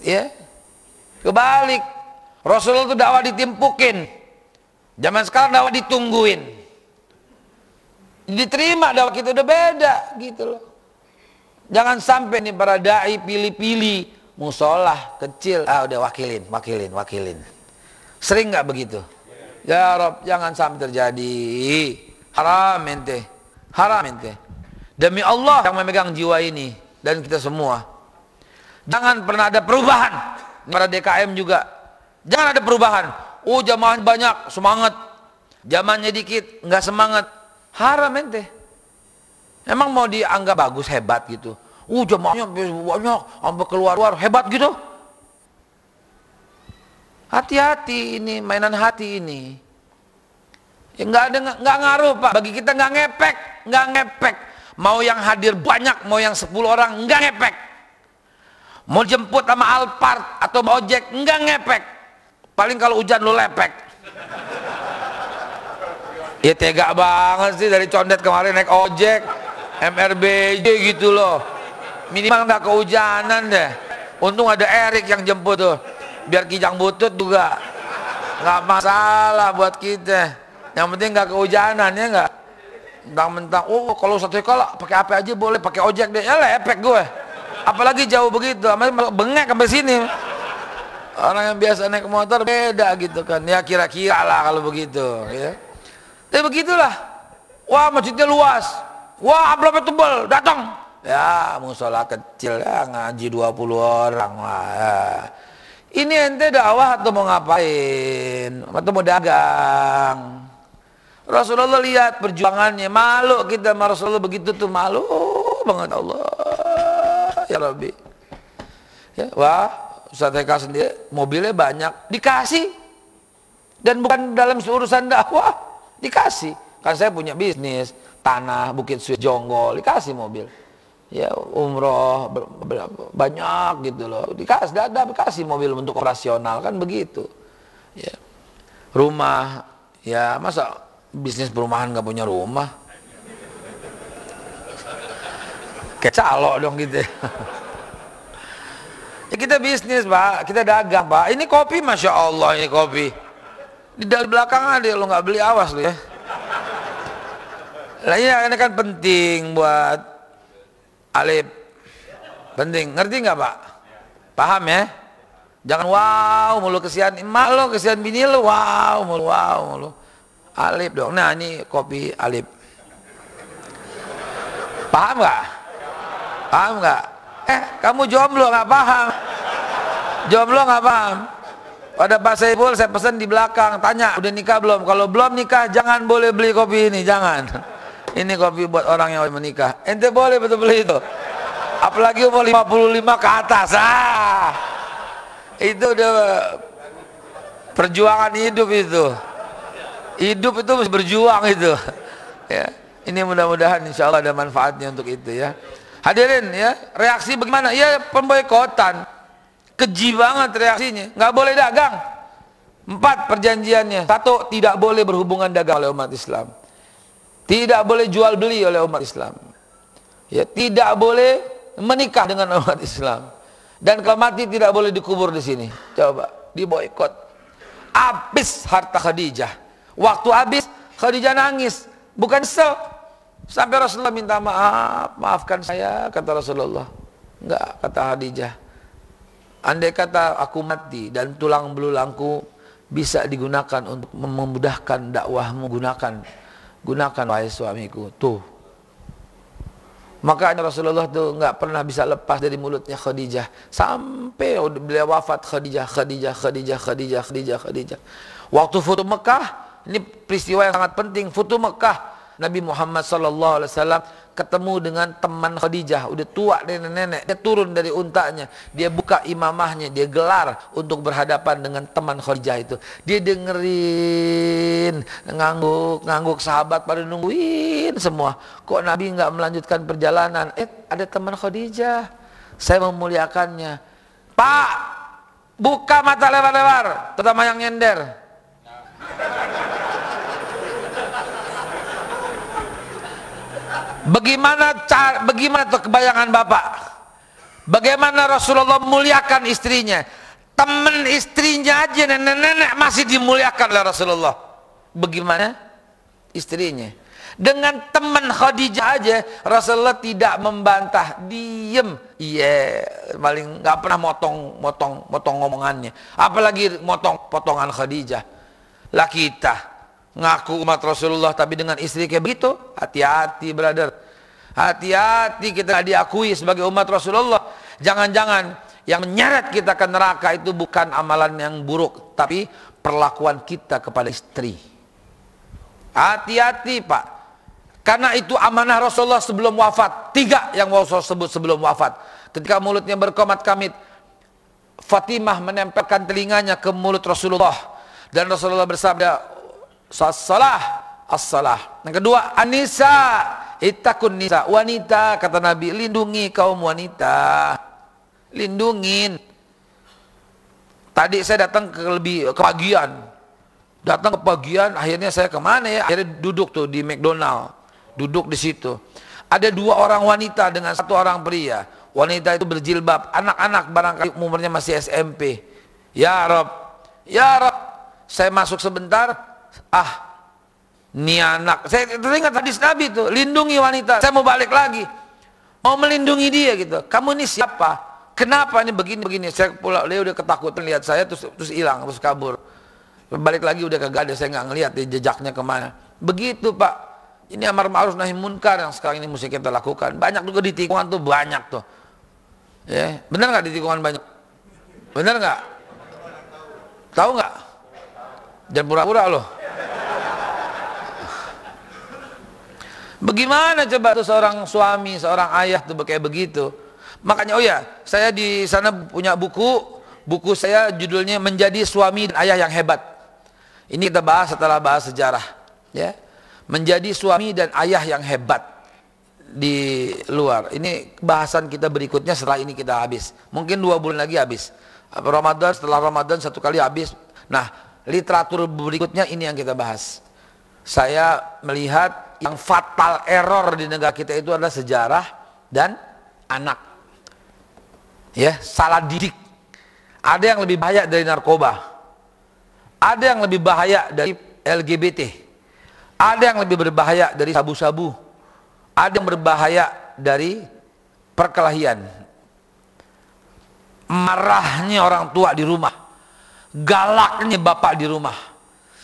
Ya. 0.04 0.28
Kebalik 1.24 1.93
Rasulullah 2.44 2.92
itu 2.92 2.96
dakwah 2.96 3.24
ditimpukin. 3.24 4.04
Zaman 5.00 5.22
sekarang 5.24 5.50
dakwah 5.56 5.72
ditungguin. 5.72 6.40
Diterima 8.28 8.92
dakwah 8.92 9.12
kita 9.16 9.32
udah 9.32 9.46
beda 9.48 9.94
gitu 10.20 10.42
loh. 10.54 10.62
Jangan 11.72 11.96
sampai 11.96 12.44
nih 12.44 12.52
para 12.52 12.76
dai 12.76 13.16
pilih-pilih 13.24 14.12
musolah 14.36 15.16
kecil 15.16 15.64
ah 15.64 15.88
udah 15.88 16.04
wakilin, 16.04 16.44
wakilin, 16.52 16.92
wakilin. 16.92 17.38
Sering 18.20 18.52
nggak 18.52 18.68
begitu? 18.68 19.00
Ya 19.64 19.96
Rob, 19.96 20.20
jangan 20.28 20.52
sampai 20.52 20.88
terjadi. 20.88 21.36
Haram 22.36 22.84
ente. 22.84 23.24
Haram 23.72 24.04
ente. 24.04 24.36
Demi 24.94 25.24
Allah 25.24 25.64
yang 25.64 25.74
memegang 25.80 26.12
jiwa 26.12 26.36
ini 26.44 26.76
dan 27.00 27.24
kita 27.24 27.40
semua. 27.40 27.80
Jangan 28.84 29.24
pernah 29.24 29.48
ada 29.48 29.64
perubahan. 29.64 30.12
Para 30.68 30.88
DKM 30.88 31.32
juga 31.32 31.73
Jangan 32.24 32.46
ada 32.56 32.60
perubahan. 32.64 33.04
Oh 33.44 33.60
jamaah 33.60 34.00
banyak, 34.00 34.48
semangat. 34.48 34.96
Zamannya 35.64 36.10
dikit, 36.12 36.64
nggak 36.64 36.82
semangat. 36.84 37.24
Haram 37.76 38.12
ente. 38.16 38.48
Emang 39.64 39.92
mau 39.92 40.08
dianggap 40.08 40.56
bagus, 40.56 40.88
hebat 40.88 41.24
gitu. 41.28 41.56
Uh 41.84 42.04
jamaahnya 42.04 42.48
banyak, 42.48 43.20
sampai 43.44 43.66
keluar-keluar, 43.68 44.16
hebat 44.16 44.48
gitu. 44.48 44.72
Hati-hati 47.28 48.20
ini, 48.20 48.40
mainan 48.40 48.72
hati 48.72 49.20
ini. 49.20 49.58
Ya 50.94 51.04
nggak 51.04 51.24
ada 51.28 51.38
nggak 51.58 51.76
ngaruh 51.82 52.12
pak. 52.22 52.32
Bagi 52.38 52.50
kita 52.54 52.70
nggak 52.72 52.90
ngepek, 52.94 53.36
nggak 53.66 53.84
ngepek. 53.90 54.36
Mau 54.78 55.02
yang 55.02 55.18
hadir 55.18 55.54
banyak, 55.58 56.06
mau 56.06 56.22
yang 56.22 56.32
10 56.32 56.50
orang 56.62 57.04
nggak 57.04 57.20
ngepek. 57.20 57.54
Mau 58.84 59.02
jemput 59.02 59.44
sama 59.48 59.64
Alphard 59.80 60.22
atau 60.44 60.60
ojek 60.62 61.10
nggak 61.10 61.38
ngepek. 61.42 61.82
Paling 62.54 62.78
kalau 62.78 63.02
hujan 63.02 63.18
lu 63.18 63.34
lepek. 63.34 63.70
Ya 66.44 66.54
tega 66.54 66.94
banget 66.94 67.52
sih 67.58 67.68
dari 67.72 67.88
condet 67.90 68.20
kemarin 68.20 68.54
naik 68.54 68.70
ojek, 68.70 69.24
MRBJ 69.80 70.66
gitu 70.94 71.10
loh. 71.10 71.42
Minimal 72.14 72.46
nggak 72.46 72.62
kehujanan 72.62 73.50
deh. 73.50 73.70
Untung 74.22 74.46
ada 74.46 74.62
Erik 74.62 75.08
yang 75.10 75.26
jemput 75.26 75.58
tuh. 75.58 75.76
Biar 76.30 76.46
kijang 76.46 76.78
butut 76.78 77.10
juga 77.18 77.58
nggak 78.44 78.60
masalah 78.70 79.50
buat 79.56 79.74
kita. 79.80 80.36
Yang 80.76 80.86
penting 80.94 81.10
nggak 81.16 81.28
kehujanan 81.32 81.90
ya 81.90 82.06
nggak. 82.12 82.30
Mentang-mentang, 83.04 83.64
oh 83.68 83.92
kalau 84.00 84.16
satu 84.16 84.40
kalau 84.40 84.64
pakai 84.80 84.96
apa 84.96 85.12
aja 85.20 85.36
boleh, 85.36 85.60
pakai 85.60 85.84
ojek 85.84 86.08
deh, 86.08 86.24
ya 86.24 86.40
lepek 86.40 86.80
gue. 86.80 87.02
Apalagi 87.68 88.08
jauh 88.08 88.32
begitu, 88.32 88.64
bengek 89.12 89.44
sampai 89.48 89.68
sini. 89.68 89.98
Orang 91.14 91.42
yang 91.54 91.58
biasa 91.62 91.86
naik 91.86 92.10
motor 92.10 92.42
beda 92.42 92.90
gitu 92.98 93.22
kan, 93.22 93.38
ya 93.46 93.62
kira-kira 93.62 94.26
lah 94.26 94.50
kalau 94.50 94.66
begitu. 94.66 95.04
Ya. 95.30 95.54
Tapi 96.30 96.42
begitulah, 96.50 96.90
wah 97.70 97.86
masjidnya 97.94 98.26
luas, 98.26 98.66
wah 99.22 99.54
amplopnya 99.54 99.86
tebal, 99.86 100.14
datang. 100.26 100.74
Ya 101.04 101.60
musola 101.60 102.02
kecil 102.08 102.64
ya 102.64 102.88
ngaji 102.88 103.26
20 103.28 103.76
orang 103.78 104.34
lah. 104.40 104.66
Ya. 104.74 104.98
Ini 105.94 106.14
ente 106.32 106.50
dakwah 106.50 106.98
atau 106.98 107.14
mau 107.14 107.22
ngapain? 107.28 108.66
Atau 108.66 108.90
mau 108.90 109.04
dagang? 109.04 110.42
Rasulullah 111.24 111.78
lihat 111.78 112.18
perjuangannya, 112.18 112.90
malu 112.90 113.46
kita 113.46 113.70
sama 113.70 113.92
Rasulullah 113.92 114.18
begitu 114.18 114.50
tuh 114.56 114.66
malu 114.66 115.06
banget 115.62 115.94
Allah. 115.94 116.26
Ya 117.46 117.56
Rabbi. 117.60 117.90
Ya, 119.14 119.30
wah, 119.38 119.70
Ustaz 120.14 120.30
Eka 120.38 120.62
sendiri 120.62 121.10
mobilnya 121.10 121.50
banyak, 121.50 122.06
dikasih. 122.06 122.70
Dan 123.82 123.98
bukan 124.00 124.38
dalam 124.38 124.62
urusan 124.62 125.10
dakwah, 125.10 125.50
dikasih. 125.98 126.54
Kan 126.80 126.94
saya 126.94 127.10
punya 127.10 127.34
bisnis, 127.34 127.90
tanah 128.22 128.70
Bukit 128.70 129.02
Suit 129.02 129.18
Jonggol, 129.18 129.82
dikasih 129.82 130.14
mobil. 130.14 130.46
Ya, 131.10 131.34
umroh 131.34 132.30
banyak 133.10 133.90
gitu 133.90 134.06
loh. 134.06 134.30
Dikasih, 134.32 134.72
ada 134.78 135.02
dikasih 135.04 135.42
mobil 135.42 135.74
untuk 135.74 135.98
operasional 135.98 136.62
kan 136.62 136.78
begitu. 136.78 137.26
Ya. 137.98 138.14
Rumah, 138.94 139.66
ya 140.06 140.38
masa 140.38 140.78
bisnis 141.10 141.50
perumahan 141.50 141.90
nggak 141.90 142.06
punya 142.06 142.22
rumah 142.26 142.84
kayak 146.04 146.20
calo 146.20 146.60
dong 146.60 146.76
gitu 146.76 147.00
ya 149.34 149.36
kita 149.36 149.58
bisnis 149.58 150.06
pak. 150.06 150.46
Kita 150.46 150.62
dagang 150.62 151.10
pak. 151.10 151.34
Ini 151.34 151.44
kopi 151.50 151.82
masya 151.82 152.14
Allah 152.14 152.54
ini 152.54 152.70
kopi. 152.70 153.10
Di 153.98 154.06
dalam 154.06 154.30
belakang 154.30 154.78
ada 154.78 154.94
lo 154.94 155.10
nggak 155.10 155.24
beli 155.26 155.42
awas 155.42 155.74
lo 155.74 155.82
ya. 155.82 155.94
Lah 158.06 158.18
ya 158.18 158.46
ini 158.46 158.54
kan 158.54 158.70
penting 158.78 159.58
buat 159.58 159.98
Alip. 161.18 161.46
Penting. 162.54 162.94
Ngerti 162.94 163.26
nggak 163.26 163.38
pak? 163.38 163.56
Paham 164.38 164.62
ya? 164.70 164.86
Jangan 165.64 165.86
wow 165.88 166.54
mulu 166.62 166.78
kesian 166.78 167.18
emak 167.18 167.46
lo 167.58 167.74
kesian 167.74 167.98
bini 167.98 168.22
lo. 168.22 168.46
Wow 168.46 169.02
mulu 169.02 169.34
wow 169.34 169.58
mulu. 169.74 169.90
Alip 170.54 170.94
dong. 170.94 171.18
Nah 171.18 171.34
ini 171.34 171.66
kopi 171.66 172.14
Alip. 172.14 172.46
Paham 174.94 175.18
nggak? 175.18 175.42
Paham 176.54 176.74
nggak? 176.78 177.13
Eh 177.48 177.60
kamu 177.80 178.08
jomblo 178.08 178.48
nggak 178.48 178.68
paham? 178.68 179.06
Jomblo 180.32 180.60
nggak 180.64 180.82
paham? 180.84 181.16
Pada 181.94 182.18
Pak 182.18 182.34
Saiful 182.34 182.74
saya 182.74 182.90
pesan 182.90 183.22
di 183.22 183.26
belakang, 183.30 183.78
tanya 183.78 184.18
udah 184.18 184.32
nikah 184.34 184.58
belum? 184.58 184.82
Kalau 184.82 185.06
belum 185.06 185.38
nikah 185.38 185.70
jangan 185.70 186.02
boleh 186.10 186.34
beli 186.34 186.50
kopi 186.50 186.90
ini, 186.90 187.06
jangan. 187.06 187.46
Ini 188.18 188.34
kopi 188.34 188.66
buat 188.66 188.82
orang 188.90 189.14
yang 189.14 189.30
menikah. 189.30 189.78
Ente 189.86 190.10
boleh 190.10 190.42
betul 190.42 190.58
beli 190.58 190.82
itu. 190.82 190.98
Apalagi 191.78 192.26
umur 192.26 192.42
55 192.42 193.22
ke 193.22 193.28
atas. 193.30 193.68
Ah. 193.78 194.50
Itu 195.62 195.94
udah 195.94 196.10
perjuangan 197.74 198.32
hidup 198.38 198.68
itu 198.70 199.04
hidup 200.16 200.62
itu 200.62 200.72
berjuang 200.86 201.42
itu 201.50 201.74
ya 202.46 202.70
ini 203.04 203.20
mudah-mudahan 203.26 203.82
insya 203.84 204.08
Allah 204.08 204.22
ada 204.22 204.32
manfaatnya 204.32 204.94
untuk 204.94 205.10
itu 205.10 205.30
ya 205.34 205.52
hadirin 206.04 206.52
ya 206.52 206.76
reaksi 206.92 207.34
bagaimana? 207.40 207.72
Ya 207.72 207.98
pemboikotan. 208.12 209.08
Keji 209.74 210.14
banget 210.14 210.54
reaksinya. 210.54 211.04
Nggak 211.16 211.32
boleh 211.34 211.52
dagang. 211.56 211.94
Empat 212.84 213.26
perjanjiannya. 213.26 214.06
Satu 214.06 214.46
tidak 214.52 214.76
boleh 214.76 215.02
berhubungan 215.02 215.50
dagang 215.50 215.82
oleh 215.82 215.90
umat 215.90 216.12
Islam. 216.12 216.52
Tidak 217.48 217.82
boleh 217.82 218.06
jual 218.12 218.36
beli 218.38 218.62
oleh 218.62 218.78
umat 218.84 219.02
Islam. 219.02 219.34
Ya 220.30 220.44
tidak 220.46 220.94
boleh 220.94 221.42
menikah 221.80 222.28
dengan 222.28 222.54
umat 222.62 222.78
Islam. 222.78 223.32
Dan 223.82 224.00
kalau 224.00 224.16
mati 224.16 224.46
tidak 224.46 224.70
boleh 224.70 224.94
dikubur 224.94 225.34
di 225.34 225.42
sini. 225.42 225.66
Coba 225.96 226.30
diboikot. 226.54 227.12
Habis 227.94 228.64
harta 228.70 229.02
Khadijah. 229.02 229.52
Waktu 229.94 230.28
habis 230.30 230.64
Khadijah 230.98 231.34
nangis, 231.34 231.86
bukan 232.14 232.42
sel. 232.46 232.74
Sampai 233.44 233.76
Rasulullah 233.76 234.14
minta 234.14 234.40
maaf, 234.40 235.20
maafkan 235.20 235.60
saya, 235.60 236.08
kata 236.08 236.40
Rasulullah. 236.40 236.88
Enggak, 237.44 237.68
kata 237.84 238.00
Khadijah. 238.12 238.52
Andai 239.64 239.92
kata 239.92 240.36
aku 240.40 240.60
mati 240.60 241.08
dan 241.08 241.36
tulang 241.40 241.72
belulangku 241.72 242.44
bisa 242.88 243.24
digunakan 243.24 243.80
untuk 243.84 244.12
memudahkan 244.12 245.12
dakwahmu, 245.12 245.64
gunakan. 245.68 246.14
Gunakan 246.84 247.24
wahai 247.28 247.48
suamiku. 247.48 248.12
Tuh. 248.16 248.40
Makanya 250.24 250.64
Rasulullah 250.64 251.04
tuh 251.04 251.36
nggak 251.36 251.60
pernah 251.60 251.84
bisa 251.84 252.08
lepas 252.08 252.40
dari 252.40 252.56
mulutnya 252.56 252.96
Khadijah 252.96 253.44
sampai 253.68 254.56
beliau 254.80 255.12
wafat 255.12 255.44
Khadijah, 255.44 255.84
Khadijah, 255.84 256.32
Khadijah, 256.32 256.80
Khadijah, 256.80 257.20
Khadijah, 257.20 257.58
Khadijah. 257.60 258.00
Waktu 258.48 258.78
foto 258.80 259.04
Mekah 259.04 259.44
ini 259.84 260.00
peristiwa 260.00 260.64
yang 260.64 260.72
sangat 260.72 260.96
penting. 260.96 261.28
Futu 261.28 261.60
Mekah. 261.60 262.13
Nabi 262.38 262.58
Muhammad 262.58 263.06
wasallam 263.06 264.02
ketemu 264.34 264.74
dengan 264.82 265.08
teman 265.14 265.54
Khadijah, 265.54 266.10
udah 266.10 266.26
tua 266.26 266.58
nenek-nenek, 266.66 267.22
dia 267.22 267.38
turun 267.38 267.70
dari 267.70 267.94
untanya, 267.94 268.50
dia 268.74 268.90
buka 268.90 269.22
imamahnya, 269.22 269.94
dia 269.94 270.10
gelar 270.10 270.58
untuk 270.74 271.06
berhadapan 271.06 271.62
dengan 271.62 271.82
teman 271.86 272.18
Khadijah 272.18 272.56
itu. 272.58 272.76
Dia 273.06 273.22
dengerin, 273.22 275.06
ngangguk, 275.30 276.02
ngangguk 276.02 276.38
sahabat 276.42 276.82
pada 276.82 277.06
nungguin 277.06 277.94
semua. 278.02 278.34
Kok 278.66 278.82
Nabi 278.82 279.14
nggak 279.14 279.30
melanjutkan 279.30 279.80
perjalanan? 279.86 280.50
Eh, 280.58 280.66
ada 280.90 281.06
teman 281.06 281.38
Khadijah. 281.38 282.10
Saya 282.58 282.82
memuliakannya. 282.90 283.78
Pak, 284.34 284.70
buka 285.54 286.02
mata 286.02 286.26
lebar-lebar, 286.26 287.14
terutama 287.14 287.46
yang 287.46 287.62
nyender. 287.62 287.98
Bagaimana 294.04 294.84
cara, 294.84 295.24
bagaimana 295.24 295.64
tuh 295.68 295.88
kebayangan 295.88 296.28
Bapak? 296.28 296.64
Bagaimana 297.64 298.28
Rasulullah 298.28 298.76
memuliakan 298.76 299.48
istrinya? 299.48 300.04
Teman 300.54 301.08
istrinya 301.08 301.88
aja 301.88 302.04
nenek-nenek 302.06 302.76
masih 302.76 303.08
dimuliakan 303.08 303.66
oleh 303.72 303.84
Rasulullah. 303.84 304.34
Bagaimana 304.92 305.56
istrinya? 306.36 306.92
Dengan 307.34 307.90
teman 307.90 308.30
Khadijah 308.30 308.88
aja 308.94 309.16
Rasulullah 309.42 309.98
tidak 309.98 310.38
membantah, 310.38 311.18
diem. 311.26 311.98
Iya, 312.22 312.86
yeah, 312.86 313.18
paling 313.18 313.58
nggak 313.58 313.82
pernah 313.82 313.98
motong, 313.98 314.62
motong, 314.62 315.10
motong 315.10 315.36
ngomongannya. 315.42 315.90
Apalagi 316.14 316.78
motong 316.78 317.26
potongan 317.26 317.74
Khadijah. 317.74 318.22
Lah 318.94 319.10
kita 319.10 319.73
ngaku 320.14 320.62
umat 320.62 320.78
Rasulullah 320.78 321.34
tapi 321.34 321.58
dengan 321.58 321.74
istri 321.78 322.06
kayak 322.06 322.22
begitu, 322.22 322.50
hati-hati 322.78 323.50
brother. 323.50 323.90
Hati-hati 324.54 325.50
kita 325.50 325.82
diakui 325.82 326.30
sebagai 326.38 326.62
umat 326.70 326.86
Rasulullah. 326.86 327.50
Jangan-jangan 327.82 328.54
yang 328.86 329.02
menyeret 329.02 329.50
kita 329.50 329.74
ke 329.74 329.86
neraka 329.90 330.30
itu 330.30 330.54
bukan 330.54 330.94
amalan 330.94 331.34
yang 331.34 331.54
buruk, 331.66 332.14
tapi 332.14 332.46
perlakuan 332.78 333.42
kita 333.42 333.82
kepada 333.82 334.06
istri. 334.06 334.54
Hati-hati 335.90 336.84
pak. 336.86 337.04
Karena 337.84 338.16
itu 338.16 338.32
amanah 338.38 338.80
Rasulullah 338.80 339.20
sebelum 339.20 339.58
wafat. 339.60 340.16
Tiga 340.16 340.54
yang 340.56 340.72
Rasulullah 340.72 341.04
sebut 341.04 341.28
sebelum 341.28 341.60
wafat. 341.60 341.98
Ketika 342.32 342.56
mulutnya 342.62 342.96
berkomat 342.96 343.44
kamit. 343.44 343.74
Fatimah 344.74 345.38
menempelkan 345.38 346.04
telinganya 346.04 346.58
ke 346.58 346.72
mulut 346.72 347.04
Rasulullah. 347.04 347.54
Dan 348.10 348.26
Rasulullah 348.28 348.66
bersabda, 348.66 349.33
salah 349.94 350.60
as-salah. 351.06 351.84
Yang 351.86 352.02
kedua, 352.02 352.34
anisa 352.34 352.96
itakun 353.62 354.18
nisa. 354.18 354.48
Wanita 354.50 355.22
kata 355.22 355.38
Nabi, 355.38 355.70
lindungi 355.70 356.34
kaum 356.34 356.58
wanita. 356.66 357.54
Lindungin. 358.34 359.14
Tadi 360.94 361.18
saya 361.22 361.46
datang 361.46 361.70
ke 361.70 361.82
lebih 361.86 362.34
ke 362.34 362.42
pagian. 362.42 362.90
Datang 363.84 364.18
ke 364.18 364.20
pagian, 364.24 364.74
akhirnya 364.74 365.12
saya 365.12 365.28
ke 365.28 365.38
mana 365.38 365.68
ya? 365.68 365.86
Akhirnya 365.86 366.18
duduk 366.18 366.50
tuh 366.50 366.66
di 366.66 366.82
McDonald. 366.82 367.52
Duduk 367.94 368.26
di 368.26 368.34
situ. 368.38 368.74
Ada 369.30 369.54
dua 369.54 369.78
orang 369.78 370.02
wanita 370.02 370.50
dengan 370.50 370.74
satu 370.74 370.98
orang 370.98 371.22
pria. 371.22 371.66
Wanita 371.94 372.34
itu 372.34 372.42
berjilbab. 372.42 373.14
Anak-anak 373.14 373.64
barangkali 373.70 374.10
umurnya 374.18 374.50
masih 374.50 374.78
SMP. 374.82 375.42
Ya 375.94 376.26
Rob, 376.26 376.48
ya 377.06 377.38
Rob, 377.38 377.56
saya 378.10 378.34
masuk 378.34 378.58
sebentar, 378.58 379.33
ah, 379.70 379.90
ini 380.94 381.18
anak, 381.18 381.66
saya 381.66 381.98
teringat 381.98 382.32
hadis 382.34 382.56
Nabi 382.62 382.90
itu, 382.90 383.10
lindungi 383.10 383.58
wanita, 383.58 383.98
saya 383.98 384.14
mau 384.14 384.22
balik 384.22 384.50
lagi, 384.50 384.86
mau 385.60 385.74
melindungi 385.74 386.28
dia 386.30 386.52
gitu, 386.54 386.86
kamu 386.86 387.18
ini 387.18 387.26
siapa? 387.26 387.94
Kenapa 388.14 388.62
ini 388.62 388.70
begini-begini? 388.70 389.26
Saya 389.34 389.58
pulang, 389.58 389.90
dia 389.90 389.98
udah 389.98 390.14
ketakutan 390.14 390.62
lihat 390.62 390.86
saya, 390.86 391.02
terus 391.02 391.26
terus 391.34 391.50
hilang, 391.50 391.82
terus 391.82 391.98
kabur. 391.98 392.38
Balik 393.10 393.42
lagi 393.42 393.66
udah 393.66 393.78
kagak 393.78 394.06
ada, 394.06 394.14
saya 394.14 394.30
nggak 394.30 394.46
ngelihat 394.54 394.70
dia 394.78 394.86
jejaknya 394.86 395.34
ke 395.34 395.42
mana. 395.42 395.74
Begitu 395.98 396.54
Pak, 396.54 396.74
ini 397.34 397.42
amar 397.42 397.66
ma'ruf 397.66 397.98
nahi 397.98 398.14
munkar 398.14 398.62
yang 398.62 398.70
sekarang 398.70 399.02
ini 399.02 399.10
mesti 399.10 399.26
kita 399.26 399.50
lakukan. 399.50 399.98
Banyak 399.98 400.22
juga 400.30 400.40
di 400.46 400.54
tikungan 400.54 400.86
tuh 400.86 401.02
banyak 401.02 401.42
tuh. 401.50 401.62
Ya, 402.70 403.02
benar 403.10 403.34
nggak 403.34 403.44
di 403.50 403.52
tikungan 403.58 403.82
banyak? 403.82 404.02
Benar 404.94 405.14
nggak? 405.18 405.38
Tahu 406.94 407.10
nggak? 407.18 407.32
Jangan 408.54 408.68
pura-pura 408.70 409.02
loh. 409.10 409.24
Bagaimana 413.04 413.68
coba 413.68 413.92
tuh 413.92 414.06
seorang 414.08 414.48
suami, 414.48 414.96
seorang 414.96 415.28
ayah 415.44 415.60
tuh 415.60 415.76
kayak 415.84 416.00
begitu? 416.00 416.48
Makanya 417.04 417.36
oh 417.36 417.44
ya, 417.44 417.60
saya 417.84 418.08
di 418.08 418.48
sana 418.48 418.72
punya 418.72 419.12
buku, 419.12 419.60
buku 420.08 420.32
saya 420.32 420.72
judulnya 420.72 421.20
Menjadi 421.20 421.68
Suami 421.68 422.08
dan 422.08 422.16
Ayah 422.16 422.48
yang 422.48 422.52
Hebat. 422.52 422.94
Ini 423.68 423.88
kita 423.88 424.04
bahas 424.04 424.32
setelah 424.32 424.60
bahas 424.60 424.88
sejarah, 424.88 425.24
ya. 425.72 425.96
Menjadi 426.44 426.92
suami 426.92 427.32
dan 427.32 427.48
ayah 427.56 427.80
yang 427.80 428.04
hebat 428.04 428.44
di 429.24 429.88
luar. 430.12 430.52
Ini 430.52 431.00
bahasan 431.00 431.48
kita 431.48 431.72
berikutnya 431.72 432.12
setelah 432.12 432.36
ini 432.36 432.52
kita 432.52 432.84
habis. 432.84 433.16
Mungkin 433.32 433.56
dua 433.56 433.80
bulan 433.80 434.04
lagi 434.04 434.20
habis. 434.20 434.52
Ramadan 434.92 435.56
setelah 435.56 435.80
Ramadan 435.80 436.20
satu 436.20 436.44
kali 436.44 436.60
habis. 436.60 436.92
Nah, 437.32 437.48
literatur 437.88 438.44
berikutnya 438.44 439.08
ini 439.08 439.24
yang 439.24 439.32
kita 439.32 439.56
bahas. 439.56 440.04
Saya 440.68 441.40
melihat 441.40 442.13
yang 442.22 442.38
fatal 442.38 443.02
error 443.08 443.58
di 443.58 443.66
negara 443.66 443.90
kita 443.90 444.14
itu 444.14 444.30
adalah 444.30 444.52
sejarah 444.52 445.04
dan 445.50 445.74
anak. 446.30 446.58
Ya, 448.14 448.38
salah 448.38 448.82
didik. 448.84 449.14
Ada 450.04 450.36
yang 450.36 450.40
lebih 450.44 450.60
bahaya 450.60 450.86
dari 450.86 451.02
narkoba. 451.02 451.74
Ada 452.78 453.16
yang 453.16 453.20
lebih 453.24 453.40
bahaya 453.40 453.88
dari 453.90 454.12
LGBT. 454.44 455.00
Ada 455.96 456.34
yang 456.34 456.38
lebih 456.44 456.68
berbahaya 456.68 457.16
dari 457.16 457.32
sabu-sabu. 457.32 457.90
Ada 458.76 459.00
yang 459.00 459.06
berbahaya 459.08 459.72
dari 459.96 460.44
perkelahian. 461.16 461.80
Marahnya 463.88 464.84
orang 464.84 465.14
tua 465.16 465.32
di 465.32 465.46
rumah. 465.46 465.72
Galaknya 466.52 467.40
bapak 467.40 467.72
di 467.80 467.86
rumah. 467.88 468.14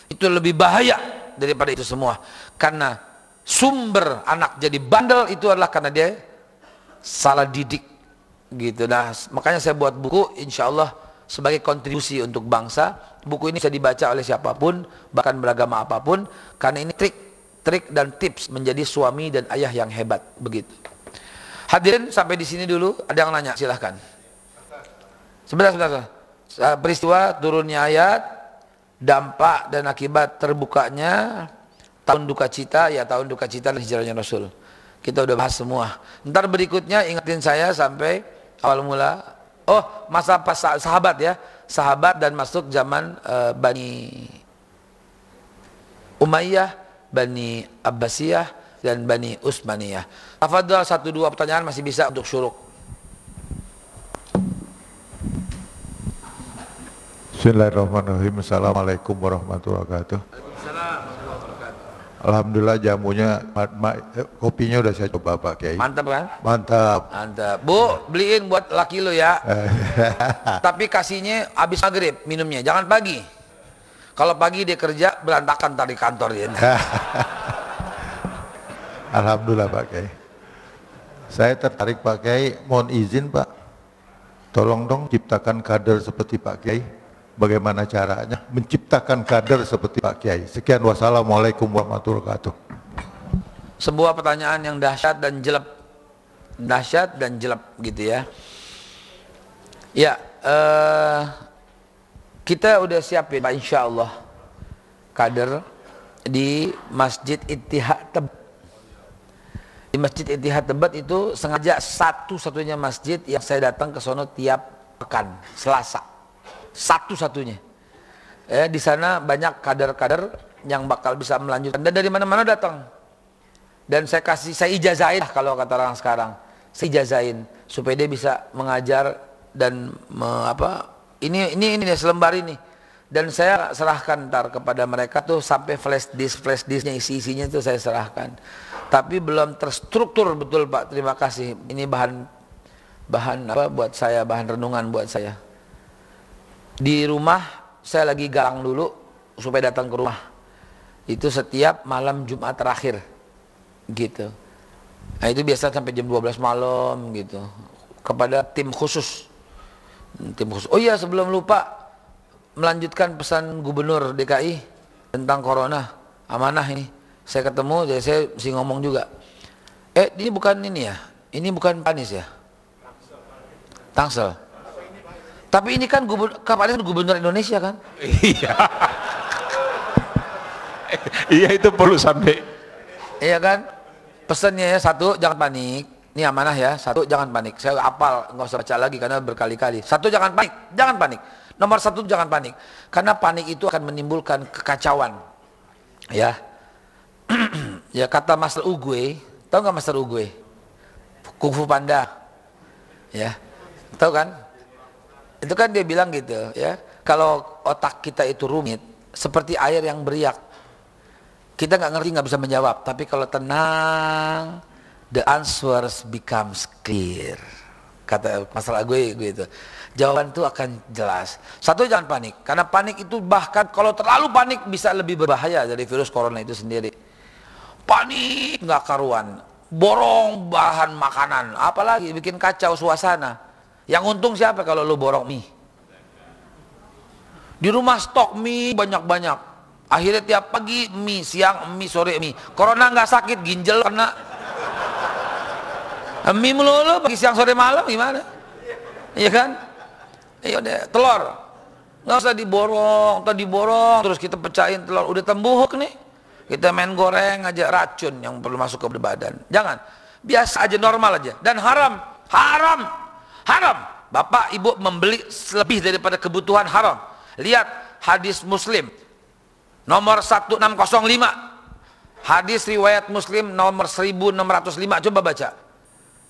Itu 0.08 0.26
lebih 0.26 0.56
bahaya 0.56 0.96
daripada 1.36 1.70
itu 1.70 1.84
semua. 1.84 2.18
Karena 2.56 3.09
sumber 3.50 4.22
anak 4.22 4.62
jadi 4.62 4.78
bandel 4.78 5.26
itu 5.34 5.50
adalah 5.50 5.66
karena 5.66 5.90
dia 5.90 6.14
salah 7.02 7.48
didik. 7.48 7.82
Gitu. 8.50 8.86
Nah, 8.86 9.10
makanya 9.34 9.58
saya 9.58 9.74
buat 9.74 9.94
buku 9.94 10.38
insya 10.42 10.70
Allah 10.70 10.94
sebagai 11.26 11.58
kontribusi 11.62 12.22
untuk 12.22 12.46
bangsa. 12.46 13.18
Buku 13.22 13.50
ini 13.50 13.62
bisa 13.62 13.70
dibaca 13.70 14.10
oleh 14.10 14.26
siapa 14.26 14.54
pun, 14.54 14.82
bahkan 15.14 15.38
beragama 15.38 15.86
apa 15.86 16.02
pun, 16.02 16.26
karena 16.58 16.82
ini 16.82 16.92
trik, 16.96 17.14
trik 17.62 17.94
dan 17.94 18.10
tips 18.16 18.50
menjadi 18.50 18.82
suami 18.82 19.30
dan 19.30 19.46
ayah 19.54 19.70
yang 19.70 19.90
hebat. 19.92 20.24
Begitu. 20.38 20.72
Hadirin 21.70 22.10
sampai 22.10 22.34
di 22.34 22.42
sini 22.42 22.66
dulu. 22.66 22.98
Ada 23.06 23.18
yang 23.22 23.30
nanya? 23.30 23.52
Silahkan. 23.54 23.94
Sebentar, 25.46 25.70
sebentar. 25.70 26.06
Peristiwa 26.82 27.38
turunnya 27.38 27.86
ayat, 27.86 28.22
dampak 28.98 29.70
dan 29.70 29.86
akibat 29.86 30.42
terbukanya 30.42 31.46
tahun 32.10 32.26
duka 32.26 32.50
cita, 32.50 32.90
ya 32.90 33.06
tahun 33.06 33.30
duka 33.30 33.46
cita 33.46 33.70
hijrahnya 33.70 34.18
Rasul. 34.18 34.50
Kita 34.98 35.22
udah 35.22 35.38
bahas 35.38 35.54
semua. 35.54 36.02
Ntar 36.26 36.50
berikutnya 36.50 37.06
ingetin 37.06 37.38
saya 37.38 37.70
sampai 37.70 38.26
awal 38.66 38.82
mula. 38.82 39.22
Oh, 39.70 40.10
masa 40.10 40.42
pas 40.42 40.58
sahabat 40.58 41.22
ya. 41.22 41.38
Sahabat 41.70 42.18
dan 42.18 42.34
masuk 42.34 42.66
zaman 42.66 43.14
uh, 43.22 43.54
Bani 43.54 44.26
Umayyah, 46.18 46.74
Bani 47.14 47.62
Abbasiyah, 47.86 48.50
dan 48.82 49.06
Bani 49.06 49.38
Utsmaniyah. 49.38 50.02
Afadhal 50.42 50.82
satu 50.82 51.14
dua 51.14 51.30
pertanyaan 51.30 51.62
masih 51.62 51.86
bisa 51.86 52.10
untuk 52.10 52.26
syuruk. 52.26 52.58
Bismillahirrahmanirrahim. 57.38 58.42
Assalamualaikum 58.42 59.14
warahmatullahi 59.14 59.86
wabarakatuh. 59.86 61.19
Alhamdulillah 62.20 62.76
jamunya, 62.76 63.40
ma, 63.56 63.64
ma, 63.80 63.90
eh, 63.96 64.28
kopinya 64.36 64.84
udah 64.84 64.92
saya 64.92 65.08
coba 65.08 65.40
Pak 65.40 65.54
Kiai. 65.56 65.76
Mantap 65.80 66.04
kan? 66.04 66.24
Mantap. 66.44 67.08
Mantap. 67.08 67.56
Bu, 67.64 67.96
beliin 68.12 68.44
buat 68.44 68.68
laki 68.68 69.00
lo 69.00 69.08
ya. 69.08 69.40
Tapi 70.66 70.84
kasihnya 70.84 71.48
habis 71.56 71.80
maghrib 71.80 72.20
minumnya, 72.28 72.60
jangan 72.60 72.84
pagi. 72.84 73.24
Kalau 74.12 74.36
pagi 74.36 74.68
dia 74.68 74.76
kerja 74.76 75.16
berantakan 75.24 75.72
tadi 75.72 75.96
kantor 75.96 76.28
dia. 76.36 76.52
Alhamdulillah 79.16 79.72
Pak 79.72 79.84
Kiai. 79.88 80.08
Saya 81.32 81.56
tertarik 81.56 82.04
Pak 82.04 82.20
Kiai, 82.20 82.60
mohon 82.68 82.92
izin 82.92 83.32
Pak. 83.32 83.48
Tolong 84.52 84.84
dong 84.84 85.08
ciptakan 85.08 85.64
kader 85.64 86.04
seperti 86.04 86.36
Pak 86.36 86.56
Kiai. 86.60 86.99
Bagaimana 87.40 87.88
caranya 87.88 88.44
menciptakan 88.52 89.24
kader 89.24 89.64
seperti 89.64 90.04
Pak 90.04 90.20
Kiai. 90.20 90.44
Sekian 90.44 90.84
wassalamualaikum 90.84 91.72
warahmatullahi 91.72 92.20
wabarakatuh. 92.20 92.52
Sebuah 93.80 94.12
pertanyaan 94.12 94.60
yang 94.60 94.76
dahsyat 94.76 95.24
dan 95.24 95.40
jelek. 95.40 95.64
Dahsyat 96.60 97.16
dan 97.16 97.40
jelek 97.40 97.64
gitu 97.80 98.12
ya. 98.12 98.28
Ya, 99.96 100.20
uh, 100.44 101.32
kita 102.44 102.76
udah 102.84 103.00
siap 103.00 103.32
ya 103.32 103.40
Pak 103.40 103.52
insya 103.56 103.88
Allah 103.88 104.12
kader 105.16 105.64
di 106.28 106.68
Masjid 106.92 107.40
Ittihad 107.48 108.04
Tebet. 108.12 108.36
Di 109.88 109.96
Masjid 109.96 110.26
Ittihad 110.28 110.68
Tebet 110.68 110.92
itu 111.08 111.32
sengaja 111.32 111.80
satu-satunya 111.80 112.76
masjid 112.76 113.16
yang 113.24 113.40
saya 113.40 113.72
datang 113.72 113.96
ke 113.96 113.98
sono 114.04 114.28
tiap 114.28 114.92
pekan, 115.00 115.40
Selasa 115.56 116.09
satu-satunya. 116.72 117.58
Eh, 118.50 118.66
di 118.66 118.80
sana 118.82 119.22
banyak 119.22 119.62
kader-kader 119.62 120.22
yang 120.66 120.84
bakal 120.90 121.14
bisa 121.14 121.38
melanjutkan 121.38 121.80
dan 121.80 121.92
dari 121.94 122.10
mana-mana 122.10 122.42
datang. 122.42 122.82
Dan 123.86 124.06
saya 124.06 124.22
kasih 124.22 124.54
saya 124.54 124.70
ijazahin 124.70 125.22
kalau 125.30 125.54
kata 125.58 125.72
orang 125.74 125.96
sekarang. 125.98 126.30
Saya 126.70 126.86
ijazahin 126.94 127.42
supaya 127.66 127.98
dia 127.98 128.06
bisa 128.06 128.46
mengajar 128.54 129.18
dan 129.50 129.90
me, 130.10 130.30
apa 130.46 130.86
ini 131.22 131.54
ini 131.58 131.78
ini 131.78 131.84
selembar 131.94 132.34
ini 132.38 132.54
dan 133.10 133.26
saya 133.34 133.74
serahkan 133.74 134.30
ntar 134.30 134.54
kepada 134.54 134.86
mereka 134.86 135.18
tuh 135.26 135.42
sampai 135.42 135.74
flash 135.74 136.14
disk 136.14 136.38
flash 136.40 136.62
disknya 136.62 136.94
isi 136.94 137.18
isinya 137.18 137.50
itu 137.50 137.58
saya 137.58 137.76
serahkan 137.76 138.38
tapi 138.86 139.18
belum 139.18 139.58
terstruktur 139.58 140.38
betul 140.38 140.70
pak 140.70 140.94
terima 140.94 141.18
kasih 141.18 141.58
ini 141.66 141.90
bahan 141.90 142.22
bahan 143.10 143.50
apa 143.50 143.66
buat 143.66 143.92
saya 143.98 144.22
bahan 144.22 144.54
renungan 144.54 144.94
buat 144.94 145.10
saya 145.10 145.34
di 146.80 147.04
rumah 147.04 147.44
saya 147.84 148.08
lagi 148.08 148.32
galang 148.32 148.64
dulu 148.64 148.88
supaya 149.36 149.68
datang 149.68 149.92
ke 149.92 149.94
rumah. 150.00 150.16
Itu 151.04 151.28
setiap 151.28 151.84
malam 151.84 152.24
Jumat 152.24 152.56
terakhir 152.56 153.04
gitu. 153.92 154.32
Nah 155.20 155.28
itu 155.28 155.44
biasa 155.44 155.68
sampai 155.68 155.92
jam 155.92 156.08
12 156.08 156.40
malam 156.40 157.12
gitu. 157.12 157.44
Kepada 158.00 158.40
tim 158.40 158.72
khusus. 158.72 159.28
Tim 160.34 160.48
khusus. 160.48 160.72
Oh 160.72 160.80
iya 160.80 160.96
sebelum 160.96 161.28
lupa 161.28 161.92
melanjutkan 162.56 163.20
pesan 163.20 163.60
gubernur 163.60 164.16
DKI 164.16 164.56
tentang 165.12 165.44
corona. 165.44 165.92
Amanah 166.32 166.64
ini. 166.72 166.88
Saya 167.28 167.52
ketemu 167.52 167.86
jadi 167.86 168.02
saya 168.02 168.18
mesti 168.32 168.50
ngomong 168.56 168.78
juga. 168.80 169.04
Eh 169.92 170.08
ini 170.16 170.30
bukan 170.32 170.56
ini 170.64 170.88
ya? 170.88 170.96
Ini 171.30 171.48
bukan 171.52 171.84
panis 171.84 172.16
ya? 172.16 172.24
Tangsel 173.92 174.49
tapi 175.50 175.74
ini 175.74 175.90
kan 175.90 176.06
gubernur, 176.06 176.46
kapan 176.46 176.78
gubernur 176.78 177.18
Indonesia 177.18 177.58
kan? 177.58 177.74
Iya. 177.98 178.54
iya 181.26 181.48
itu 181.50 181.74
perlu 181.74 181.98
sampai. 181.98 182.38
Iya 183.18 183.42
kan? 183.42 183.66
Pesannya 184.30 184.70
ya 184.70 184.78
satu 184.78 185.18
jangan 185.18 185.50
panik. 185.50 185.84
Ini 186.14 186.22
amanah 186.22 186.54
ya. 186.54 186.78
Satu 186.78 187.02
jangan 187.02 187.34
panik. 187.34 187.58
Saya 187.58 187.82
apal 187.82 188.30
nggak 188.30 188.46
usah 188.46 188.58
baca 188.62 188.74
lagi 188.78 188.96
karena 189.02 189.18
berkali-kali. 189.18 189.82
Satu 189.82 190.06
jangan 190.06 190.38
panik, 190.38 190.54
jangan 190.78 190.94
panik. 190.94 191.20
Nomor 191.58 191.82
satu 191.82 192.06
jangan 192.06 192.30
panik. 192.30 192.54
Karena 192.86 193.18
panik 193.18 193.50
itu 193.50 193.66
akan 193.66 193.90
menimbulkan 193.90 194.46
kekacauan. 194.54 195.18
Ya. 196.14 196.38
ya 197.98 198.06
kata 198.06 198.38
Master 198.38 198.62
Ugue, 198.62 199.18
tahu 199.50 199.66
nggak 199.66 199.74
Master 199.74 199.98
Ugue? 199.98 200.30
Kung 201.42 201.50
Fu 201.50 201.66
Panda. 201.66 202.06
Ya. 203.10 203.34
Tahu 203.98 204.14
kan? 204.14 204.39
Itu 205.40 205.56
kan 205.56 205.72
dia 205.72 205.82
bilang 205.82 206.12
gitu 206.12 206.52
ya. 206.52 206.76
Kalau 207.00 207.64
otak 207.64 208.04
kita 208.04 208.28
itu 208.28 208.44
rumit, 208.44 208.78
seperti 209.10 209.56
air 209.56 209.80
yang 209.80 210.04
beriak. 210.04 210.36
Kita 211.56 211.76
nggak 211.76 211.92
ngerti, 211.96 212.08
nggak 212.12 212.26
bisa 212.28 212.38
menjawab. 212.40 212.76
Tapi 212.84 213.04
kalau 213.04 213.26
tenang, 213.28 214.60
the 215.12 215.24
answers 215.28 216.04
becomes 216.08 216.64
clear. 216.84 217.36
Kata 218.08 218.48
masalah 218.52 218.84
gue, 218.84 219.16
gue 219.16 219.28
itu. 219.32 219.44
Jawaban 219.96 220.30
itu 220.30 220.40
akan 220.46 220.80
jelas. 220.94 221.36
Satu 221.58 221.84
jangan 221.84 222.06
panik, 222.06 222.46
karena 222.46 222.64
panik 222.64 223.02
itu 223.02 223.18
bahkan 223.18 223.68
kalau 223.74 223.90
terlalu 223.92 224.30
panik 224.30 224.60
bisa 224.70 224.94
lebih 224.94 225.18
berbahaya 225.18 225.66
dari 225.66 225.82
virus 225.82 226.08
corona 226.08 226.38
itu 226.38 226.54
sendiri. 226.54 226.94
Panik 227.84 228.62
nggak 228.62 228.82
karuan, 228.86 229.42
borong 229.66 230.46
bahan 230.46 230.94
makanan, 230.94 231.58
apalagi 231.58 232.14
bikin 232.14 232.38
kacau 232.38 232.78
suasana. 232.78 233.49
Yang 233.90 234.02
untung 234.06 234.38
siapa 234.38 234.62
kalau 234.62 234.86
lu 234.86 234.94
borong 234.94 235.26
mie? 235.26 235.42
Di 237.58 237.68
rumah 237.74 237.98
stok 237.98 238.38
mie 238.38 238.70
banyak-banyak. 238.78 239.38
Akhirnya 239.90 240.22
tiap 240.22 240.54
pagi 240.54 240.86
mie, 240.94 241.26
siang 241.26 241.74
mie, 241.74 241.90
sore 241.90 242.22
mie. 242.22 242.30
Corona 242.54 242.86
nggak 242.94 243.10
sakit, 243.10 243.38
ginjal 243.42 243.82
kena. 243.82 244.14
Mie 246.30 246.54
melulu 246.54 247.02
pagi 247.02 247.18
siang 247.18 247.34
sore 247.34 247.50
malam 247.50 247.82
gimana? 247.90 248.22
Iya 249.18 249.30
kan? 249.34 249.50
Iya 250.46 250.62
deh, 250.62 250.86
telur. 250.94 251.34
Nggak 252.06 252.16
usah 252.22 252.32
diborong, 252.32 253.26
atau 253.26 253.34
diborong 253.34 254.06
terus 254.06 254.22
kita 254.22 254.38
pecahin 254.38 254.86
telur 254.86 255.10
udah 255.10 255.24
tembuhuk 255.26 255.74
nih. 255.74 255.92
Kita 256.46 256.70
main 256.70 256.94
goreng 256.94 257.42
aja 257.42 257.66
racun 257.74 258.22
yang 258.22 258.38
perlu 258.38 258.54
masuk 258.54 258.86
ke 258.86 259.02
badan. 259.02 259.34
Jangan. 259.50 259.82
Biasa 260.22 260.70
aja 260.70 260.78
normal 260.78 261.18
aja 261.18 261.34
dan 261.42 261.58
haram. 261.58 261.98
Haram 262.30 262.99
Haram. 263.50 263.78
Bapak 264.10 264.54
ibu 264.54 264.74
membeli 264.78 265.22
lebih 265.54 265.78
daripada 265.82 266.18
kebutuhan 266.18 266.66
haram. 266.66 266.98
Lihat 267.38 267.66
hadis 268.02 268.42
muslim. 268.42 268.90
Nomor 269.86 270.22
1605. 270.22 270.58
Hadis 272.26 272.66
riwayat 272.66 273.06
muslim 273.10 273.54
nomor 273.54 273.86
1605. 273.86 275.06
Coba 275.10 275.20
baca. 275.22 275.48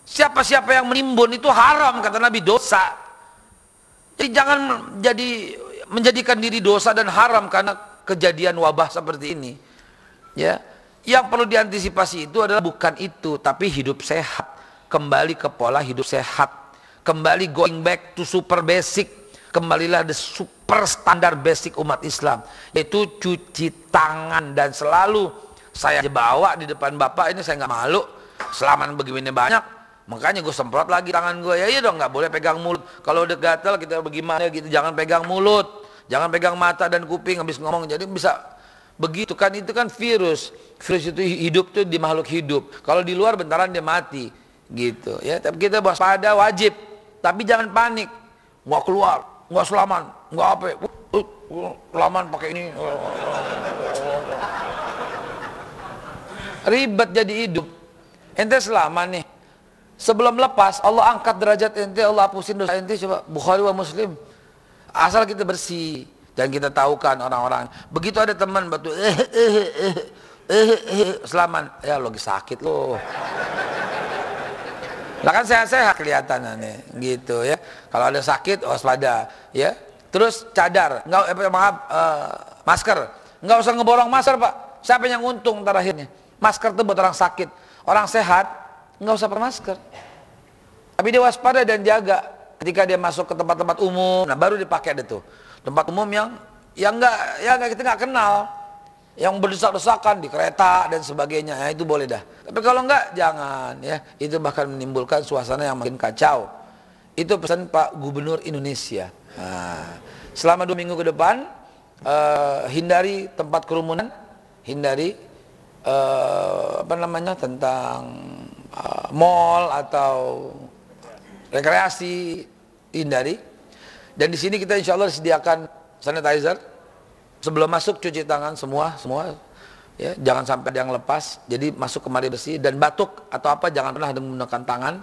Siapa-siapa 0.05 0.77
yang 0.77 0.87
menimbun 0.89 1.37
itu 1.37 1.49
haram 1.49 2.05
kata 2.05 2.21
Nabi 2.21 2.41
dosa. 2.45 2.97
Jadi 4.16 4.29
jangan 4.33 4.61
jadi 5.01 5.57
menjadikan 5.89 6.37
diri 6.37 6.61
dosa 6.61 6.93
dan 6.93 7.09
haram 7.09 7.49
karena 7.49 7.77
kejadian 8.05 8.61
wabah 8.61 8.93
seperti 8.93 9.37
ini. 9.37 9.53
Ya. 10.37 10.61
Yang 11.01 11.33
perlu 11.33 11.49
diantisipasi 11.49 12.29
itu 12.29 12.45
adalah 12.45 12.61
bukan 12.61 12.93
itu 13.01 13.41
tapi 13.41 13.73
hidup 13.73 14.05
sehat. 14.05 14.61
Kembali 14.93 15.33
ke 15.33 15.49
pola 15.49 15.81
hidup 15.81 16.05
sehat 16.05 16.61
kembali 17.03 17.51
going 17.51 17.81
back 17.81 18.15
to 18.17 18.23
super 18.23 18.61
basic. 18.61 19.21
Kembalilah 19.51 20.07
the 20.07 20.15
super 20.15 20.87
standar 20.87 21.35
basic 21.35 21.75
umat 21.75 22.07
Islam. 22.07 22.47
Yaitu 22.71 23.19
cuci 23.19 23.91
tangan. 23.91 24.55
Dan 24.55 24.71
selalu 24.71 25.27
saya 25.75 26.07
bawa 26.07 26.55
di 26.55 26.71
depan 26.71 26.95
bapak 26.95 27.35
ini 27.35 27.43
saya 27.43 27.59
nggak 27.59 27.73
malu. 27.73 28.03
Selama 28.55 28.95
begini 28.95 29.35
banyak. 29.35 29.81
Makanya 30.11 30.43
gue 30.43 30.55
semprot 30.55 30.91
lagi 30.91 31.15
tangan 31.15 31.39
gue 31.39 31.55
ya 31.55 31.67
iya 31.71 31.79
dong 31.79 31.99
nggak 31.99 32.11
boleh 32.11 32.29
pegang 32.31 32.59
mulut. 32.59 32.83
Kalau 33.03 33.27
udah 33.27 33.39
gatel 33.39 33.79
kita 33.79 34.03
bagaimana 34.03 34.47
gitu? 34.51 34.67
Jangan 34.67 34.95
pegang 34.95 35.27
mulut. 35.27 35.87
Jangan 36.11 36.31
pegang 36.31 36.59
mata 36.59 36.91
dan 36.91 37.07
kuping 37.07 37.39
habis 37.39 37.59
ngomong. 37.63 37.87
Jadi 37.87 38.07
bisa 38.11 38.35
begitu 38.99 39.39
kan? 39.39 39.55
Itu 39.55 39.71
kan 39.71 39.87
virus. 39.91 40.51
Virus 40.83 41.11
itu 41.15 41.23
hidup 41.23 41.71
tuh 41.71 41.87
di 41.87 41.99
makhluk 41.99 42.27
hidup. 42.27 42.83
Kalau 42.83 43.07
di 43.07 43.15
luar 43.15 43.39
bentaran 43.39 43.71
dia 43.71 43.83
mati. 43.83 44.31
Gitu. 44.71 45.19
Ya 45.23 45.39
tapi 45.43 45.59
kita 45.59 45.79
waspada 45.83 46.35
wajib 46.39 46.89
tapi 47.21 47.45
jangan 47.45 47.68
panik. 47.73 48.09
Nggak 48.61 48.83
keluar, 48.85 49.18
nggak 49.49 49.66
selaman, 49.68 50.03
nggak 50.33 50.49
apa. 50.53 50.64
Uh, 51.16 51.25
uh, 51.49 51.73
selaman 51.93 52.25
pakai 52.29 52.49
ini. 52.53 52.62
Ribet 56.68 57.09
jadi 57.16 57.35
hidup. 57.49 57.66
Ente 58.37 58.57
selaman 58.61 59.21
nih. 59.21 59.25
Sebelum 60.01 60.41
lepas, 60.41 60.81
Allah 60.81 61.12
angkat 61.12 61.37
derajat 61.37 61.73
ente, 61.77 62.01
Allah 62.01 62.25
hapusin 62.29 62.57
dosa 62.57 62.77
ente. 62.77 62.97
Coba 62.97 63.21
Bukhari 63.29 63.61
wa 63.61 63.73
Muslim. 63.77 64.16
Asal 64.93 65.29
kita 65.29 65.45
bersih 65.45 66.09
dan 66.33 66.49
kita 66.49 66.73
tahukan 66.73 67.21
orang-orang. 67.21 67.68
Begitu 67.93 68.16
ada 68.16 68.33
teman 68.33 68.73
batu, 68.73 68.89
eh, 68.93 69.16
eh, 69.29 69.55
eh, 69.68 69.97
eh, 70.49 70.71
eh, 70.73 71.12
selaman. 71.29 71.68
Ya 71.85 72.01
lagi 72.01 72.16
sakit 72.16 72.64
loh. 72.64 72.97
Lah 75.21 75.33
kan 75.37 75.45
sehat-sehat 75.45 76.01
kelihatan 76.01 76.41
nih, 76.57 76.77
gitu 76.97 77.45
ya. 77.45 77.61
Kalau 77.93 78.09
ada 78.09 78.21
sakit 78.25 78.64
waspada, 78.64 79.29
ya. 79.53 79.77
Terus 80.11 80.49
cadar, 80.51 81.07
enggak 81.07 81.23
eh, 81.31 81.53
maaf 81.53 81.75
uh, 81.87 82.31
masker. 82.66 82.99
Enggak 83.45 83.59
usah 83.62 83.73
ngeborong 83.77 84.09
masker, 84.11 84.35
Pak. 84.41 84.53
Siapa 84.83 85.07
yang 85.07 85.23
untung 85.23 85.62
ntar 85.62 85.77
akhirnya? 85.77 86.11
Masker 86.41 86.73
itu 86.75 86.83
buat 86.83 86.99
orang 86.99 87.14
sakit. 87.14 87.49
Orang 87.85 88.09
sehat 88.11 88.49
enggak 88.99 89.14
usah 89.21 89.29
pakai 89.31 89.45
masker. 89.45 89.77
Tapi 90.99 91.09
dia 91.12 91.23
waspada 91.23 91.61
dan 91.62 91.81
jaga 91.85 92.27
ketika 92.59 92.85
dia 92.89 92.99
masuk 92.99 93.29
ke 93.29 93.35
tempat-tempat 93.37 93.77
umum. 93.81 94.25
Nah, 94.27 94.37
baru 94.37 94.57
dipakai 94.57 94.97
tuh. 95.05 95.23
Tempat 95.62 95.89
umum 95.93 96.09
yang 96.09 96.29
yang 96.75 96.97
enggak 96.97 97.16
ya 97.45 97.53
kita 97.61 97.81
enggak 97.87 98.01
kenal 98.09 98.60
yang 99.21 99.37
berdesak-desakan 99.37 100.25
di 100.25 100.33
kereta 100.33 100.89
dan 100.89 101.05
sebagainya. 101.05 101.53
Ya 101.61 101.68
itu 101.77 101.85
boleh 101.85 102.09
dah. 102.09 102.25
Tapi 102.25 102.59
kalau 102.64 102.89
enggak 102.89 103.12
jangan 103.12 103.77
ya. 103.85 104.01
Itu 104.16 104.41
bahkan 104.41 104.64
menimbulkan 104.64 105.21
suasana 105.21 105.68
yang 105.68 105.77
makin 105.77 106.01
kacau. 106.01 106.49
Itu 107.12 107.37
pesan 107.37 107.68
Pak 107.68 108.01
Gubernur 108.01 108.41
Indonesia. 108.49 109.12
Nah, 109.37 110.01
selama 110.33 110.64
dua 110.64 110.73
minggu 110.73 110.97
ke 110.97 111.12
depan 111.12 111.45
uh, 112.01 112.64
hindari 112.73 113.29
tempat 113.37 113.68
kerumunan 113.68 114.09
hindari 114.64 115.12
uh, 115.85 116.81
apa 116.81 116.95
namanya 116.97 117.37
tentang 117.37 118.16
uh, 118.73 119.07
mall 119.12 119.68
atau 119.68 120.49
rekreasi 121.53 122.41
hindari. 122.97 123.37
Dan 124.16 124.33
di 124.33 124.41
sini 124.41 124.57
kita 124.57 124.81
insya 124.81 124.97
Allah 124.97 125.12
disediakan 125.12 125.68
sanitizer 126.01 126.70
sebelum 127.41 127.68
masuk 127.68 127.99
cuci 127.99 128.22
tangan 128.24 128.55
semua 128.55 128.95
semua 129.01 129.34
ya. 130.01 130.16
Jangan 130.16 130.45
sampai 130.49 130.72
ada 130.72 130.78
yang 130.80 130.93
lepas. 130.97 131.45
Jadi 131.45 131.72
masuk 131.76 132.09
kemari 132.09 132.32
bersih 132.32 132.57
dan 132.57 132.80
batuk 132.80 133.28
atau 133.28 133.53
apa 133.53 133.68
jangan 133.68 133.93
pernah 133.93 134.16
menggunakan 134.16 134.62
tangan. 134.64 134.95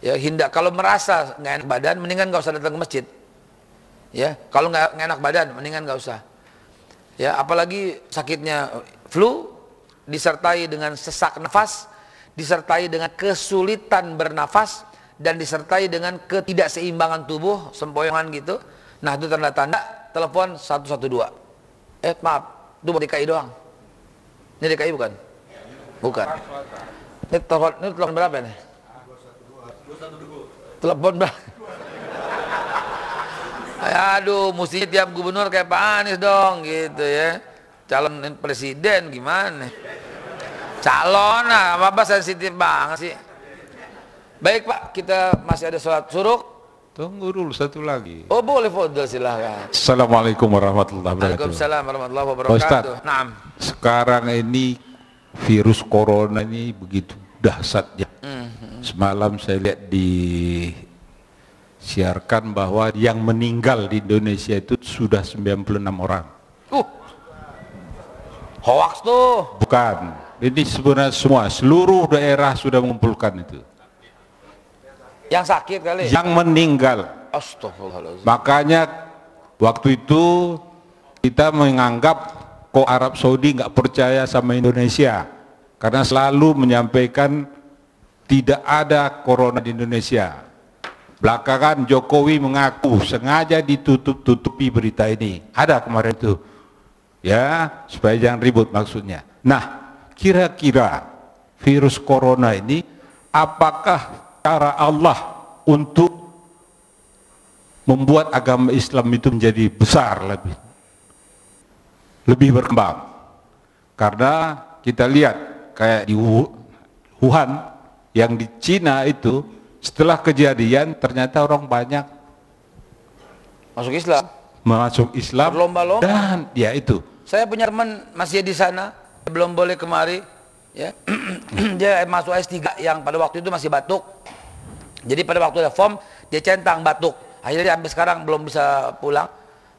Ya 0.00 0.16
hindak 0.16 0.52
kalau 0.52 0.72
merasa 0.72 1.36
nggak 1.36 1.52
enak 1.60 1.68
badan 1.68 1.96
mendingan 2.00 2.28
nggak 2.32 2.40
usah 2.40 2.52
datang 2.56 2.76
ke 2.76 2.80
masjid. 2.80 3.04
Ya 4.12 4.36
kalau 4.52 4.68
nggak 4.72 4.96
enak 4.96 5.18
badan 5.20 5.46
mendingan 5.56 5.88
nggak 5.88 6.00
usah. 6.00 6.20
Ya 7.20 7.36
apalagi 7.36 8.00
sakitnya 8.08 8.84
flu 9.08 9.52
disertai 10.08 10.68
dengan 10.68 10.96
sesak 10.96 11.36
nafas 11.40 11.88
disertai 12.32 12.88
dengan 12.88 13.12
kesulitan 13.12 14.16
bernafas 14.16 14.88
dan 15.20 15.36
disertai 15.36 15.92
dengan 15.92 16.16
ketidakseimbangan 16.24 17.28
tubuh 17.28 17.68
sempoyongan 17.76 18.32
gitu. 18.32 18.56
Nah 19.04 19.16
itu 19.16 19.28
tanda-tanda. 19.28 20.00
Telepon 20.10 20.58
112 20.58 21.39
Eh 22.00 22.16
maaf, 22.24 22.42
itu 22.80 22.88
buat 22.88 23.02
DKI 23.04 23.24
doang. 23.28 23.48
Ini 24.60 24.72
DKI 24.72 24.92
bukan? 24.96 25.12
Bukan. 26.00 26.26
Ini 27.28 27.38
telepon, 27.44 27.72
ini 27.80 27.88
telepon 27.92 28.14
berapa 28.16 28.36
nih? 28.40 28.56
Telepon 30.80 31.14
berapa? 31.20 31.38
Aduh, 34.16 34.52
mestinya 34.56 34.88
tiap 34.88 35.08
gubernur 35.12 35.52
kayak 35.52 35.68
Pak 35.68 35.82
Anies 36.00 36.16
dong, 36.16 36.64
gitu 36.64 37.04
ya. 37.04 37.40
Calon 37.84 38.20
presiden 38.40 39.12
gimana? 39.12 39.68
Calon, 40.80 41.44
nah, 41.44 41.76
apa 41.76 42.02
sensitif 42.08 42.52
banget 42.56 42.96
sih. 42.96 43.14
Baik 44.40 44.64
Pak, 44.64 44.96
kita 44.96 45.36
masih 45.44 45.68
ada 45.68 45.76
sholat 45.76 46.08
suruk. 46.08 46.59
Tunggu 46.90 47.30
dulu 47.30 47.54
satu 47.54 47.78
lagi. 47.86 48.26
Oh 48.26 48.42
boleh 48.42 48.66
Fadil 48.66 49.06
silahkan. 49.06 49.70
Assalamualaikum 49.70 50.50
warahmatullahi 50.50 51.14
wabarakatuh. 51.14 51.38
Waalaikumsalam 51.38 51.82
warahmatullahi 51.86 52.28
wabarakatuh. 52.34 52.58
Ustaz, 52.58 52.84
nah, 53.06 53.30
sekarang 53.62 54.26
ini 54.34 54.74
virus 55.46 55.86
corona 55.86 56.42
ini 56.42 56.74
begitu 56.74 57.14
dahsyatnya. 57.38 58.10
Mm-hmm. 58.26 58.82
Semalam 58.82 59.38
saya 59.38 59.62
lihat 59.62 59.86
di 59.86 60.10
siarkan 61.78 62.50
bahwa 62.50 62.90
yang 62.98 63.22
meninggal 63.22 63.86
di 63.86 64.02
Indonesia 64.02 64.58
itu 64.58 64.74
sudah 64.82 65.22
96 65.22 65.78
orang. 65.94 66.26
Uh. 66.74 66.86
Hoax 68.66 69.06
tuh. 69.06 69.46
Bukan. 69.62 69.96
Ini 70.42 70.62
sebenarnya 70.66 71.14
semua, 71.14 71.46
seluruh 71.46 72.10
daerah 72.10 72.58
sudah 72.58 72.82
mengumpulkan 72.82 73.46
itu. 73.46 73.62
Yang 75.30 75.44
sakit 75.54 75.78
kali. 75.80 76.04
Yang 76.10 76.28
meninggal. 76.34 76.98
Astagfirullahaladzim. 77.30 78.26
Makanya 78.26 78.82
waktu 79.62 79.94
itu 79.94 80.58
kita 81.22 81.54
menganggap 81.54 82.16
kok 82.74 82.88
Arab 82.90 83.14
Saudi 83.14 83.54
nggak 83.54 83.70
percaya 83.70 84.26
sama 84.26 84.58
Indonesia 84.58 85.30
karena 85.78 86.02
selalu 86.02 86.66
menyampaikan 86.66 87.46
tidak 88.26 88.62
ada 88.66 89.22
corona 89.22 89.62
di 89.62 89.70
Indonesia. 89.70 90.50
Belakangan 91.20 91.84
Jokowi 91.84 92.40
mengaku 92.40 92.98
sengaja 93.04 93.60
ditutup-tutupi 93.60 94.72
berita 94.72 95.04
ini. 95.06 95.44
Ada 95.52 95.84
kemarin 95.84 96.16
itu. 96.16 96.34
Ya, 97.20 97.68
supaya 97.84 98.16
jangan 98.16 98.40
ribut 98.40 98.72
maksudnya. 98.72 99.28
Nah, 99.44 99.92
kira-kira 100.16 101.04
virus 101.60 102.00
corona 102.00 102.56
ini 102.56 102.80
apakah 103.28 104.29
cara 104.50 104.74
Allah 104.74 105.18
untuk 105.62 106.10
membuat 107.86 108.34
agama 108.34 108.74
Islam 108.74 109.06
itu 109.14 109.30
menjadi 109.30 109.70
besar 109.70 110.26
lebih 110.26 110.54
lebih 112.26 112.50
berkembang. 112.58 112.98
Karena 113.94 114.58
kita 114.82 115.06
lihat 115.06 115.36
kayak 115.78 116.10
di 116.10 116.18
Wuhan 117.22 117.50
yang 118.10 118.34
di 118.34 118.50
Cina 118.58 119.06
itu 119.06 119.46
setelah 119.78 120.18
kejadian 120.18 120.98
ternyata 120.98 121.46
orang 121.46 121.70
banyak 121.70 122.02
masuk 123.78 123.94
Islam. 123.94 124.24
Masuk 124.66 125.08
Islam 125.14 125.50
berlomba-lomba. 125.54 126.04
dan 126.04 126.50
ya 126.58 126.74
itu. 126.74 126.98
Saya 127.22 127.46
punya 127.46 127.70
teman 127.70 128.02
masih 128.18 128.42
di 128.42 128.50
sana 128.50 128.90
belum 129.30 129.54
boleh 129.54 129.78
kemari 129.78 130.20
ya. 130.74 130.90
Dia 131.80 132.02
masuk 132.02 132.34
S3 132.34 132.82
yang 132.82 133.06
pada 133.06 133.16
waktu 133.16 133.38
itu 133.38 133.48
masih 133.48 133.70
batuk 133.70 134.02
jadi 135.04 135.24
pada 135.24 135.40
waktu 135.40 135.64
ada 135.64 135.72
form 135.72 135.96
dia 136.28 136.40
centang 136.44 136.84
batuk. 136.84 137.16
Akhirnya 137.40 137.76
sampai 137.76 137.90
sekarang 137.90 138.18
belum 138.28 138.44
bisa 138.44 138.92
pulang. 139.00 139.28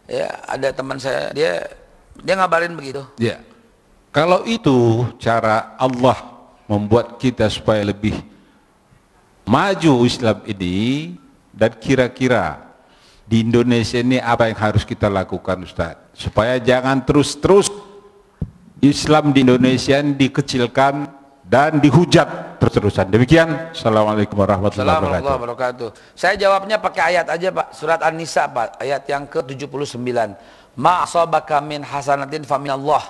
Ya 0.10 0.34
ada 0.50 0.74
teman 0.74 0.98
saya 0.98 1.30
dia 1.32 1.70
dia 2.20 2.34
ngabarin 2.38 2.74
begitu. 2.74 3.06
Ya. 3.22 3.40
Kalau 4.12 4.44
itu 4.44 5.08
cara 5.22 5.78
Allah 5.80 6.20
membuat 6.68 7.16
kita 7.16 7.48
supaya 7.48 7.80
lebih 7.86 8.18
maju 9.48 10.04
Islam 10.04 10.44
ini 10.44 11.16
dan 11.56 11.72
kira-kira 11.80 12.60
di 13.24 13.48
Indonesia 13.48 14.04
ini 14.04 14.20
apa 14.20 14.52
yang 14.52 14.60
harus 14.60 14.84
kita 14.84 15.08
lakukan 15.08 15.64
Ustaz? 15.64 15.96
Supaya 16.12 16.60
jangan 16.60 17.00
terus-terus 17.08 17.72
Islam 18.84 19.32
di 19.32 19.48
Indonesia 19.48 20.04
dikecilkan 20.04 21.08
dan 21.48 21.80
dihujat 21.80 22.51
terus-terusan 22.62 23.10
demikian 23.10 23.74
Assalamualaikum 23.74 24.38
warahmatullahi 24.38 25.02
wabarakatuh. 25.02 25.34
wabarakatuh. 25.34 25.90
Saya 26.14 26.38
jawabnya 26.38 26.78
pakai 26.78 27.18
ayat 27.18 27.34
aja 27.34 27.50
Pak. 27.50 27.74
Surat 27.74 28.06
An-Nisa 28.06 28.46
Pak. 28.46 28.78
Ayat 28.78 29.02
yang 29.10 29.26
ke-79. 29.26 29.98
Ma 30.78 31.02
asabaka 31.02 31.58
min 31.58 31.82
hasanatin 31.82 32.46
faminallah 32.46 33.02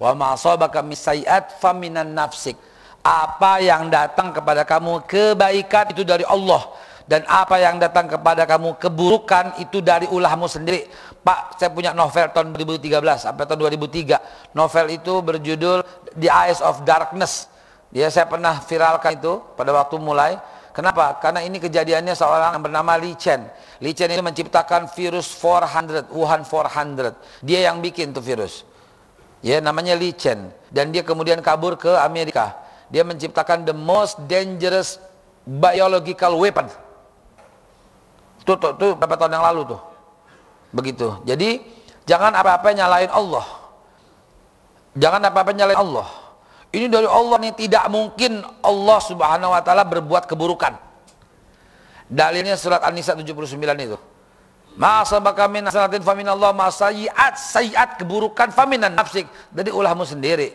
wa 0.00 0.10
ma 0.16 0.26
asabaka 0.32 0.80
min 0.80 0.96
sayiat 0.96 1.52
faminan 1.60 2.16
nafsik. 2.16 2.56
Apa 3.04 3.60
yang 3.60 3.92
datang 3.92 4.32
kepada 4.32 4.64
kamu 4.64 5.04
kebaikan 5.04 5.92
itu 5.92 6.00
dari 6.00 6.24
Allah 6.24 6.64
dan 7.04 7.20
apa 7.28 7.60
yang 7.60 7.76
datang 7.76 8.08
kepada 8.08 8.48
kamu 8.48 8.80
keburukan 8.80 9.60
itu 9.60 9.84
dari 9.84 10.08
ulahmu 10.08 10.48
sendiri. 10.48 10.88
Pak 11.20 11.60
saya 11.60 11.68
punya 11.68 11.92
novel 11.92 12.32
tahun 12.32 12.56
2013 12.56 13.28
sampai 13.28 13.44
tahun 13.44 13.68
2003 13.68 14.56
novel 14.56 14.86
itu 14.88 15.12
berjudul 15.20 15.78
The 16.16 16.32
Eyes 16.32 16.64
of 16.64 16.80
Darkness 16.88 17.52
ya 17.94 18.10
saya 18.10 18.26
pernah 18.26 18.58
viralkan 18.58 19.14
itu 19.14 19.38
pada 19.54 19.70
waktu 19.70 19.96
mulai 20.02 20.36
kenapa? 20.74 21.16
karena 21.22 21.46
ini 21.46 21.62
kejadiannya 21.62 22.12
seorang 22.18 22.58
yang 22.58 22.64
bernama 22.66 22.98
Li 22.98 23.14
Chen 23.14 23.46
Li 23.78 23.94
Chen 23.94 24.10
ini 24.10 24.20
menciptakan 24.20 24.90
virus 24.92 25.30
400 25.38 26.10
Wuhan 26.10 26.42
400 26.42 27.46
dia 27.46 27.70
yang 27.70 27.78
bikin 27.78 28.10
tuh 28.10 28.20
virus 28.20 28.66
ya 29.40 29.62
namanya 29.62 29.94
Li 29.94 30.10
Chen 30.12 30.50
dan 30.74 30.90
dia 30.90 31.06
kemudian 31.06 31.38
kabur 31.38 31.78
ke 31.78 31.94
Amerika 32.02 32.58
dia 32.92 33.06
menciptakan 33.06 33.64
the 33.64 33.72
most 33.72 34.20
dangerous 34.28 35.00
biological 35.44 36.40
weapon. 36.40 36.68
Tuh, 38.44 38.56
tuh, 38.60 38.72
tuh 38.76 38.92
beberapa 38.96 39.16
tahun 39.16 39.40
yang 39.40 39.46
lalu 39.52 39.60
tuh. 39.72 39.80
Begitu. 40.74 41.08
Jadi 41.24 41.64
jangan 42.04 42.32
apa-apa 42.36 42.70
nyalain 42.76 43.08
Allah. 43.08 43.46
Jangan 44.96 45.20
apa-apa 45.24 45.50
nyalain 45.56 45.80
Allah. 45.80 46.08
Ini 46.74 46.90
dari 46.90 47.06
Allah 47.06 47.38
nih 47.38 47.54
tidak 47.54 47.86
mungkin 47.86 48.42
Allah 48.58 48.98
Subhanahu 48.98 49.54
wa 49.54 49.62
taala 49.62 49.86
berbuat 49.86 50.26
keburukan. 50.26 50.74
Dalilnya 52.10 52.58
surat 52.58 52.82
An-Nisa 52.82 53.14
79 53.14 53.54
itu. 53.78 53.98
Ma'asabaka 54.74 55.46
min 55.46 55.70
hasanatin 55.70 56.02
faminallah 56.02 56.50
ma 56.50 56.66
sayiat 56.66 57.38
sayiat 57.38 57.94
keburukan 57.94 58.50
faminan 58.50 58.90
nafsik 58.90 59.30
dari 59.54 59.70
ulahmu 59.70 60.02
sendiri. 60.02 60.50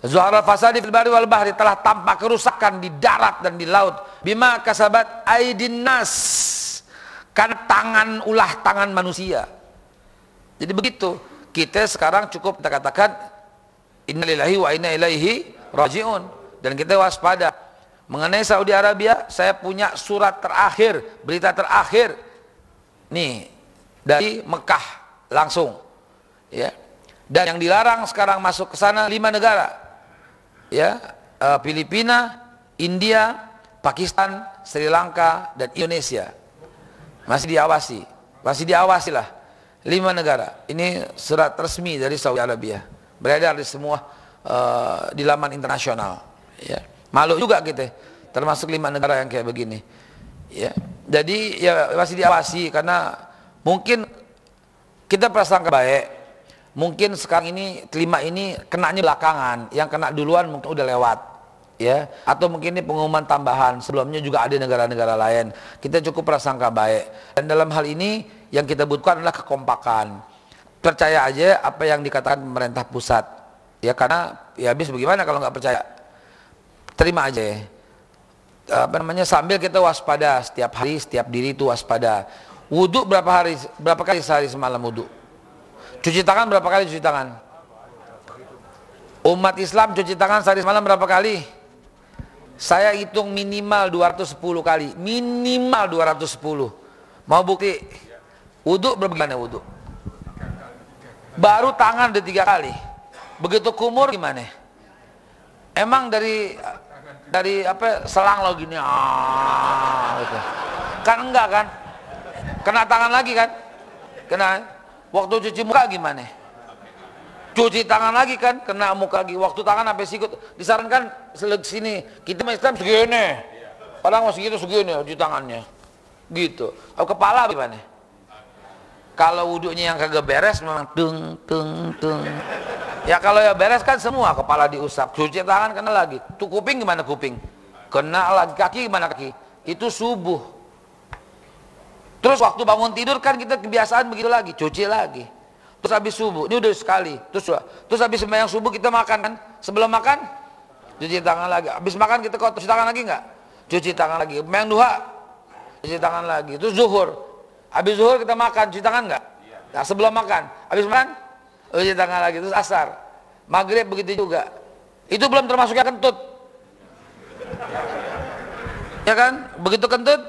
Zuharal 0.00 0.46
fasadi 0.46 0.80
fil 0.80 0.94
bari 0.94 1.12
wal 1.12 1.28
bahri 1.28 1.52
telah 1.52 1.76
tampak 1.76 2.22
kerusakan 2.24 2.80
di 2.80 2.88
darat 2.96 3.44
dan 3.44 3.60
di 3.60 3.68
laut. 3.68 4.22
Bima 4.24 4.64
kasabat 4.64 5.28
aidin 5.28 5.84
nas. 5.84 6.14
Kan 7.36 7.68
tangan 7.68 8.24
ulah 8.24 8.64
tangan 8.64 8.88
manusia. 8.96 9.44
Jadi 10.56 10.72
begitu. 10.72 11.20
Kita 11.52 11.84
sekarang 11.84 12.30
cukup 12.30 12.62
kita 12.62 12.70
katakan 12.70 13.10
innalillahi 14.08 14.56
wa 14.56 14.68
inna 14.72 14.90
ilaihi 14.96 15.54
rajiun 15.70 16.22
dan 16.64 16.72
kita 16.74 16.96
waspada. 16.96 17.52
Mengenai 18.08 18.40
Saudi 18.40 18.72
Arabia, 18.72 19.28
saya 19.28 19.52
punya 19.52 19.92
surat 19.92 20.40
terakhir, 20.40 21.04
berita 21.28 21.52
terakhir. 21.52 22.16
Nih, 23.12 23.52
dari 24.00 24.40
Mekah 24.40 24.84
langsung. 25.28 25.76
Ya. 26.48 26.72
Dan 27.28 27.52
yang 27.52 27.58
dilarang 27.60 28.08
sekarang 28.08 28.40
masuk 28.40 28.72
ke 28.72 28.76
sana 28.80 29.04
lima 29.04 29.28
negara 29.28 29.76
ya 30.72 30.96
uh, 31.40 31.60
Filipina, 31.60 32.40
India, 32.80 33.36
Pakistan, 33.84 34.48
Sri 34.64 34.88
Lanka 34.88 35.52
dan 35.60 35.68
Indonesia 35.76 36.32
masih 37.28 37.52
diawasi, 37.52 38.00
masih 38.40 38.64
diawasi 38.64 39.12
lah 39.12 39.28
lima 39.84 40.16
negara. 40.16 40.64
Ini 40.64 41.12
surat 41.12 41.52
resmi 41.60 42.00
dari 42.00 42.16
Saudi 42.16 42.40
Arabia 42.40 42.80
beredar 43.18 43.54
di 43.58 43.66
semua 43.66 44.02
uh, 44.46 45.10
di 45.14 45.22
laman 45.26 45.54
internasional. 45.54 46.22
Ya. 46.62 46.82
Malu 47.14 47.38
juga 47.38 47.62
kita, 47.62 47.90
termasuk 48.34 48.70
lima 48.70 48.90
negara 48.90 49.22
yang 49.22 49.28
kayak 49.30 49.46
begini. 49.46 49.78
Ya. 50.50 50.72
Jadi 51.08 51.62
ya 51.62 51.92
masih 51.96 52.16
diawasi 52.20 52.68
karena 52.68 53.16
mungkin 53.64 54.04
kita 55.08 55.32
prasangka 55.32 55.72
baik 55.72 56.04
mungkin 56.76 57.16
sekarang 57.16 57.50
ini 57.50 57.88
kelima 57.88 58.20
ini 58.20 58.54
kenanya 58.68 59.02
belakangan 59.02 59.58
yang 59.74 59.88
kena 59.88 60.12
duluan 60.14 60.46
mungkin 60.52 60.68
udah 60.68 60.84
lewat 60.84 61.18
ya 61.80 62.06
atau 62.22 62.46
mungkin 62.46 62.76
ini 62.76 62.82
pengumuman 62.84 63.24
tambahan 63.24 63.80
sebelumnya 63.80 64.22
juga 64.22 64.44
ada 64.44 64.54
negara-negara 64.60 65.18
lain 65.18 65.50
kita 65.82 66.04
cukup 66.06 66.34
prasangka 66.34 66.68
baik 66.68 67.34
dan 67.34 67.50
dalam 67.50 67.72
hal 67.72 67.82
ini 67.82 68.26
yang 68.54 68.62
kita 68.62 68.84
butuhkan 68.84 69.18
adalah 69.22 69.34
kekompakan 69.34 70.22
percaya 70.78 71.26
aja 71.26 71.58
apa 71.62 71.82
yang 71.86 72.00
dikatakan 72.00 72.38
pemerintah 72.38 72.84
pusat 72.86 73.24
ya 73.82 73.94
karena 73.94 74.34
ya 74.54 74.74
habis 74.74 74.90
bagaimana 74.90 75.22
kalau 75.26 75.42
nggak 75.42 75.54
percaya 75.54 75.80
terima 76.94 77.26
aja 77.30 77.62
apa 78.68 78.96
namanya 79.00 79.24
sambil 79.24 79.56
kita 79.56 79.80
waspada 79.80 80.42
setiap 80.44 80.72
hari 80.76 81.00
setiap 81.00 81.26
diri 81.30 81.56
itu 81.56 81.66
waspada 81.66 82.28
wudhu 82.70 83.06
berapa 83.06 83.30
hari 83.30 83.58
berapa 83.80 84.02
kali 84.02 84.20
sehari 84.22 84.46
semalam 84.46 84.78
wudhu 84.78 85.18
Cuci 85.98 86.22
tangan 86.22 86.46
berapa 86.46 86.68
kali 86.68 86.86
cuci 86.86 87.02
tangan? 87.02 87.34
Umat 89.26 89.58
Islam 89.58 89.92
cuci 89.98 90.14
tangan 90.14 90.46
sehari 90.46 90.62
semalam 90.62 90.82
berapa 90.82 91.02
kali? 91.02 91.42
Saya 92.58 92.94
hitung 92.94 93.30
minimal 93.34 93.90
210 93.90 94.38
kali. 94.62 94.88
Minimal 94.98 95.84
210. 95.90 96.70
Mau 97.26 97.42
bukti? 97.42 97.82
Wudhu 98.62 98.94
berapa 98.94 99.14
gimana 99.14 99.34
wudhu? 99.38 99.62
Baru 101.38 101.70
tangan 101.78 102.10
udah 102.10 102.24
tiga 102.24 102.42
kali. 102.42 102.74
Begitu 103.38 103.70
kumur 103.70 104.10
gimana? 104.10 104.42
Emang 105.78 106.10
dari 106.10 106.58
dari 107.30 107.62
apa 107.62 108.02
selang 108.10 108.42
lo 108.42 108.58
gini 108.58 108.74
ah 108.74 110.18
gitu. 110.18 110.38
Kan 111.06 111.30
enggak 111.30 111.46
kan? 111.46 111.66
Kena 112.66 112.82
tangan 112.82 113.10
lagi 113.14 113.32
kan? 113.38 113.48
Kena 114.26 114.78
Waktu 115.08 115.48
cuci 115.48 115.62
muka 115.64 115.88
gimana? 115.88 116.24
Cuci 117.56 117.88
tangan 117.88 118.12
lagi 118.12 118.36
kan, 118.36 118.60
kena 118.60 118.92
muka 118.92 119.24
lagi. 119.24 119.34
Waktu 119.34 119.60
tangan 119.64 119.88
sampai 119.88 120.06
sikut. 120.06 120.30
Disarankan 120.60 121.08
selek 121.32 121.64
sini. 121.64 122.04
Kita 122.22 122.44
Islam 122.44 122.76
segini. 122.76 123.40
Padahal 124.04 124.28
masih 124.28 124.52
gitu 124.52 124.60
segini 124.60 124.92
cuci 124.92 125.16
tangannya. 125.16 125.64
Gitu. 126.28 126.76
Kepala 126.92 127.48
gimana? 127.48 127.80
Kalau 129.18 129.50
wudhunya 129.50 129.90
yang 129.90 129.98
kagak 129.98 130.22
beres 130.22 130.62
memang 130.62 130.86
tung 130.94 131.34
tung 131.42 131.90
tung. 131.98 132.22
Ya 133.02 133.18
kalau 133.18 133.42
ya 133.42 133.50
beres 133.50 133.82
kan 133.82 133.98
semua 133.98 134.30
kepala 134.30 134.70
diusap, 134.70 135.10
cuci 135.10 135.42
tangan 135.42 135.74
kena 135.74 135.90
lagi. 135.90 136.22
Tuh 136.38 136.46
kuping 136.46 136.78
gimana 136.78 137.02
kuping? 137.02 137.34
Kena 137.90 138.30
lagi 138.30 138.54
kaki 138.54 138.86
gimana 138.86 139.10
kaki? 139.10 139.34
Itu 139.66 139.90
subuh. 139.90 140.38
Terus 142.22 142.38
waktu 142.38 142.62
bangun 142.62 142.94
tidur 142.94 143.18
kan 143.18 143.34
kita 143.34 143.58
kebiasaan 143.58 144.06
begitu 144.06 144.30
lagi, 144.30 144.54
cuci 144.54 144.86
lagi. 144.86 145.26
Terus 145.82 145.92
habis 145.94 146.14
subuh, 146.14 146.46
ini 146.46 146.62
udah 146.62 146.70
sekali. 146.70 147.18
Terus 147.34 147.50
terus 147.90 147.98
habis 147.98 148.22
sembahyang 148.22 148.46
subuh 148.46 148.70
kita 148.70 148.86
makan 148.86 149.18
kan? 149.18 149.34
Sebelum 149.58 149.90
makan 149.90 150.18
cuci 151.02 151.18
tangan 151.26 151.50
lagi. 151.50 151.74
Habis 151.74 151.98
makan 151.98 152.22
kita 152.22 152.38
kok 152.38 152.54
cuci 152.54 152.70
tangan 152.70 152.86
lagi 152.86 153.02
enggak? 153.02 153.22
Cuci 153.66 153.90
tangan 153.98 154.22
lagi. 154.22 154.46
Sembahyang 154.46 154.68
duha 154.70 154.92
cuci 155.82 155.96
tangan 155.98 156.22
lagi. 156.22 156.54
Terus 156.54 156.78
zuhur 156.78 157.27
Habis 157.68 158.00
zuhur 158.00 158.16
kita 158.20 158.32
makan, 158.32 158.64
cuci 158.72 158.82
tangan 158.82 159.02
enggak? 159.04 159.24
Nah, 159.74 159.82
sebelum 159.84 160.12
makan. 160.12 160.42
Habis 160.72 160.86
makan, 160.88 161.06
cuci 161.72 161.92
tangan 161.92 162.20
lagi. 162.24 162.36
Terus 162.40 162.56
asar. 162.56 162.86
Maghrib 163.48 163.84
begitu 163.88 164.24
juga. 164.24 164.48
Itu 165.08 165.28
belum 165.28 165.48
termasuk 165.48 165.76
yang 165.76 165.88
kentut. 165.96 166.16
Ya 169.08 169.14
kan? 169.16 169.48
Begitu 169.60 169.88
kentut, 169.88 170.20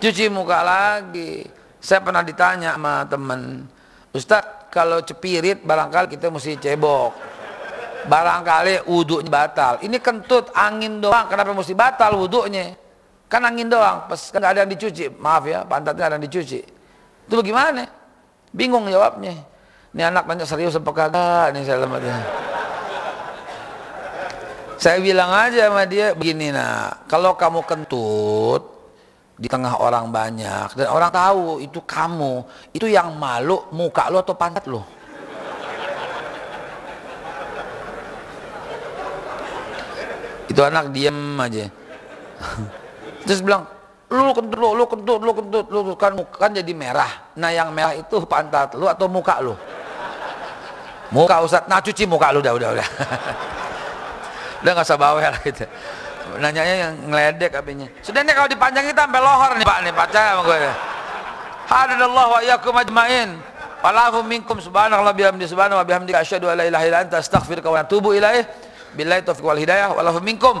cuci 0.00 0.32
muka 0.32 0.64
lagi. 0.64 1.44
Saya 1.78 2.00
pernah 2.00 2.24
ditanya 2.24 2.74
sama 2.74 3.04
teman, 3.06 3.68
Ustaz, 4.10 4.68
kalau 4.72 5.04
cepirit 5.04 5.62
barangkali 5.62 6.16
kita 6.16 6.32
mesti 6.32 6.56
cebok. 6.56 7.12
Barangkali 8.08 8.88
wudhunya 8.88 9.28
batal. 9.28 9.84
Ini 9.84 10.00
kentut, 10.00 10.48
angin 10.56 10.96
doang. 11.04 11.28
Kenapa 11.28 11.52
mesti 11.52 11.76
batal 11.76 12.16
wudhunya? 12.16 12.87
Kan 13.28 13.44
angin 13.44 13.68
doang, 13.68 14.08
pas 14.08 14.20
kan 14.32 14.40
ada 14.40 14.64
yang 14.64 14.72
dicuci. 14.72 15.12
Maaf 15.20 15.44
ya, 15.44 15.60
pantatnya 15.68 16.04
ada 16.08 16.14
yang 16.16 16.24
dicuci. 16.24 16.64
Itu 17.28 17.44
bagaimana? 17.44 17.84
Bingung 18.56 18.88
jawabnya. 18.88 19.36
Ini 19.92 20.08
anak 20.08 20.24
nanya 20.24 20.48
serius 20.48 20.76
apa 20.80 20.88
kagak 20.92 21.52
nih 21.52 21.64
saya 21.64 21.84
lemah 21.84 22.00
Saya 24.80 24.96
bilang 25.00 25.32
aja 25.32 25.68
sama 25.68 25.84
dia 25.84 26.12
begini 26.12 26.54
nah, 26.54 27.02
kalau 27.08 27.34
kamu 27.34 27.66
kentut 27.66 28.62
di 29.34 29.50
tengah 29.50 29.80
orang 29.80 30.08
banyak 30.12 30.76
dan 30.76 30.88
orang 30.88 31.10
tahu 31.10 31.60
itu 31.60 31.80
kamu, 31.84 32.46
itu 32.72 32.86
yang 32.88 33.12
malu 33.16 33.60
muka 33.76 34.08
lo 34.08 34.24
atau 34.24 34.36
pantat 34.38 34.64
lo? 34.70 34.86
Itu 40.48 40.64
anak 40.64 40.96
diem 40.96 41.36
aja. 41.36 41.64
Terus 43.26 43.40
bilang, 43.42 43.66
lu 44.08 44.32
kentut 44.32 44.58
lu, 44.58 44.68
lu 44.74 44.84
kentut, 44.88 45.20
lu 45.20 45.32
kentut, 45.36 45.66
lu 45.68 45.80
kan 45.96 46.12
kan 46.28 46.50
jadi 46.52 46.72
merah. 46.72 47.32
Nah 47.36 47.50
yang 47.52 47.72
merah 47.72 47.92
itu 47.96 48.22
pantat 48.24 48.76
lu 48.76 48.88
atau 48.88 49.08
muka 49.08 49.40
lu? 49.40 49.54
Muka 51.08 51.40
Ustaz, 51.40 51.64
nah 51.64 51.80
cuci 51.80 52.04
muka 52.04 52.32
lu 52.32 52.44
udah 52.44 52.52
udah 52.52 52.68
udah. 52.76 52.88
udah 54.64 54.70
nggak 54.76 54.86
usah 54.86 54.98
bawel 55.00 55.32
gitu. 55.44 55.64
Nanyanya 56.36 56.74
yang 56.88 56.92
ngeledek 57.08 57.56
apinya. 57.56 57.88
Sudah 58.04 58.20
nih 58.20 58.36
kalau 58.36 58.48
dipanjangin 58.52 58.92
kita 58.92 59.08
sampai 59.08 59.20
lohor 59.24 59.52
nih 59.56 59.64
Pak 59.64 59.78
nih 59.80 59.92
percaya 59.96 60.28
sama 60.36 60.42
gue. 60.44 60.58
Hadallah 61.68 62.26
wa 62.28 62.40
iyyakum 62.44 62.74
ajmain. 62.76 63.30
Walahu 63.78 64.26
minkum 64.26 64.58
subhanallah 64.58 65.14
bihamdi 65.14 65.46
subhanahu 65.46 65.78
wa 65.78 65.86
bihamdi 65.86 66.12
asyhadu 66.12 66.50
an 66.50 66.58
la 66.58 66.64
ilaha 66.66 66.84
illa 66.84 66.98
anta 67.06 67.16
astaghfiruka 67.22 67.68
wa 67.72 67.80
atubu 67.80 68.12
ilaih. 68.12 68.44
Billahi 68.92 69.24
taufiq 69.24 69.44
wal 69.44 69.60
hidayah. 69.60 69.92
Walahu 69.96 70.20
minkum. 70.20 70.60